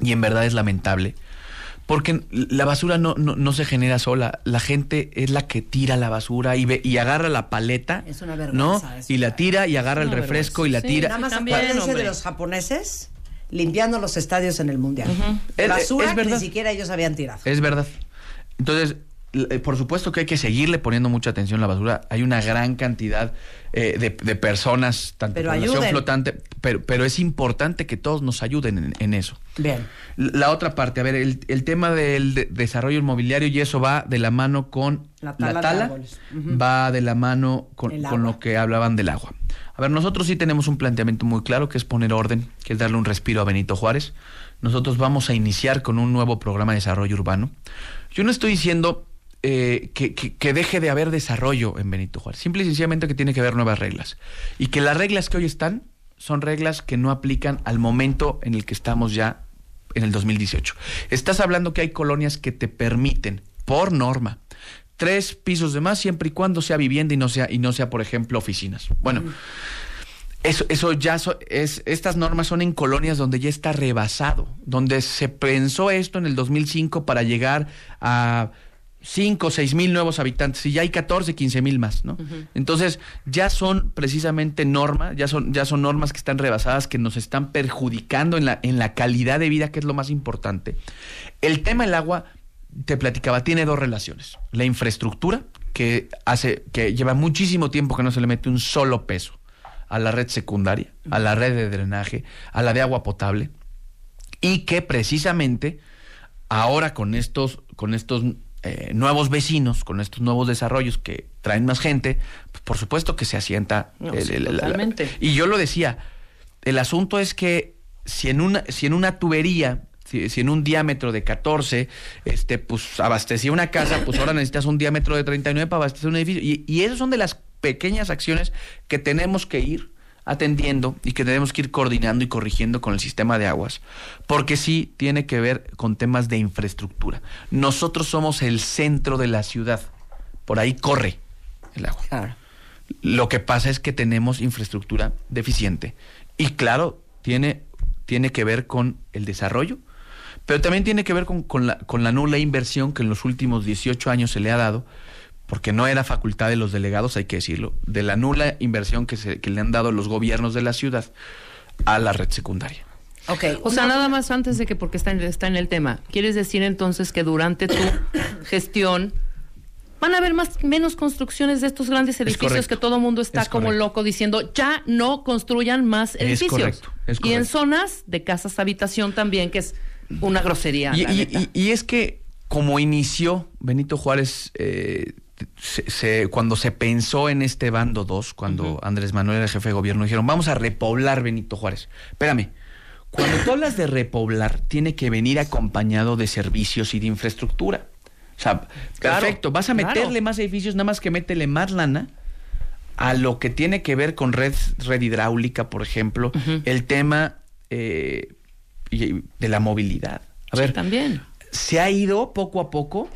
y 0.00 0.10
en 0.12 0.20
verdad 0.20 0.44
es 0.46 0.54
lamentable. 0.54 1.14
Porque 1.88 2.20
la 2.30 2.66
basura 2.66 2.98
no, 2.98 3.14
no, 3.16 3.34
no 3.34 3.52
se 3.54 3.64
genera 3.64 3.98
sola. 3.98 4.40
La 4.44 4.60
gente 4.60 5.10
es 5.14 5.30
la 5.30 5.46
que 5.46 5.62
tira 5.62 5.96
la 5.96 6.10
basura 6.10 6.54
y 6.54 6.66
ve, 6.66 6.82
y 6.84 6.98
agarra 6.98 7.30
la 7.30 7.48
paleta. 7.48 8.04
Es 8.06 8.20
una 8.20 8.36
¿no? 8.36 8.76
eso, 8.76 9.10
Y 9.10 9.16
la 9.16 9.36
tira 9.36 9.66
y 9.66 9.78
agarra 9.78 10.02
el 10.02 10.10
refresco 10.10 10.64
vergüenza. 10.64 10.68
y 10.68 10.82
la 10.82 10.88
Sí, 10.88 10.94
tira. 10.96 11.08
Nada 11.08 11.20
más 11.20 11.32
acuérdense 11.32 11.94
de 11.94 12.04
los 12.04 12.20
japoneses 12.20 13.08
limpiando 13.50 13.98
los 14.00 14.18
estadios 14.18 14.60
en 14.60 14.68
el 14.68 14.76
mundial. 14.76 15.08
Basura 15.66 16.04
es 16.04 16.10
que 16.10 16.16
verdad. 16.16 16.34
ni 16.34 16.40
siquiera 16.40 16.70
ellos 16.70 16.90
habían 16.90 17.16
tirado. 17.16 17.40
Es 17.46 17.62
verdad. 17.62 17.86
Entonces, 18.58 18.96
eh, 19.32 19.58
por 19.58 19.78
supuesto 19.78 20.12
que 20.12 20.20
hay 20.20 20.26
que 20.26 20.36
seguirle 20.36 20.78
poniendo 20.78 21.08
mucha 21.08 21.30
atención 21.30 21.58
a 21.60 21.62
la 21.62 21.68
basura. 21.68 22.02
Hay 22.10 22.22
una 22.22 22.42
gran 22.42 22.74
cantidad 22.76 23.32
eh, 23.72 23.96
de, 23.98 24.10
de 24.10 24.36
personas, 24.36 25.14
tanto 25.18 25.34
Pero 25.34 25.50
población 25.50 25.74
ayuden. 25.76 25.90
flotante, 25.90 26.38
pero, 26.60 26.82
pero 26.82 27.04
es 27.04 27.18
importante 27.18 27.86
que 27.86 27.96
todos 27.96 28.22
nos 28.22 28.42
ayuden 28.42 28.78
en, 28.78 28.94
en 28.98 29.14
eso. 29.14 29.38
Bien. 29.56 29.86
La 30.16 30.50
otra 30.50 30.74
parte, 30.74 31.00
a 31.00 31.02
ver, 31.02 31.14
el, 31.14 31.40
el 31.48 31.64
tema 31.64 31.90
del 31.90 32.34
de- 32.34 32.46
desarrollo 32.50 32.98
inmobiliario 32.98 33.48
y 33.48 33.60
eso 33.60 33.80
va 33.80 34.04
de 34.08 34.18
la 34.18 34.30
mano 34.30 34.70
con 34.70 35.08
La 35.20 35.36
tala 35.36 35.88
de 35.88 36.56
va 36.56 36.90
de 36.92 37.00
la 37.00 37.14
mano 37.14 37.68
con, 37.74 38.00
con 38.02 38.22
lo 38.22 38.38
que 38.38 38.56
hablaban 38.56 38.96
del 38.96 39.08
agua. 39.08 39.32
A 39.74 39.80
ver, 39.82 39.90
nosotros 39.90 40.26
sí 40.26 40.34
tenemos 40.36 40.66
un 40.66 40.76
planteamiento 40.76 41.24
muy 41.24 41.42
claro 41.42 41.68
que 41.68 41.78
es 41.78 41.84
poner 41.84 42.12
orden, 42.12 42.48
que 42.64 42.72
es 42.72 42.78
darle 42.78 42.96
un 42.96 43.04
respiro 43.04 43.40
a 43.40 43.44
Benito 43.44 43.76
Juárez. 43.76 44.12
Nosotros 44.60 44.96
vamos 44.98 45.30
a 45.30 45.34
iniciar 45.34 45.82
con 45.82 46.00
un 46.00 46.12
nuevo 46.12 46.40
programa 46.40 46.72
de 46.72 46.78
desarrollo 46.78 47.14
urbano. 47.14 47.50
Yo 48.10 48.24
no 48.24 48.30
estoy 48.32 48.50
diciendo 48.52 49.06
eh, 49.42 49.90
que, 49.94 50.14
que- 50.14 50.34
que 50.36 50.52
deje 50.52 50.80
de 50.80 50.90
haber 50.90 51.10
desarrollo 51.10 51.78
en 51.78 51.90
Benito 51.90 52.20
Juárez. 52.20 52.40
Simple 52.40 52.62
y 52.62 52.66
sencillamente 52.66 53.06
que 53.08 53.14
tiene 53.14 53.34
que 53.34 53.40
haber 53.40 53.54
nuevas 53.54 53.78
reglas. 53.78 54.16
Y 54.58 54.66
que 54.68 54.80
las 54.80 54.96
reglas 54.96 55.28
que 55.28 55.36
hoy 55.38 55.44
están 55.44 55.82
son 56.16 56.40
reglas 56.40 56.82
que 56.82 56.96
no 56.96 57.10
aplican 57.12 57.60
al 57.64 57.78
momento 57.78 58.40
en 58.42 58.54
el 58.54 58.64
que 58.64 58.74
estamos 58.74 59.14
ya 59.14 59.42
en 59.94 60.02
el 60.04 60.10
2018. 60.12 60.74
Estás 61.10 61.40
hablando 61.40 61.72
que 61.72 61.80
hay 61.82 61.90
colonias 61.90 62.36
que 62.38 62.50
te 62.52 62.66
permiten, 62.68 63.40
por 63.64 63.92
norma, 63.92 64.38
tres 64.96 65.34
pisos 65.36 65.72
de 65.72 65.80
más 65.80 65.98
siempre 66.00 66.28
y 66.30 66.32
cuando 66.32 66.60
sea 66.60 66.76
vivienda 66.76 67.14
y 67.14 67.16
no 67.16 67.28
sea, 67.28 67.46
y 67.50 67.58
no 67.58 67.72
sea 67.72 67.88
por 67.88 68.00
ejemplo, 68.00 68.38
oficinas. 68.38 68.88
Bueno. 69.00 69.22
Eso, 70.44 70.64
eso 70.68 70.92
ya 70.92 71.18
so- 71.18 71.38
es, 71.48 71.82
estas 71.84 72.16
normas 72.16 72.46
son 72.46 72.62
en 72.62 72.72
colonias 72.72 73.18
donde 73.18 73.40
ya 73.40 73.48
está 73.48 73.72
rebasado, 73.72 74.48
donde 74.64 75.02
se 75.02 75.28
pensó 75.28 75.90
esto 75.90 76.18
en 76.18 76.26
el 76.26 76.36
2005 76.36 77.04
para 77.04 77.24
llegar 77.24 77.66
a 78.00 78.52
5 79.00 79.46
o 79.46 79.50
6 79.50 79.74
mil 79.74 79.92
nuevos 79.92 80.18
habitantes 80.18 80.66
y 80.66 80.72
ya 80.72 80.82
hay 80.82 80.88
14, 80.88 81.34
15 81.34 81.62
mil 81.62 81.78
más, 81.78 82.04
¿no? 82.04 82.16
Entonces 82.54 82.98
ya 83.26 83.48
son 83.48 83.92
precisamente 83.92 84.64
normas, 84.64 85.14
ya 85.16 85.28
son, 85.28 85.52
ya 85.52 85.64
son 85.64 85.82
normas 85.82 86.12
que 86.12 86.18
están 86.18 86.38
rebasadas, 86.38 86.88
que 86.88 86.98
nos 86.98 87.16
están 87.16 87.52
perjudicando 87.52 88.36
en 88.36 88.44
la, 88.44 88.58
en 88.62 88.78
la 88.78 88.94
calidad 88.94 89.38
de 89.38 89.48
vida, 89.48 89.70
que 89.70 89.78
es 89.78 89.84
lo 89.84 89.94
más 89.94 90.10
importante. 90.10 90.76
El 91.40 91.62
tema 91.62 91.84
del 91.84 91.94
agua, 91.94 92.24
te 92.84 92.96
platicaba, 92.96 93.44
tiene 93.44 93.64
dos 93.64 93.78
relaciones. 93.78 94.38
La 94.50 94.64
infraestructura, 94.64 95.42
que 95.72 96.08
hace, 96.24 96.64
que 96.72 96.94
lleva 96.94 97.14
muchísimo 97.14 97.70
tiempo 97.70 97.96
que 97.96 98.02
no 98.02 98.10
se 98.10 98.20
le 98.20 98.26
mete 98.26 98.48
un 98.48 98.58
solo 98.58 99.06
peso 99.06 99.38
a 99.88 99.98
la 99.98 100.10
red 100.10 100.28
secundaria, 100.28 100.92
a 101.10 101.18
la 101.18 101.34
red 101.34 101.54
de 101.54 101.70
drenaje, 101.70 102.24
a 102.52 102.62
la 102.62 102.74
de 102.74 102.80
agua 102.80 103.02
potable, 103.02 103.50
y 104.40 104.60
que 104.60 104.82
precisamente 104.82 105.78
ahora 106.48 106.94
con 106.94 107.14
estos, 107.14 107.60
con 107.76 107.94
estos 107.94 108.24
eh, 108.62 108.90
nuevos 108.94 109.30
vecinos, 109.30 109.84
con 109.84 110.00
estos 110.00 110.20
nuevos 110.20 110.48
desarrollos 110.48 110.98
que 110.98 111.26
traen 111.42 111.64
más 111.64 111.78
gente, 111.80 112.18
pues, 112.52 112.62
por 112.62 112.76
supuesto 112.78 113.14
que 113.16 113.24
se 113.24 113.36
asienta. 113.36 113.92
No, 114.00 114.12
el- 114.14 114.22
sí, 114.24 114.34
el- 114.34 114.44
la- 114.44 114.50
la- 114.52 114.58
totalmente. 114.60 115.08
y 115.20 115.34
yo 115.34 115.46
lo 115.46 115.56
decía, 115.58 115.98
el 116.62 116.78
asunto 116.78 117.18
es 117.20 117.34
que 117.34 117.76
si 118.04 118.30
en 118.30 118.40
una, 118.40 118.64
si 118.68 118.86
en 118.86 118.94
una 118.94 119.18
tubería, 119.18 119.82
si, 120.04 120.28
si 120.28 120.40
en 120.40 120.48
un 120.48 120.64
diámetro 120.64 121.12
de 121.12 121.22
14, 121.22 121.88
este, 122.24 122.58
pues 122.58 122.98
abastecía 122.98 123.52
una 123.52 123.70
casa, 123.70 124.02
pues 124.04 124.18
ahora 124.18 124.32
necesitas 124.32 124.64
un 124.64 124.78
diámetro 124.78 125.14
de 125.14 125.24
39 125.24 125.66
para 125.68 125.78
abastecer 125.82 126.08
un 126.08 126.16
edificio. 126.16 126.42
Y, 126.42 126.64
y 126.66 126.82
esas 126.82 126.98
son 126.98 127.10
de 127.10 127.18
las 127.18 127.38
pequeñas 127.60 128.08
acciones 128.10 128.52
que 128.88 128.98
tenemos 128.98 129.44
que 129.46 129.60
ir 129.60 129.92
atendiendo 130.28 130.94
y 131.02 131.12
que 131.12 131.24
tenemos 131.24 131.52
que 131.52 131.62
ir 131.62 131.70
coordinando 131.70 132.22
y 132.22 132.28
corrigiendo 132.28 132.80
con 132.80 132.92
el 132.92 133.00
sistema 133.00 133.38
de 133.38 133.46
aguas, 133.46 133.80
porque 134.26 134.56
sí 134.56 134.92
tiene 134.98 135.24
que 135.24 135.40
ver 135.40 135.70
con 135.76 135.96
temas 135.96 136.28
de 136.28 136.36
infraestructura. 136.36 137.22
Nosotros 137.50 138.08
somos 138.08 138.42
el 138.42 138.60
centro 138.60 139.16
de 139.16 139.26
la 139.26 139.42
ciudad, 139.42 139.80
por 140.44 140.58
ahí 140.58 140.74
corre 140.74 141.18
el 141.74 141.86
agua. 141.86 142.02
Claro. 142.08 142.34
Lo 143.00 143.28
que 143.28 143.40
pasa 143.40 143.70
es 143.70 143.80
que 143.80 143.92
tenemos 143.92 144.40
infraestructura 144.40 145.12
deficiente. 145.30 145.94
Y 146.36 146.50
claro, 146.50 147.02
tiene, 147.22 147.62
tiene 148.04 148.30
que 148.30 148.44
ver 148.44 148.66
con 148.66 148.98
el 149.14 149.24
desarrollo, 149.24 149.78
pero 150.44 150.60
también 150.60 150.84
tiene 150.84 151.04
que 151.04 151.14
ver 151.14 151.24
con, 151.24 151.42
con 151.42 151.66
la, 151.66 151.78
con 151.78 152.04
la 152.04 152.12
nula 152.12 152.36
inversión 152.38 152.92
que 152.92 153.02
en 153.02 153.08
los 153.08 153.24
últimos 153.24 153.64
18 153.64 154.10
años 154.10 154.30
se 154.30 154.40
le 154.40 154.50
ha 154.50 154.58
dado, 154.58 154.84
porque 155.48 155.72
no 155.72 155.86
era 155.88 156.04
facultad 156.04 156.48
de 156.48 156.56
los 156.56 156.70
delegados, 156.70 157.16
hay 157.16 157.24
que 157.24 157.36
decirlo, 157.36 157.74
de 157.86 158.04
la 158.04 158.14
nula 158.16 158.54
inversión 158.60 159.06
que, 159.06 159.16
se, 159.16 159.40
que 159.40 159.50
le 159.50 159.60
han 159.60 159.72
dado 159.72 159.90
los 159.90 160.06
gobiernos 160.06 160.54
de 160.54 160.62
la 160.62 160.72
ciudad 160.72 161.06
a 161.86 161.98
la 161.98 162.12
red 162.12 162.28
secundaria. 162.30 162.84
Ok. 163.28 163.44
O 163.62 163.70
sea, 163.70 163.86
nada 163.86 164.08
más 164.08 164.30
antes 164.30 164.56
de 164.58 164.66
que, 164.66 164.76
porque 164.76 164.96
está 164.98 165.10
en, 165.10 165.20
está 165.22 165.46
en 165.48 165.56
el 165.56 165.68
tema, 165.68 166.00
¿quieres 166.10 166.34
decir 166.34 166.62
entonces 166.62 167.12
que 167.12 167.24
durante 167.24 167.66
tu 167.66 167.74
gestión 168.44 169.12
van 170.00 170.14
a 170.14 170.18
haber 170.18 170.32
más 170.32 170.62
menos 170.62 170.94
construcciones 170.96 171.60
de 171.60 171.66
estos 171.66 171.90
grandes 171.90 172.20
edificios 172.20 172.50
correcto. 172.52 172.68
que 172.68 172.80
todo 172.80 172.96
el 172.96 173.02
mundo 173.02 173.20
está 173.20 173.42
Es 173.42 173.48
como 173.48 173.66
correcto. 173.66 173.84
loco 173.86 174.02
diciendo 174.04 174.52
ya 174.54 174.82
no 174.86 175.24
construyan 175.24 175.84
más 175.84 176.14
edificios? 176.16 176.50
correcto, 176.52 176.92
es 177.06 177.18
Y 177.24 177.28
en 177.32 177.40
correcto. 177.40 177.58
zonas 177.58 178.04
de 178.06 178.22
casas 178.22 178.58
habitación 178.60 179.12
también, 179.12 179.50
que 179.50 179.58
es 179.58 179.74
una 180.20 180.40
grosería. 180.40 180.92
Y, 180.94 181.02
la 181.02 181.12
y- 181.12 181.16
neta. 181.18 181.40
y- 181.40 181.50
y 181.52 181.70
es 181.70 181.82
que 181.84 182.22
como 182.46 182.78
inició 182.78 183.50
Benito 183.60 183.96
Juárez, 183.96 184.52
eh, 184.54 185.14
se- 185.56 185.90
se- 185.90 186.28
cuando 186.28 186.56
se 186.56 186.70
pensó 186.72 187.28
en 187.28 187.42
este 187.42 187.70
bando 187.70 188.04
2, 188.04 188.34
cuando 188.34 188.78
Andrés 188.82 189.12
Manuel 189.12 189.38
era 189.38 189.48
jefe 189.48 189.68
de 189.68 189.72
gobierno, 189.72 190.04
dijeron, 190.04 190.26
vamos 190.26 190.48
a 190.48 190.54
repoblar 190.54 191.22
Benito 191.22 191.56
Juárez. 191.56 191.88
Espérame, 192.10 192.50
cuando 193.10 193.36
tú 193.44 193.52
hablas 193.52 193.76
de 193.76 193.86
repoblar, 193.86 194.60
tiene 194.60 194.94
que 194.94 195.10
venir 195.10 195.38
acompañado 195.38 196.16
de 196.16 196.26
servicios 196.26 196.94
y 196.94 197.00
de 197.00 197.06
infraestructura. 197.06 197.86
O 198.36 198.40
sea, 198.40 198.68
Claro, 198.98 199.20
perfecto, 199.20 199.50
vas 199.50 199.68
a 199.70 199.74
claro. 199.74 199.88
meterle 199.88 200.20
más 200.20 200.38
edificios, 200.38 200.74
nada 200.74 200.84
más 200.84 201.00
que 201.00 201.10
métele 201.10 201.46
más 201.46 201.70
lana 201.70 202.08
a 202.96 203.14
lo 203.14 203.38
que 203.38 203.48
tiene 203.50 203.82
que 203.82 203.94
ver 203.96 204.14
con 204.14 204.32
red, 204.32 204.54
red 204.78 205.00
hidráulica, 205.00 205.70
por 205.70 205.82
ejemplo, 205.82 206.32
el 206.64 206.84
tema 206.84 207.36
eh, 207.70 208.34
de 208.90 209.48
la 209.48 209.60
movilidad. 209.60 210.22
A 210.50 210.56
Sí, 210.56 210.62
ver, 210.62 210.72
también. 210.72 211.20
se 211.50 211.78
ha 211.80 211.90
ido 211.90 212.32
poco 212.32 212.60
a 212.60 212.70
poco 212.70 213.08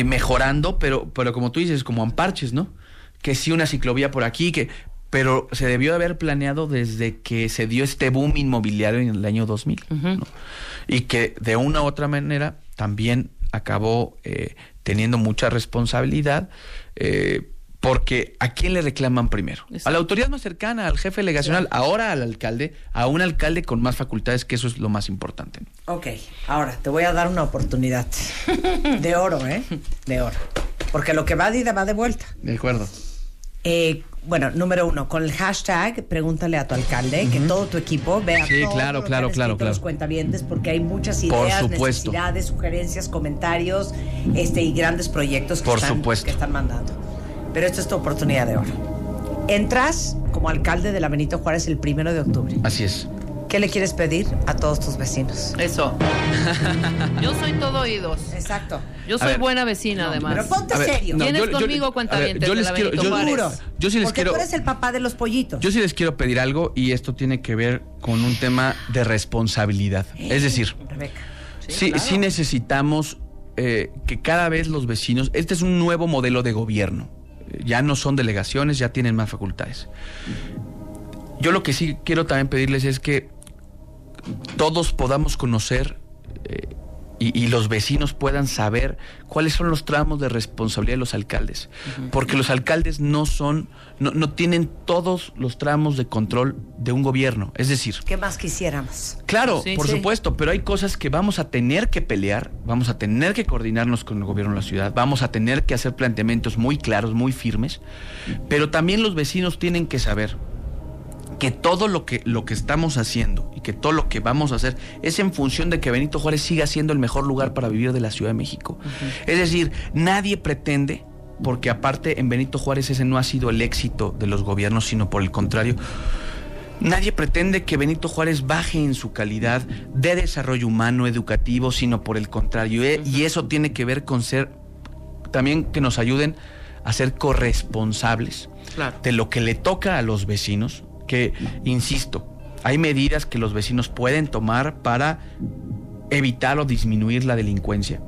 eh, 0.00 0.04
mejorando, 0.04 0.78
pero, 0.78 1.10
pero 1.12 1.32
como 1.32 1.52
tú 1.52 1.60
dices, 1.60 1.84
como 1.84 2.04
en 2.04 2.10
parches, 2.10 2.52
¿no? 2.52 2.68
Que 3.22 3.34
sí 3.34 3.52
una 3.52 3.66
ciclovía 3.66 4.10
por 4.10 4.24
aquí, 4.24 4.52
que 4.52 4.68
pero 5.10 5.48
se 5.52 5.66
debió 5.66 5.92
de 5.92 5.96
haber 5.96 6.18
planeado 6.18 6.66
desde 6.66 7.20
que 7.20 7.48
se 7.48 7.66
dio 7.66 7.82
este 7.82 8.10
boom 8.10 8.36
inmobiliario 8.36 9.00
en 9.00 9.08
el 9.08 9.24
año 9.24 9.46
2000, 9.46 9.84
¿no? 9.90 10.26
Y 10.86 11.02
que 11.02 11.34
de 11.40 11.56
una 11.56 11.80
u 11.80 11.86
otra 11.86 12.08
manera 12.08 12.60
también 12.76 13.30
acabó 13.52 14.18
eh, 14.24 14.54
teniendo 14.82 15.16
mucha 15.16 15.48
responsabilidad, 15.48 16.50
eh, 16.96 17.50
porque 17.80 18.34
¿a 18.40 18.54
quién 18.54 18.74
le 18.74 18.82
reclaman 18.82 19.28
primero? 19.28 19.64
A 19.84 19.90
la 19.90 19.98
autoridad 19.98 20.28
más 20.28 20.42
cercana, 20.42 20.86
al 20.86 20.98
jefe 20.98 21.20
delegacional, 21.20 21.68
ahora 21.70 22.12
al 22.12 22.22
alcalde, 22.22 22.74
a 22.92 23.06
un 23.06 23.22
alcalde 23.22 23.62
con 23.62 23.80
más 23.80 23.96
facultades, 23.96 24.44
que 24.44 24.56
eso 24.56 24.66
es 24.66 24.78
lo 24.78 24.88
más 24.88 25.08
importante. 25.08 25.60
Ok, 25.86 26.08
ahora 26.48 26.76
te 26.82 26.90
voy 26.90 27.04
a 27.04 27.12
dar 27.12 27.28
una 27.28 27.42
oportunidad. 27.42 28.06
De 29.00 29.16
oro, 29.16 29.46
¿eh? 29.46 29.62
De 30.06 30.20
oro. 30.20 30.36
Porque 30.90 31.14
lo 31.14 31.24
que 31.24 31.34
va 31.34 31.50
de 31.50 31.58
ida 31.58 31.72
va 31.72 31.84
de 31.84 31.92
vuelta. 31.92 32.24
De 32.42 32.54
acuerdo. 32.54 32.88
Eh, 33.64 34.02
bueno, 34.24 34.50
número 34.50 34.86
uno, 34.86 35.08
con 35.08 35.22
el 35.22 35.32
hashtag 35.32 36.04
pregúntale 36.04 36.56
a 36.58 36.66
tu 36.66 36.74
alcalde, 36.74 37.28
que 37.30 37.40
todo 37.40 37.66
tu 37.66 37.76
equipo 37.76 38.22
vea 38.22 38.46
Sí, 38.46 38.62
todo 38.62 38.72
claro, 38.72 38.92
lo 38.98 39.04
que 39.04 39.08
claro, 39.08 39.28
escrito 39.28 39.64
los 39.64 39.80
cuentavientes, 39.80 40.42
porque 40.42 40.70
hay 40.70 40.80
muchas 40.80 41.22
ideas, 41.22 41.68
necesidades, 41.68 42.46
sugerencias, 42.46 43.08
comentarios, 43.08 43.94
este 44.34 44.62
y 44.62 44.72
grandes 44.72 45.08
proyectos 45.08 45.60
que, 45.60 45.66
Por 45.66 45.78
están, 45.78 45.96
supuesto. 45.96 46.24
que 46.26 46.30
están 46.30 46.52
mandando. 46.52 46.92
Pero 47.58 47.66
esta 47.66 47.80
es 47.80 47.88
tu 47.88 47.96
oportunidad 47.96 48.46
de 48.46 48.56
oro. 48.56 48.70
Entras 49.48 50.16
como 50.30 50.48
alcalde 50.48 50.92
de 50.92 51.00
la 51.00 51.08
Benito 51.08 51.38
Juárez 51.38 51.66
el 51.66 51.76
primero 51.76 52.12
de 52.12 52.20
octubre. 52.20 52.54
Así 52.62 52.84
es. 52.84 53.08
¿Qué 53.48 53.58
le 53.58 53.68
quieres 53.68 53.94
pedir 53.94 54.28
a 54.46 54.54
todos 54.54 54.78
tus 54.78 54.96
vecinos? 54.96 55.54
Eso. 55.58 55.98
Yo 57.20 57.34
soy 57.40 57.54
todo 57.54 57.80
oídos. 57.80 58.20
Exacto. 58.32 58.80
Yo 59.08 59.16
A 59.16 59.18
soy 59.18 59.28
ver. 59.30 59.38
buena 59.40 59.64
vecina, 59.64 60.06
además. 60.08 60.34
Pero 60.36 60.48
ponte 60.48 60.78
ver, 60.78 60.86
serio. 60.88 61.16
no, 61.16 61.24
¿Vienes 61.24 61.46
yo- 61.46 61.50
conmigo, 61.58 61.86
a 61.86 61.88
ver, 61.88 61.94
cuentavientes 61.94 62.48
yo 62.48 62.54
les 62.54 62.70
quiero- 62.70 62.92
yo-? 62.92 63.02
Seguro. 63.18 63.50
Yo 63.80 63.90
sí 63.90 63.96
les 63.98 64.04
Porque 64.06 64.14
quiero- 64.20 64.30
tú 64.30 64.36
eres 64.36 64.52
el 64.52 64.62
papá 64.62 64.92
de 64.92 65.00
los 65.00 65.14
pollitos. 65.14 65.58
Yo 65.58 65.72
sí 65.72 65.80
les 65.80 65.94
quiero 65.94 66.16
pedir 66.16 66.38
algo 66.38 66.72
y 66.76 66.92
esto 66.92 67.16
tiene 67.16 67.40
que 67.40 67.56
ver 67.56 67.82
con 68.00 68.22
un 68.22 68.36
tema 68.36 68.76
de 68.92 69.02
responsabilidad. 69.02 70.06
Es 70.16 70.44
decir, 70.44 70.76
Rebeca. 70.88 71.20
sí, 71.66 71.90
claro. 71.90 72.04
sí 72.08 72.18
necesitamos 72.18 73.18
eh, 73.56 73.90
que 74.06 74.20
cada 74.22 74.48
vez 74.48 74.68
los 74.68 74.86
vecinos, 74.86 75.32
este 75.32 75.54
es 75.54 75.62
un 75.62 75.80
nuevo 75.80 76.06
modelo 76.06 76.44
de 76.44 76.52
gobierno, 76.52 77.08
Eh, 77.10 77.17
ya 77.64 77.82
no 77.82 77.96
son 77.96 78.16
delegaciones, 78.16 78.78
ya 78.78 78.92
tienen 78.92 79.14
más 79.16 79.30
facultades. 79.30 79.88
Yo 81.40 81.52
lo 81.52 81.62
que 81.62 81.72
sí 81.72 81.96
quiero 82.04 82.26
también 82.26 82.48
pedirles 82.48 82.84
es 82.84 83.00
que 83.00 83.28
todos 84.56 84.92
podamos 84.92 85.36
conocer 85.36 85.98
eh, 86.44 86.74
y, 87.18 87.38
y 87.38 87.48
los 87.48 87.68
vecinos 87.68 88.14
puedan 88.14 88.46
saber 88.46 88.98
cuáles 89.26 89.52
son 89.54 89.68
los 89.70 89.84
tramos 89.84 90.20
de 90.20 90.28
responsabilidad 90.28 90.94
de 90.94 90.98
los 90.98 91.14
alcaldes. 91.14 91.68
Porque 92.10 92.36
los 92.36 92.50
alcaldes 92.50 93.00
no 93.00 93.26
son, 93.26 93.68
no, 93.98 94.10
no 94.12 94.30
tienen 94.30 94.70
todos 94.84 95.32
los 95.36 95.58
tramos 95.58 95.96
de 95.96 96.06
control 96.06 96.56
de 96.78 96.92
un 96.92 97.02
gobierno. 97.02 97.52
Es 97.56 97.68
decir, 97.68 97.96
¿Qué 98.04 98.16
más 98.16 98.38
quisiéramos? 98.38 99.18
Claro, 99.26 99.62
Sí, 99.62 99.74
por 99.76 99.86
sí. 99.86 99.96
supuesto, 99.96 100.36
pero 100.36 100.50
hay 100.50 100.60
cosas 100.60 100.96
que 100.96 101.08
vamos 101.08 101.38
a 101.38 101.50
tener 101.50 101.90
que 101.90 102.02
pelear, 102.02 102.50
vamos 102.64 102.88
a 102.88 102.98
tener 102.98 103.34
que 103.34 103.44
coordinarnos 103.44 104.04
con 104.04 104.18
el 104.18 104.24
gobierno 104.24 104.52
de 104.54 104.60
la 104.60 104.66
ciudad, 104.66 104.92
vamos 104.94 105.22
a 105.22 105.30
tener 105.32 105.64
que 105.64 105.74
hacer 105.74 105.94
planteamientos 105.96 106.56
muy 106.58 106.78
claros, 106.78 107.14
muy 107.14 107.32
firmes, 107.32 107.80
pero 108.48 108.70
también 108.70 109.02
los 109.02 109.14
vecinos 109.14 109.58
tienen 109.58 109.86
que 109.86 109.98
saber 109.98 110.36
que 111.38 111.50
todo 111.50 111.88
lo 111.88 112.04
que, 112.04 112.20
lo 112.24 112.44
que 112.44 112.54
estamos 112.54 112.96
haciendo 112.96 113.50
y 113.54 113.60
que 113.60 113.72
todo 113.72 113.92
lo 113.92 114.08
que 114.08 114.20
vamos 114.20 114.52
a 114.52 114.56
hacer 114.56 114.76
es 115.02 115.18
en 115.18 115.32
función 115.32 115.70
de 115.70 115.80
que 115.80 115.90
Benito 115.90 116.18
Juárez 116.18 116.42
siga 116.42 116.66
siendo 116.66 116.92
el 116.92 116.98
mejor 116.98 117.26
lugar 117.26 117.54
para 117.54 117.68
vivir 117.68 117.92
de 117.92 118.00
la 118.00 118.10
Ciudad 118.10 118.30
de 118.30 118.34
México. 118.34 118.78
Es 119.26 119.38
decir, 119.38 119.70
nadie 119.94 120.36
pretende, 120.36 121.04
porque 121.42 121.70
aparte 121.70 122.18
en 122.20 122.28
Benito 122.28 122.58
Juárez 122.58 122.90
ese 122.90 123.04
no 123.04 123.18
ha 123.18 123.22
sido 123.22 123.50
el 123.50 123.62
éxito 123.62 124.14
de 124.18 124.26
los 124.26 124.42
gobiernos, 124.42 124.86
sino 124.86 125.10
por 125.10 125.22
el 125.22 125.30
contrario, 125.30 125.76
Nadie 126.80 127.10
pretende 127.10 127.64
que 127.64 127.76
Benito 127.76 128.08
Juárez 128.08 128.46
baje 128.46 128.78
en 128.78 128.94
su 128.94 129.12
calidad 129.12 129.62
de 129.94 130.14
desarrollo 130.14 130.68
humano, 130.68 131.08
educativo, 131.08 131.72
sino 131.72 132.04
por 132.04 132.16
el 132.16 132.28
contrario. 132.30 132.84
eh, 132.84 133.02
Y 133.04 133.24
eso 133.24 133.46
tiene 133.46 133.72
que 133.72 133.84
ver 133.84 134.04
con 134.04 134.22
ser, 134.22 134.52
también 135.32 135.64
que 135.64 135.80
nos 135.80 135.98
ayuden 135.98 136.36
a 136.84 136.92
ser 136.92 137.14
corresponsables 137.14 138.48
Claro. 138.76 138.96
de 139.02 139.10
lo 139.12 139.28
que 139.28 139.40
le 139.40 139.56
toca 139.56 139.98
a 139.98 140.02
los 140.02 140.26
vecinos, 140.26 140.84
que, 141.08 141.32
insisto, 141.64 142.32
hay 142.62 142.78
medidas 142.78 143.26
que 143.26 143.38
los 143.38 143.52
vecinos 143.52 143.88
pueden 143.88 144.28
tomar 144.28 144.82
para 144.82 145.18
evitar 146.10 146.58
o 146.60 146.64
disminuir 146.64 147.24
la 147.24 147.34
delincuencia, 147.36 148.00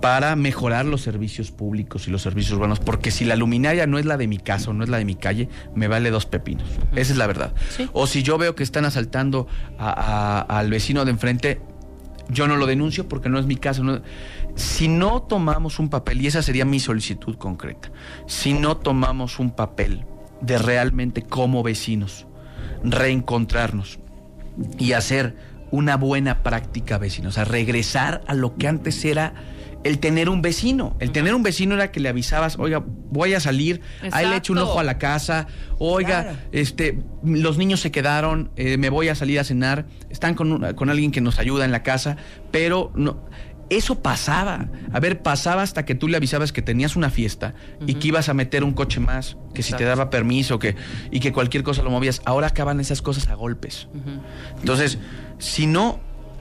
para 0.00 0.36
mejorar 0.36 0.84
los 0.84 1.00
servicios 1.00 1.50
públicos 1.50 2.06
y 2.06 2.10
los 2.10 2.20
servicios 2.22 2.52
urbanos, 2.58 2.78
porque 2.80 3.10
si 3.10 3.24
la 3.24 3.36
luminaria 3.36 3.86
no 3.86 3.98
es 3.98 4.04
la 4.04 4.16
de 4.18 4.26
mi 4.26 4.36
casa 4.38 4.70
o 4.70 4.74
no 4.74 4.84
es 4.84 4.90
la 4.90 4.98
de 4.98 5.04
mi 5.06 5.14
calle, 5.14 5.48
me 5.74 5.88
vale 5.88 6.10
dos 6.10 6.26
pepinos. 6.26 6.66
Esa 6.94 7.12
es 7.12 7.16
la 7.18 7.26
verdad. 7.26 7.54
Sí. 7.70 7.88
O 7.94 8.06
si 8.06 8.22
yo 8.22 8.36
veo 8.36 8.54
que 8.54 8.62
están 8.62 8.84
asaltando 8.84 9.46
a- 9.78 9.90
a- 10.48 10.58
al 10.58 10.68
vecino 10.70 11.04
de 11.06 11.12
enfrente, 11.12 11.60
yo 12.28 12.46
no 12.46 12.56
lo 12.56 12.66
denuncio 12.66 13.08
porque 13.08 13.28
no 13.30 13.38
es 13.38 13.46
mi 13.46 13.56
caso. 13.56 13.82
no- 13.84 14.02
Si 14.56 14.86
no 14.88 15.22
tomamos 15.22 15.78
un 15.80 15.88
papel, 15.88 16.20
y 16.22 16.26
esa 16.28 16.40
sería 16.42 16.64
mi 16.64 16.78
solicitud 16.80 17.36
concreta, 17.36 17.90
si 18.26 18.52
no 18.52 18.76
tomamos 18.76 19.38
un 19.40 19.50
papel 19.50 20.04
de 20.40 20.58
realmente 20.58 21.22
como 21.22 21.62
vecinos, 21.62 22.26
reencontrarnos 22.82 23.98
y 24.78 24.92
hacer 24.92 25.36
una 25.70 25.96
buena 25.96 26.42
práctica 26.42 26.98
vecina, 26.98 27.28
o 27.28 27.32
sea, 27.32 27.44
regresar 27.44 28.22
a 28.26 28.34
lo 28.34 28.56
que 28.56 28.68
antes 28.68 29.04
era 29.04 29.34
el 29.82 29.98
tener 29.98 30.30
un 30.30 30.40
vecino. 30.40 30.96
El 30.98 31.10
tener 31.10 31.34
un 31.34 31.42
vecino 31.42 31.74
era 31.74 31.90
que 31.90 32.00
le 32.00 32.08
avisabas, 32.08 32.58
oiga, 32.58 32.82
voy 32.86 33.34
a 33.34 33.40
salir, 33.40 33.82
ahí 34.12 34.26
le 34.26 34.36
echo 34.36 34.52
un 34.52 34.58
Exacto. 34.60 34.70
ojo 34.70 34.80
a 34.80 34.84
la 34.84 34.96
casa, 34.98 35.46
oiga, 35.78 36.22
Claro. 36.22 36.38
este, 36.52 37.00
los 37.22 37.58
niños 37.58 37.80
se 37.80 37.90
quedaron, 37.90 38.50
eh, 38.56 38.78
me 38.78 38.88
voy 38.88 39.08
a 39.08 39.14
salir 39.14 39.40
a 39.40 39.44
cenar, 39.44 39.84
están 40.08 40.34
con, 40.36 40.52
una- 40.52 40.74
con 40.74 40.88
alguien 40.88 41.10
que 41.10 41.20
nos 41.20 41.38
ayuda 41.38 41.64
en 41.66 41.72
la 41.72 41.82
casa, 41.82 42.16
pero 42.50 42.92
no. 42.94 43.26
Eso 43.70 44.02
pasaba. 44.02 44.68
A 44.92 45.00
ver, 45.00 45.22
pasaba 45.22 45.62
hasta 45.62 45.84
que 45.84 45.94
tú 45.94 46.08
le 46.08 46.16
avisabas 46.16 46.52
que 46.52 46.62
tenías 46.62 46.96
una 46.96 47.10
fiesta 47.10 47.54
y 47.86 47.94
que 47.94 48.08
ibas 48.08 48.28
a 48.28 48.34
meter 48.34 48.64
un 48.64 48.72
coche 48.72 49.00
más, 49.00 49.36
que 49.54 49.62
si 49.62 49.72
te 49.72 49.84
daba 49.84 50.10
permiso, 50.10 50.58
que, 50.58 50.76
y 51.10 51.20
que 51.20 51.32
cualquier 51.32 51.62
cosa 51.62 51.82
lo 51.82 51.90
movías. 51.90 52.20
Ahora 52.24 52.48
acaban 52.48 52.80
esas 52.80 53.02
cosas 53.02 53.28
a 53.28 53.34
golpes. 53.34 53.88
Entonces, 54.60 54.98
si 55.38 55.66
no, 55.66 56.00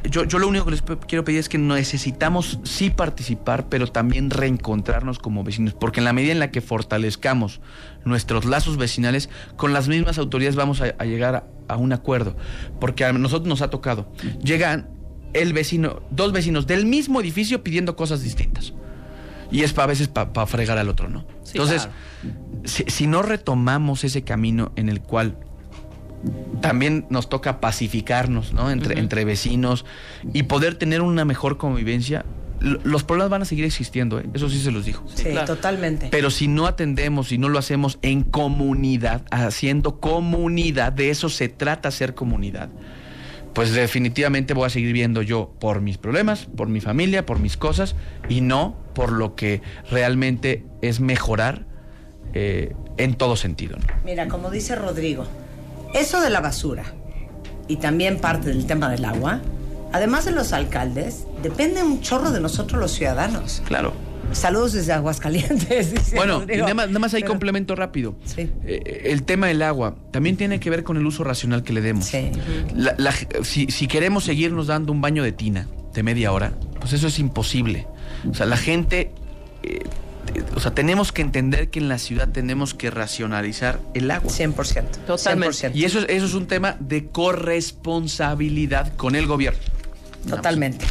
yo, 0.09 0.26
yo 0.26 0.38
lo 0.38 0.47
único 0.47 0.65
que 0.65 0.71
les 0.71 0.82
quiero 0.82 1.24
pedir 1.24 1.39
es 1.39 1.49
que 1.49 1.57
necesitamos 1.57 2.59
sí 2.63 2.89
participar, 2.89 3.69
pero 3.69 3.88
también 3.88 4.30
reencontrarnos 4.30 5.17
como 5.17 5.43
vecinos, 5.43 5.74
porque 5.74 6.01
en 6.01 6.05
la 6.05 6.13
medida 6.13 6.34
en 6.34 6.39
la 6.39 6.51
que 6.51 6.61
fortalezcamos 6.61 7.61
nuestros 8.03 8.45
lazos 8.45 8.78
vecinales, 8.78 9.30
con 9.55 9.71
las 9.71 9.88
mismas 9.88 10.17
autoridades 10.17 10.55
vamos 10.55 10.82
a, 10.82 10.93
a 10.97 11.05
llegar 11.05 11.36
a, 11.36 11.43
a 11.69 11.78
un 11.78 11.93
acuerdo, 11.93 12.36
porque 12.80 13.05
a 13.05 13.13
nosotros 13.13 13.47
nos 13.47 13.61
ha 13.61 13.69
tocado. 13.69 14.11
Llegan 14.43 14.89
el 15.34 15.53
vecino, 15.53 16.01
dos 16.11 16.31
vecinos 16.31 16.67
del 16.67 16.86
mismo 16.86 17.21
edificio 17.21 17.63
pidiendo 17.63 17.95
cosas 17.95 18.21
distintas. 18.23 18.73
Y 19.51 19.61
es 19.61 19.73
pa- 19.73 19.84
a 19.84 19.88
veces 19.88 20.07
para 20.07 20.45
fregar 20.47 20.77
al 20.77 20.89
otro, 20.89 21.09
¿no? 21.09 21.25
Sí, 21.43 21.51
Entonces, 21.53 21.88
si, 22.63 22.84
si 22.88 23.05
no 23.07 23.21
retomamos 23.21 24.03
ese 24.03 24.23
camino 24.23 24.71
en 24.75 24.89
el 24.89 25.01
cual 25.01 25.38
también 26.61 27.05
nos 27.09 27.29
toca 27.29 27.59
pacificarnos, 27.59 28.53
¿no? 28.53 28.71
Entre, 28.71 28.97
entre 28.99 29.25
vecinos 29.25 29.86
y 30.34 30.43
poder 30.43 30.75
tener 30.75 31.01
una 31.01 31.25
mejor 31.25 31.57
convivencia, 31.57 32.25
los 32.61 33.03
problemas 33.03 33.29
van 33.29 33.41
a 33.41 33.45
seguir 33.45 33.65
existiendo, 33.65 34.19
¿eh? 34.19 34.25
eso 34.34 34.49
sí 34.49 34.57
se 34.61 34.71
los 34.71 34.86
digo. 34.86 35.03
Sí, 35.13 35.23
claro. 35.25 35.45
totalmente. 35.47 36.07
Pero 36.09 36.29
si 36.31 36.47
no 36.47 36.65
atendemos, 36.65 37.27
si 37.27 37.38
no 37.38 37.49
lo 37.49 37.59
hacemos 37.59 37.99
en 38.01 38.23
comunidad, 38.23 39.23
haciendo 39.31 39.99
comunidad, 39.99 40.93
de 40.93 41.09
eso 41.09 41.27
se 41.27 41.49
trata 41.49 41.91
ser 41.91 42.15
comunidad, 42.15 42.69
pues 43.54 43.74
definitivamente 43.74 44.54
voy 44.54 44.66
a 44.66 44.70
seguir 44.70 44.93
viendo 44.93 45.22
yo 45.22 45.54
por 45.60 45.82
mis 45.82 45.97
problemas, 45.97 46.47
por 46.58 46.68
mi 46.68 46.82
familia, 46.82 47.26
por 47.26 47.39
mis 47.39 47.58
cosas 47.58 47.95
y 48.30 48.41
no 48.41 48.76
por 48.93 49.12
lo 49.12 49.36
que 49.36 49.62
realmente 49.89 50.66
es 50.82 50.99
mejorar 50.99 51.66
eh, 52.34 52.74
en 52.97 53.16
todo 53.16 53.36
sentido. 53.36 53.78
¿no? 53.78 53.86
Mira, 54.04 54.28
como 54.28 54.49
dice 54.49 54.76
Rodrigo, 54.76 55.26
eso 55.93 56.22
de 56.22 56.30
la 56.30 56.41
basura 56.41 56.84
y 57.68 57.78
también 57.78 58.20
parte 58.20 58.49
del 58.49 58.66
tema 58.66 58.89
del 58.89 59.06
agua, 59.06 59.41
además 59.91 60.26
de 60.26 60.32
los 60.32 60.54
alcaldes, 60.54 61.26
depende 61.41 61.84
un 61.84 62.01
chorro 62.01 62.32
de 62.32 62.41
nosotros 62.41 62.80
los 62.80 62.91
ciudadanos. 62.91 63.62
Claro. 63.66 63.93
Saludos 64.32 64.74
desde 64.74 64.93
Aguascalientes. 64.93 65.91
dice 65.93 66.15
Bueno, 66.15 66.43
y 66.43 66.57
nada 66.57 66.74
más, 66.74 66.88
nada 66.88 66.99
más 66.99 67.13
hay 67.13 67.21
Pero- 67.21 67.34
complemento 67.34 67.76
rápido. 67.76 68.15
Sí. 68.26 68.49
Eh, 68.65 69.01
el 69.05 69.24
tema 69.24 69.47
del 69.47 69.61
agua 69.61 69.95
también 70.11 70.38
tiene 70.38 70.59
que 70.59 70.69
ver 70.69 70.84
con 70.84 70.97
el 70.97 71.05
uso 71.05 71.24
racional 71.24 71.63
que 71.63 71.74
le 71.74 71.82
demos. 71.82 72.05
Sí. 72.05 72.32
La- 72.76 72.95
la- 72.97 73.13
si, 73.43 73.67
si 73.67 73.88
queremos 73.88 74.24
seguirnos 74.24 74.67
dando 74.67 74.91
un 74.91 75.01
baño 75.01 75.24
de 75.24 75.32
tina 75.34 75.67
de 75.93 76.03
media 76.03 76.32
hora, 76.32 76.53
pues 76.80 76.93
eso 76.93 77.07
es 77.07 77.19
imposible. 77.19 77.86
O 78.30 78.34
sea, 78.34 78.45
la 78.47 78.57
gente, 78.57 79.11
eh, 79.61 79.80
o 80.55 80.59
sea, 80.59 80.74
tenemos 80.74 81.11
que 81.11 81.21
entender 81.21 81.69
que 81.69 81.78
en 81.80 81.88
la 81.89 81.99
ciudad 81.99 82.30
tenemos 82.30 82.74
que 82.74 82.89
racionalizar 82.89 83.80
el 83.93 84.09
agua. 84.09 84.32
100%. 84.32 85.05
Totalmente. 85.05 85.57
100%. 85.69 85.76
Y 85.76 85.86
eso, 85.86 85.99
es- 85.99 86.05
eso 86.09 86.26
es 86.26 86.34
un 86.34 86.47
tema 86.47 86.76
de 86.80 87.07
corresponsabilidad 87.07 88.95
con 88.95 89.15
el 89.15 89.28
gobierno. 89.28 89.59
Totalmente. 90.28 90.86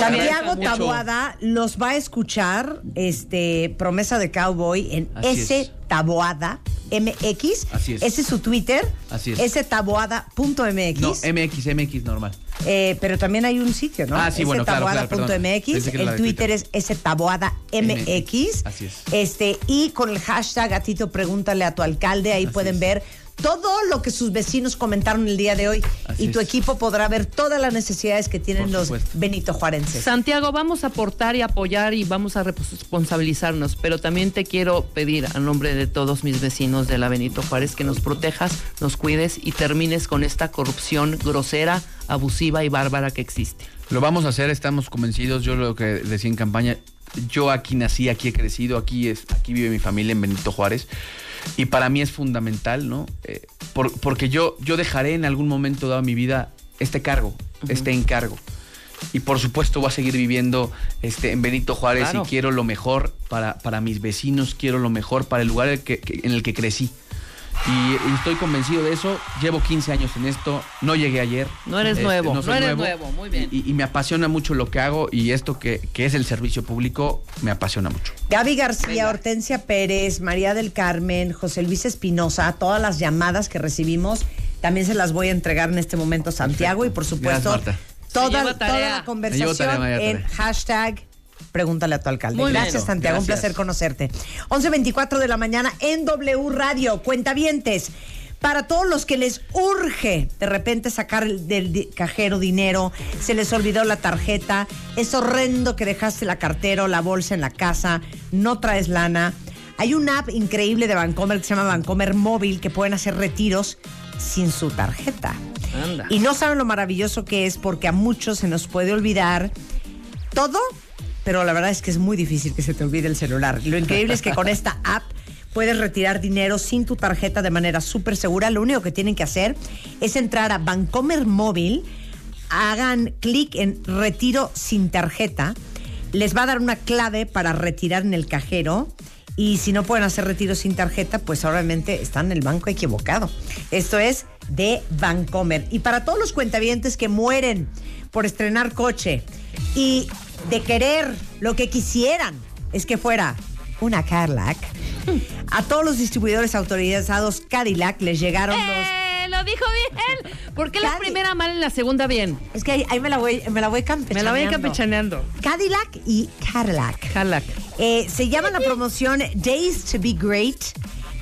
Santiago. 0.00 0.56
Taboada 0.56 1.36
los 1.40 1.80
va 1.80 1.90
a 1.90 1.96
escuchar, 1.96 2.82
este, 2.94 3.74
promesa 3.78 4.18
de 4.18 4.30
cowboy 4.30 4.94
en 4.94 5.08
Así 5.14 5.28
S 5.40 5.60
es. 5.60 5.72
Taboada 5.88 6.60
MX. 6.90 7.66
Así 7.72 7.94
es. 7.94 8.02
Ese 8.02 8.20
es 8.20 8.26
su 8.26 8.38
Twitter. 8.38 8.86
Así 9.10 9.32
es. 9.32 9.52
staboada.mx. 9.52 11.00
No, 11.00 11.10
MX, 11.10 11.74
MX 11.74 12.04
normal. 12.04 12.32
Eh, 12.66 12.96
pero 13.00 13.18
también 13.18 13.44
hay 13.44 13.58
un 13.58 13.72
sitio, 13.72 14.06
¿no? 14.06 14.16
Ah, 14.16 14.30
sí, 14.30 14.44
bueno, 14.44 14.64
claro, 14.64 14.86
perdón. 15.08 15.42
la 15.42 15.56
El 15.56 15.62
Twitter 15.62 16.16
Twitter. 16.16 16.50
es 16.50 16.84
staboada 16.86 17.54
MX. 17.72 18.64
Así 18.66 18.86
es. 18.86 19.02
Este, 19.10 19.58
y 19.66 19.90
con 19.90 20.10
el 20.10 20.18
hashtag 20.20 20.70
gatito 20.70 21.10
pregúntale 21.10 21.64
a 21.64 21.74
tu 21.74 21.82
alcalde, 21.82 22.32
ahí 22.32 22.44
Así 22.44 22.52
pueden 22.52 22.74
es. 22.74 22.80
ver 22.80 23.02
todo 23.40 23.84
lo 23.90 24.02
que 24.02 24.10
sus 24.10 24.32
vecinos 24.32 24.76
comentaron 24.76 25.26
el 25.26 25.36
día 25.36 25.56
de 25.56 25.68
hoy. 25.68 25.82
Así 26.06 26.24
y 26.24 26.28
tu 26.28 26.40
es. 26.40 26.48
equipo 26.48 26.78
podrá 26.78 27.08
ver 27.08 27.26
todas 27.26 27.60
las 27.60 27.72
necesidades 27.72 28.28
que 28.28 28.38
tienen 28.38 28.72
los. 28.72 28.90
Benito 29.14 29.54
Juarenses. 29.54 30.04
Santiago, 30.04 30.52
vamos 30.52 30.84
a 30.84 30.88
aportar 30.88 31.36
y 31.36 31.42
apoyar 31.42 31.94
y 31.94 32.04
vamos 32.04 32.36
a 32.36 32.42
responsabilizarnos, 32.42 33.76
pero 33.76 33.98
también 33.98 34.30
te 34.30 34.44
quiero 34.44 34.84
pedir 34.84 35.26
a 35.34 35.40
nombre 35.40 35.74
de 35.74 35.86
todos 35.86 36.24
mis 36.24 36.40
vecinos 36.40 36.88
de 36.88 36.98
la 36.98 37.08
Benito 37.08 37.42
Juárez 37.42 37.74
que 37.74 37.84
nos 37.84 38.00
protejas, 38.00 38.52
nos 38.80 38.96
cuides 38.96 39.38
y 39.42 39.52
termines 39.52 40.08
con 40.08 40.24
esta 40.24 40.50
corrupción 40.50 41.18
grosera, 41.22 41.82
abusiva 42.08 42.64
y 42.64 42.68
bárbara 42.68 43.10
que 43.10 43.20
existe. 43.20 43.64
Lo 43.90 44.00
vamos 44.00 44.24
a 44.24 44.28
hacer, 44.28 44.50
estamos 44.50 44.88
convencidos. 44.88 45.42
Yo 45.42 45.54
lo 45.54 45.74
que 45.74 45.84
decía 45.84 46.30
en 46.30 46.36
campaña, 46.36 46.78
yo 47.28 47.50
aquí 47.50 47.74
nací, 47.74 48.08
aquí 48.08 48.28
he 48.28 48.32
crecido, 48.32 48.78
aquí 48.78 49.08
es, 49.08 49.24
aquí 49.30 49.52
vive 49.52 49.70
mi 49.70 49.78
familia 49.78 50.12
en 50.12 50.20
Benito 50.20 50.52
Juárez. 50.52 50.86
Y 51.56 51.66
para 51.66 51.88
mí 51.88 52.00
es 52.02 52.10
fundamental, 52.10 52.88
¿no? 52.88 53.06
Eh, 53.24 53.42
por- 53.72 53.92
porque 54.00 54.28
yo, 54.28 54.56
yo 54.60 54.76
dejaré 54.76 55.14
en 55.14 55.24
algún 55.24 55.48
momento 55.48 55.88
dado 55.88 56.02
mi 56.02 56.14
vida 56.14 56.50
este 56.78 57.02
cargo, 57.02 57.34
este 57.68 57.90
encargo. 57.92 58.36
Y 59.12 59.20
por 59.20 59.40
supuesto 59.40 59.80
voy 59.80 59.88
a 59.88 59.90
seguir 59.90 60.14
viviendo 60.16 60.70
este, 61.02 61.32
en 61.32 61.42
Benito 61.42 61.74
Juárez 61.74 62.04
Claro. 62.10 62.22
y 62.24 62.28
quiero 62.28 62.50
lo 62.52 62.62
mejor 62.62 63.12
para, 63.28 63.58
para 63.58 63.80
mis 63.80 64.00
vecinos, 64.00 64.54
quiero 64.54 64.78
lo 64.78 64.90
mejor 64.90 65.24
para 65.26 65.42
el 65.42 65.48
lugar 65.48 65.68
en 65.68 65.74
el 65.74 65.80
que, 65.80 65.98
que- 65.98 66.20
en 66.22 66.32
el 66.32 66.42
que 66.44 66.54
crecí. 66.54 66.90
Y, 67.66 67.92
y 68.10 68.14
estoy 68.16 68.34
convencido 68.34 68.82
de 68.82 68.92
eso. 68.92 69.18
Llevo 69.40 69.62
15 69.62 69.92
años 69.92 70.10
en 70.16 70.26
esto, 70.26 70.62
no 70.80 70.96
llegué 70.96 71.20
ayer. 71.20 71.46
No 71.66 71.78
eres 71.78 71.92
Este, 71.92 72.02
nuevo, 72.04 72.34
no 72.34 72.42
soy 72.42 72.56
eres 72.56 72.76
nuevo, 72.76 73.12
muy 73.12 73.28
bien. 73.28 73.48
Y, 73.52 73.68
y 73.70 73.72
me 73.74 73.84
apasiona 73.84 74.26
mucho 74.28 74.54
lo 74.54 74.70
que 74.70 74.80
hago 74.80 75.08
y 75.12 75.30
esto 75.30 75.58
que, 75.58 75.80
que 75.92 76.04
es 76.06 76.14
el 76.14 76.24
servicio 76.24 76.64
público 76.64 77.22
me 77.42 77.50
apasiona 77.52 77.88
mucho. 77.90 78.12
Gaby 78.30 78.56
García, 78.56 78.86
Venga. 78.88 79.08
Hortensia 79.10 79.64
Pérez, 79.66 80.20
María 80.20 80.54
del 80.54 80.72
Carmen, 80.72 81.32
José 81.32 81.62
Luis 81.62 81.84
Espinosa, 81.84 82.52
todas 82.54 82.82
las 82.82 82.98
llamadas 82.98 83.48
que 83.48 83.58
recibimos, 83.58 84.24
también 84.60 84.86
se 84.86 84.94
las 84.94 85.12
voy 85.12 85.28
a 85.28 85.30
entregar 85.30 85.70
en 85.70 85.78
este 85.78 85.96
momento 85.96 86.30
a 86.30 86.32
Santiago 86.32 86.84
y 86.84 86.90
por 86.90 87.04
supuesto 87.04 87.50
Gracias, 87.50 87.76
toda, 88.12 88.58
toda 88.58 88.78
la 88.78 89.04
conversación 89.04 89.56
tarea, 89.56 90.00
en 90.00 90.22
hashtag 90.24 91.02
Pregúntale 91.52 91.94
a 91.94 92.00
tu 92.00 92.08
alcalde. 92.08 92.38
Muy. 92.38 92.50
Gracias, 92.52 92.84
Santiago. 92.84 93.18
Un 93.20 93.26
placer 93.26 93.52
conocerte. 93.54 94.10
11.24 94.48 95.18
de 95.18 95.28
la 95.28 95.36
mañana 95.36 95.72
en 95.80 96.04
W 96.04 96.48
Radio. 96.50 97.02
Cuentavientes. 97.02 97.90
Para 98.40 98.66
todos 98.66 98.88
los 98.88 99.06
que 99.06 99.16
les 99.18 99.42
urge 99.52 100.28
de 100.40 100.46
repente 100.46 100.90
sacar 100.90 101.22
el- 101.22 101.46
del 101.46 101.90
cajero 101.94 102.40
dinero, 102.40 102.90
se 103.20 103.34
les 103.34 103.52
olvidó 103.52 103.84
la 103.84 103.94
tarjeta, 103.96 104.66
es 104.96 105.14
horrendo 105.14 105.76
que 105.76 105.84
dejaste 105.84 106.24
la 106.24 106.40
cartera 106.40 106.82
o 106.82 106.88
la 106.88 107.00
bolsa 107.02 107.34
en 107.34 107.40
la 107.40 107.50
casa, 107.50 108.00
no 108.32 108.58
traes 108.58 108.88
lana. 108.88 109.32
Hay 109.78 109.94
una 109.94 110.18
app 110.18 110.30
increíble 110.30 110.88
de 110.88 110.94
Bancomer 110.96 111.38
que 111.38 111.44
se 111.44 111.54
llama 111.54 111.68
Bancomer 111.68 112.14
Móvil 112.14 112.60
que 112.60 112.68
pueden 112.68 112.94
hacer 112.94 113.14
retiros 113.16 113.78
sin 114.18 114.50
su 114.50 114.70
tarjeta. 114.72 115.34
Anda. 115.84 116.06
Y 116.10 116.18
no 116.18 116.34
saben 116.34 116.58
lo 116.58 116.64
maravilloso 116.64 117.24
que 117.24 117.46
es 117.46 117.58
porque 117.58 117.86
a 117.86 117.92
muchos 117.92 118.40
se 118.40 118.48
nos 118.48 118.66
puede 118.66 118.92
olvidar 118.92 119.52
todo, 120.34 120.58
pero 121.24 121.44
la 121.44 121.52
verdad 121.52 121.70
es 121.70 121.82
que 121.82 121.90
es 121.90 121.98
muy 121.98 122.16
difícil 122.16 122.54
que 122.54 122.62
se 122.62 122.74
te 122.74 122.84
olvide 122.84 123.08
el 123.08 123.16
celular. 123.16 123.60
Lo 123.64 123.78
increíble 123.78 124.14
es 124.14 124.22
que 124.22 124.32
con 124.32 124.48
esta 124.48 124.80
app 124.84 125.02
puedes 125.52 125.78
retirar 125.78 126.20
dinero 126.20 126.58
sin 126.58 126.84
tu 126.84 126.96
tarjeta 126.96 127.42
de 127.42 127.50
manera 127.50 127.80
súper 127.80 128.16
segura. 128.16 128.50
Lo 128.50 128.62
único 128.62 128.82
que 128.82 128.92
tienen 128.92 129.14
que 129.14 129.22
hacer 129.22 129.56
es 130.00 130.16
entrar 130.16 130.52
a 130.52 130.58
Bancomer 130.58 131.26
Móvil, 131.26 131.84
hagan 132.48 133.14
clic 133.20 133.54
en 133.54 133.84
retiro 133.84 134.50
sin 134.54 134.90
tarjeta, 134.90 135.54
les 136.12 136.36
va 136.36 136.42
a 136.42 136.46
dar 136.46 136.58
una 136.58 136.76
clave 136.76 137.26
para 137.26 137.52
retirar 137.52 138.02
en 138.02 138.14
el 138.14 138.26
cajero. 138.26 138.88
Y 139.34 139.56
si 139.56 139.72
no 139.72 139.82
pueden 139.82 140.04
hacer 140.04 140.26
retiro 140.26 140.54
sin 140.54 140.74
tarjeta, 140.74 141.18
pues 141.18 141.42
obviamente 141.46 142.02
están 142.02 142.26
en 142.26 142.32
el 142.32 142.40
banco 142.42 142.68
equivocado. 142.68 143.30
Esto 143.70 143.98
es 143.98 144.26
de 144.50 144.82
Bancomer. 145.00 145.66
Y 145.70 145.78
para 145.78 146.04
todos 146.04 146.18
los 146.18 146.34
cuentavientes 146.34 146.98
que 146.98 147.08
mueren 147.08 147.66
por 148.10 148.26
estrenar 148.26 148.74
coche 148.74 149.22
y 149.74 150.06
de 150.50 150.60
querer 150.60 151.14
lo 151.40 151.56
que 151.56 151.68
quisieran 151.70 152.34
es 152.72 152.86
que 152.86 152.98
fuera 152.98 153.36
una 153.80 154.04
Cadillac, 154.04 154.56
a 155.50 155.62
todos 155.62 155.84
los 155.84 155.98
distribuidores 155.98 156.54
autorizados 156.54 157.42
Cadillac 157.48 158.00
les 158.00 158.20
llegaron 158.20 158.56
los... 158.56 158.76
¡Eh! 158.86 158.98
Lo 159.28 159.42
dijo 159.44 159.64
bien. 159.94 160.34
¿Por 160.54 160.70
qué 160.70 160.80
la 160.80 160.90
Cadi- 160.92 160.98
primera 161.00 161.34
mal 161.34 161.56
y 161.56 161.60
la 161.60 161.70
segunda 161.70 162.06
bien? 162.06 162.38
Es 162.54 162.64
que 162.64 162.72
ahí, 162.72 162.86
ahí 162.90 163.00
me 163.00 163.08
la 163.08 163.16
voy, 163.18 163.40
me 163.50 163.60
la 163.62 163.68
voy 163.68 163.82
campechaneando. 163.82 164.32
Me 164.32 164.38
la 164.40 164.44
voy 164.44 164.52
campechaneando. 164.52 165.24
Cadillac 165.40 165.88
y 166.06 166.28
Cadillac. 166.52 167.12
Calac. 167.12 167.42
Eh, 167.78 168.06
se 168.14 168.28
llama 168.28 168.50
la 168.50 168.60
promoción 168.60 169.22
Days 169.36 169.84
to 169.84 169.98
Be 170.00 170.12
Great 170.12 170.62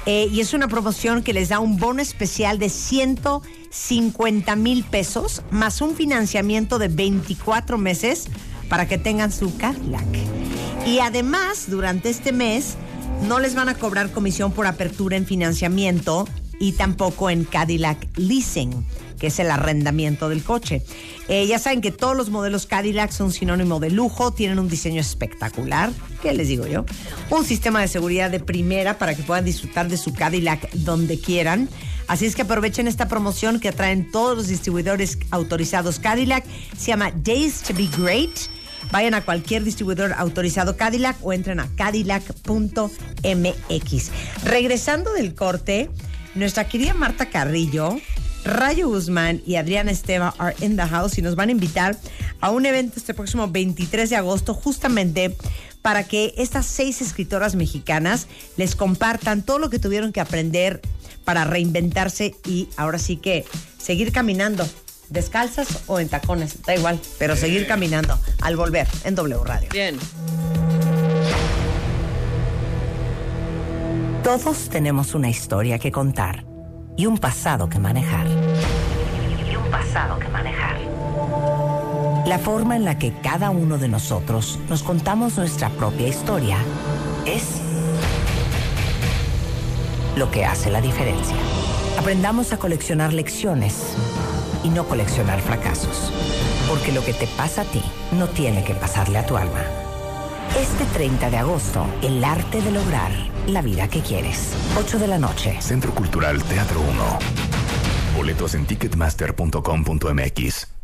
eh, 0.07 0.29
y 0.33 0.41
es 0.41 0.55
una 0.55 0.67
promoción 0.67 1.23
que 1.23 1.33
les 1.33 1.51
da 1.51 1.61
un 1.61 1.77
bono 1.77 2.03
especial 2.03 2.59
de 2.59 2.69
150 2.69 4.57
mil 4.57 4.83
pesos 4.83 5.43
más 5.51 5.81
un 5.81 5.95
financiamiento 5.95 6.79
de 6.79 6.89
24 6.89 7.79
meses 7.79 8.27
para 8.71 8.89
que 8.89 8.97
tengan 8.97 9.31
su 9.31 9.55
Cadillac. 9.59 10.07
Y 10.87 11.01
además, 11.01 11.67
durante 11.69 12.09
este 12.09 12.33
mes, 12.33 12.77
no 13.29 13.39
les 13.39 13.55
van 13.55 13.69
a 13.69 13.75
cobrar 13.75 14.11
comisión 14.11 14.53
por 14.53 14.67
apertura 14.67 15.19
en 15.19 15.27
financiamiento 15.27 16.27
y 16.59 16.73
tampoco 16.73 17.31
en 17.31 17.45
Cadillac 17.45 18.07
Leasing, 18.17 18.87
que 19.19 19.27
es 19.27 19.39
el 19.39 19.51
arrendamiento 19.51 20.29
del 20.29 20.43
coche. 20.43 20.83
Eh, 21.29 21.47
ya 21.47 21.59
saben 21.59 21.81
que 21.81 21.91
todos 21.91 22.17
los 22.17 22.31
modelos 22.31 22.67
Cadillac 22.67 23.11
son 23.11 23.33
sinónimo 23.33 23.81
de 23.81 23.91
lujo, 23.91 24.33
tienen 24.33 24.59
un 24.59 24.69
diseño 24.69 25.01
espectacular, 25.01 25.91
¿qué 26.23 26.33
les 26.33 26.49
digo 26.49 26.67
yo? 26.67 26.85
Un 27.31 27.45
sistema 27.45 27.81
de 27.81 27.89
seguridad 27.89 28.31
de 28.31 28.41
primera 28.41 28.99
para 28.99 29.15
que 29.15 29.23
puedan 29.23 29.45
disfrutar 29.45 29.89
de 29.89 29.97
su 29.97 30.15
Cadillac 30.15 30.71
donde 30.73 31.19
quieran. 31.19 31.69
Así 32.09 32.27
es 32.27 32.35
que 32.35 32.43
aprovechen 32.43 32.89
esta 32.89 33.09
promoción 33.09 33.61
que 33.61 33.69
atraen 33.69 34.11
todos 34.11 34.37
los 34.37 34.49
distribuidores 34.49 35.19
autorizados 35.31 35.99
Cadillac. 35.99 36.45
Se 36.77 36.89
llama 36.89 37.11
Days 37.13 37.63
to 37.63 37.75
Be 37.75 37.89
Great. 37.97 38.60
Vayan 38.93 39.15
a 39.15 39.25
cualquier 39.25 39.65
distribuidor 39.65 40.13
autorizado 40.15 40.77
Cadillac 40.77 41.17
o 41.23 41.33
entren 41.33 41.61
a 41.61 41.69
cadillac.mx. 41.77 42.51
Regresando 44.45 45.13
del 45.13 45.35
corte, 45.35 45.91
nuestra 46.35 46.69
querida 46.69 46.95
Marta 46.95 47.31
Carrillo, 47.31 47.97
Rayo 48.45 48.89
Guzmán 48.89 49.43
y 49.47 49.57
Adriana 49.57 49.91
Esteva 49.91 50.35
are 50.39 50.57
in 50.61 50.77
the 50.77 50.87
house 50.87 51.19
y 51.19 51.23
nos 51.23 51.37
van 51.37 51.51
a 51.51 51.53
invitar 51.53 51.97
a 52.41 52.51
un 52.51 52.67
evento 52.67 52.95
este 52.97 53.15
próximo 53.15 53.49
23 53.49 54.11
de 54.11 54.17
agosto 54.17 54.55
justamente 54.55 55.37
para 55.83 56.05
que 56.05 56.35
estas 56.37 56.67
seis 56.67 57.01
escritoras 57.01 57.55
mexicanas 57.55 58.27
les 58.57 58.77
compartan 58.77 59.43
todo 59.43 59.59
lo 59.59 59.71
que 59.71 59.79
tuvieron 59.79 60.13
que 60.13 60.21
aprender 60.21 60.81
para 61.25 61.45
reinventarse 61.45 62.35
y 62.47 62.69
ahora 62.77 62.99
sí 62.99 63.17
que 63.17 63.45
seguir 63.79 64.13
caminando 64.13 64.67
descalzas 65.11 65.83
o 65.87 66.01
en 66.01 66.09
tacones, 66.09 66.63
da 66.63 66.75
igual, 66.75 67.01
pero 67.19 67.37
seguir 67.37 67.67
caminando 67.67 68.19
al 68.41 68.57
volver 68.57 68.89
en 69.05 69.15
W 69.15 69.45
Radio. 69.45 69.69
Bien. 69.73 69.99
Todos 74.23 74.69
tenemos 74.69 75.15
una 75.15 75.29
historia 75.29 75.79
que 75.79 75.91
contar 75.91 76.45
y 76.97 77.07
un 77.07 77.19
pasado 77.19 77.69
que 77.69 77.79
manejar. 77.79 78.27
Y 78.29 79.57
un 79.57 79.71
pasado 79.71 80.19
que 80.19 80.29
manejar. 80.29 80.79
La 82.27 82.39
forma 82.39 82.77
en 82.77 82.85
la 82.85 82.99
que 82.99 83.13
cada 83.23 83.51
uno 83.51 83.79
de 83.79 83.89
nosotros 83.89 84.59
nos 84.69 84.83
contamos 84.83 85.37
nuestra 85.37 85.71
propia 85.71 86.07
historia 86.07 86.59
es 87.27 87.61
lo 90.17 90.31
que 90.31 90.45
hace 90.45 90.71
la 90.71 90.81
diferencia. 90.81 91.37
Aprendamos 91.99 92.53
a 92.53 92.59
coleccionar 92.59 93.13
lecciones 93.13 93.97
y 94.63 94.69
no 94.69 94.87
coleccionar 94.87 95.41
fracasos. 95.41 96.13
Porque 96.69 96.93
lo 96.93 97.05
que 97.05 97.13
te 97.13 97.27
pasa 97.27 97.63
a 97.63 97.65
ti 97.65 97.83
no 98.13 98.29
tiene 98.29 98.63
que 98.65 98.75
pasarle 98.75 99.19
a 99.19 99.27
tu 99.27 99.37
alma. 99.37 99.65
Este 100.59 100.85
30 100.85 101.31
de 101.31 101.39
agosto, 101.39 101.87
el 102.03 102.23
arte 102.25 102.61
de 102.61 102.73
lograr 102.73 103.13
la 103.47 103.63
vida 103.63 103.89
que 103.89 104.01
quieres. 104.01 104.53
8 104.79 104.99
de 104.99 105.07
la 105.07 105.19
noche. 105.19 105.57
Centro 105.61 105.95
Cultural 105.95 106.43
Teatro 106.45 106.81
1. 106.81 107.19
Boletos 108.17 108.55
en 108.55 108.67
ticketmaster.com.mx. 108.67 110.80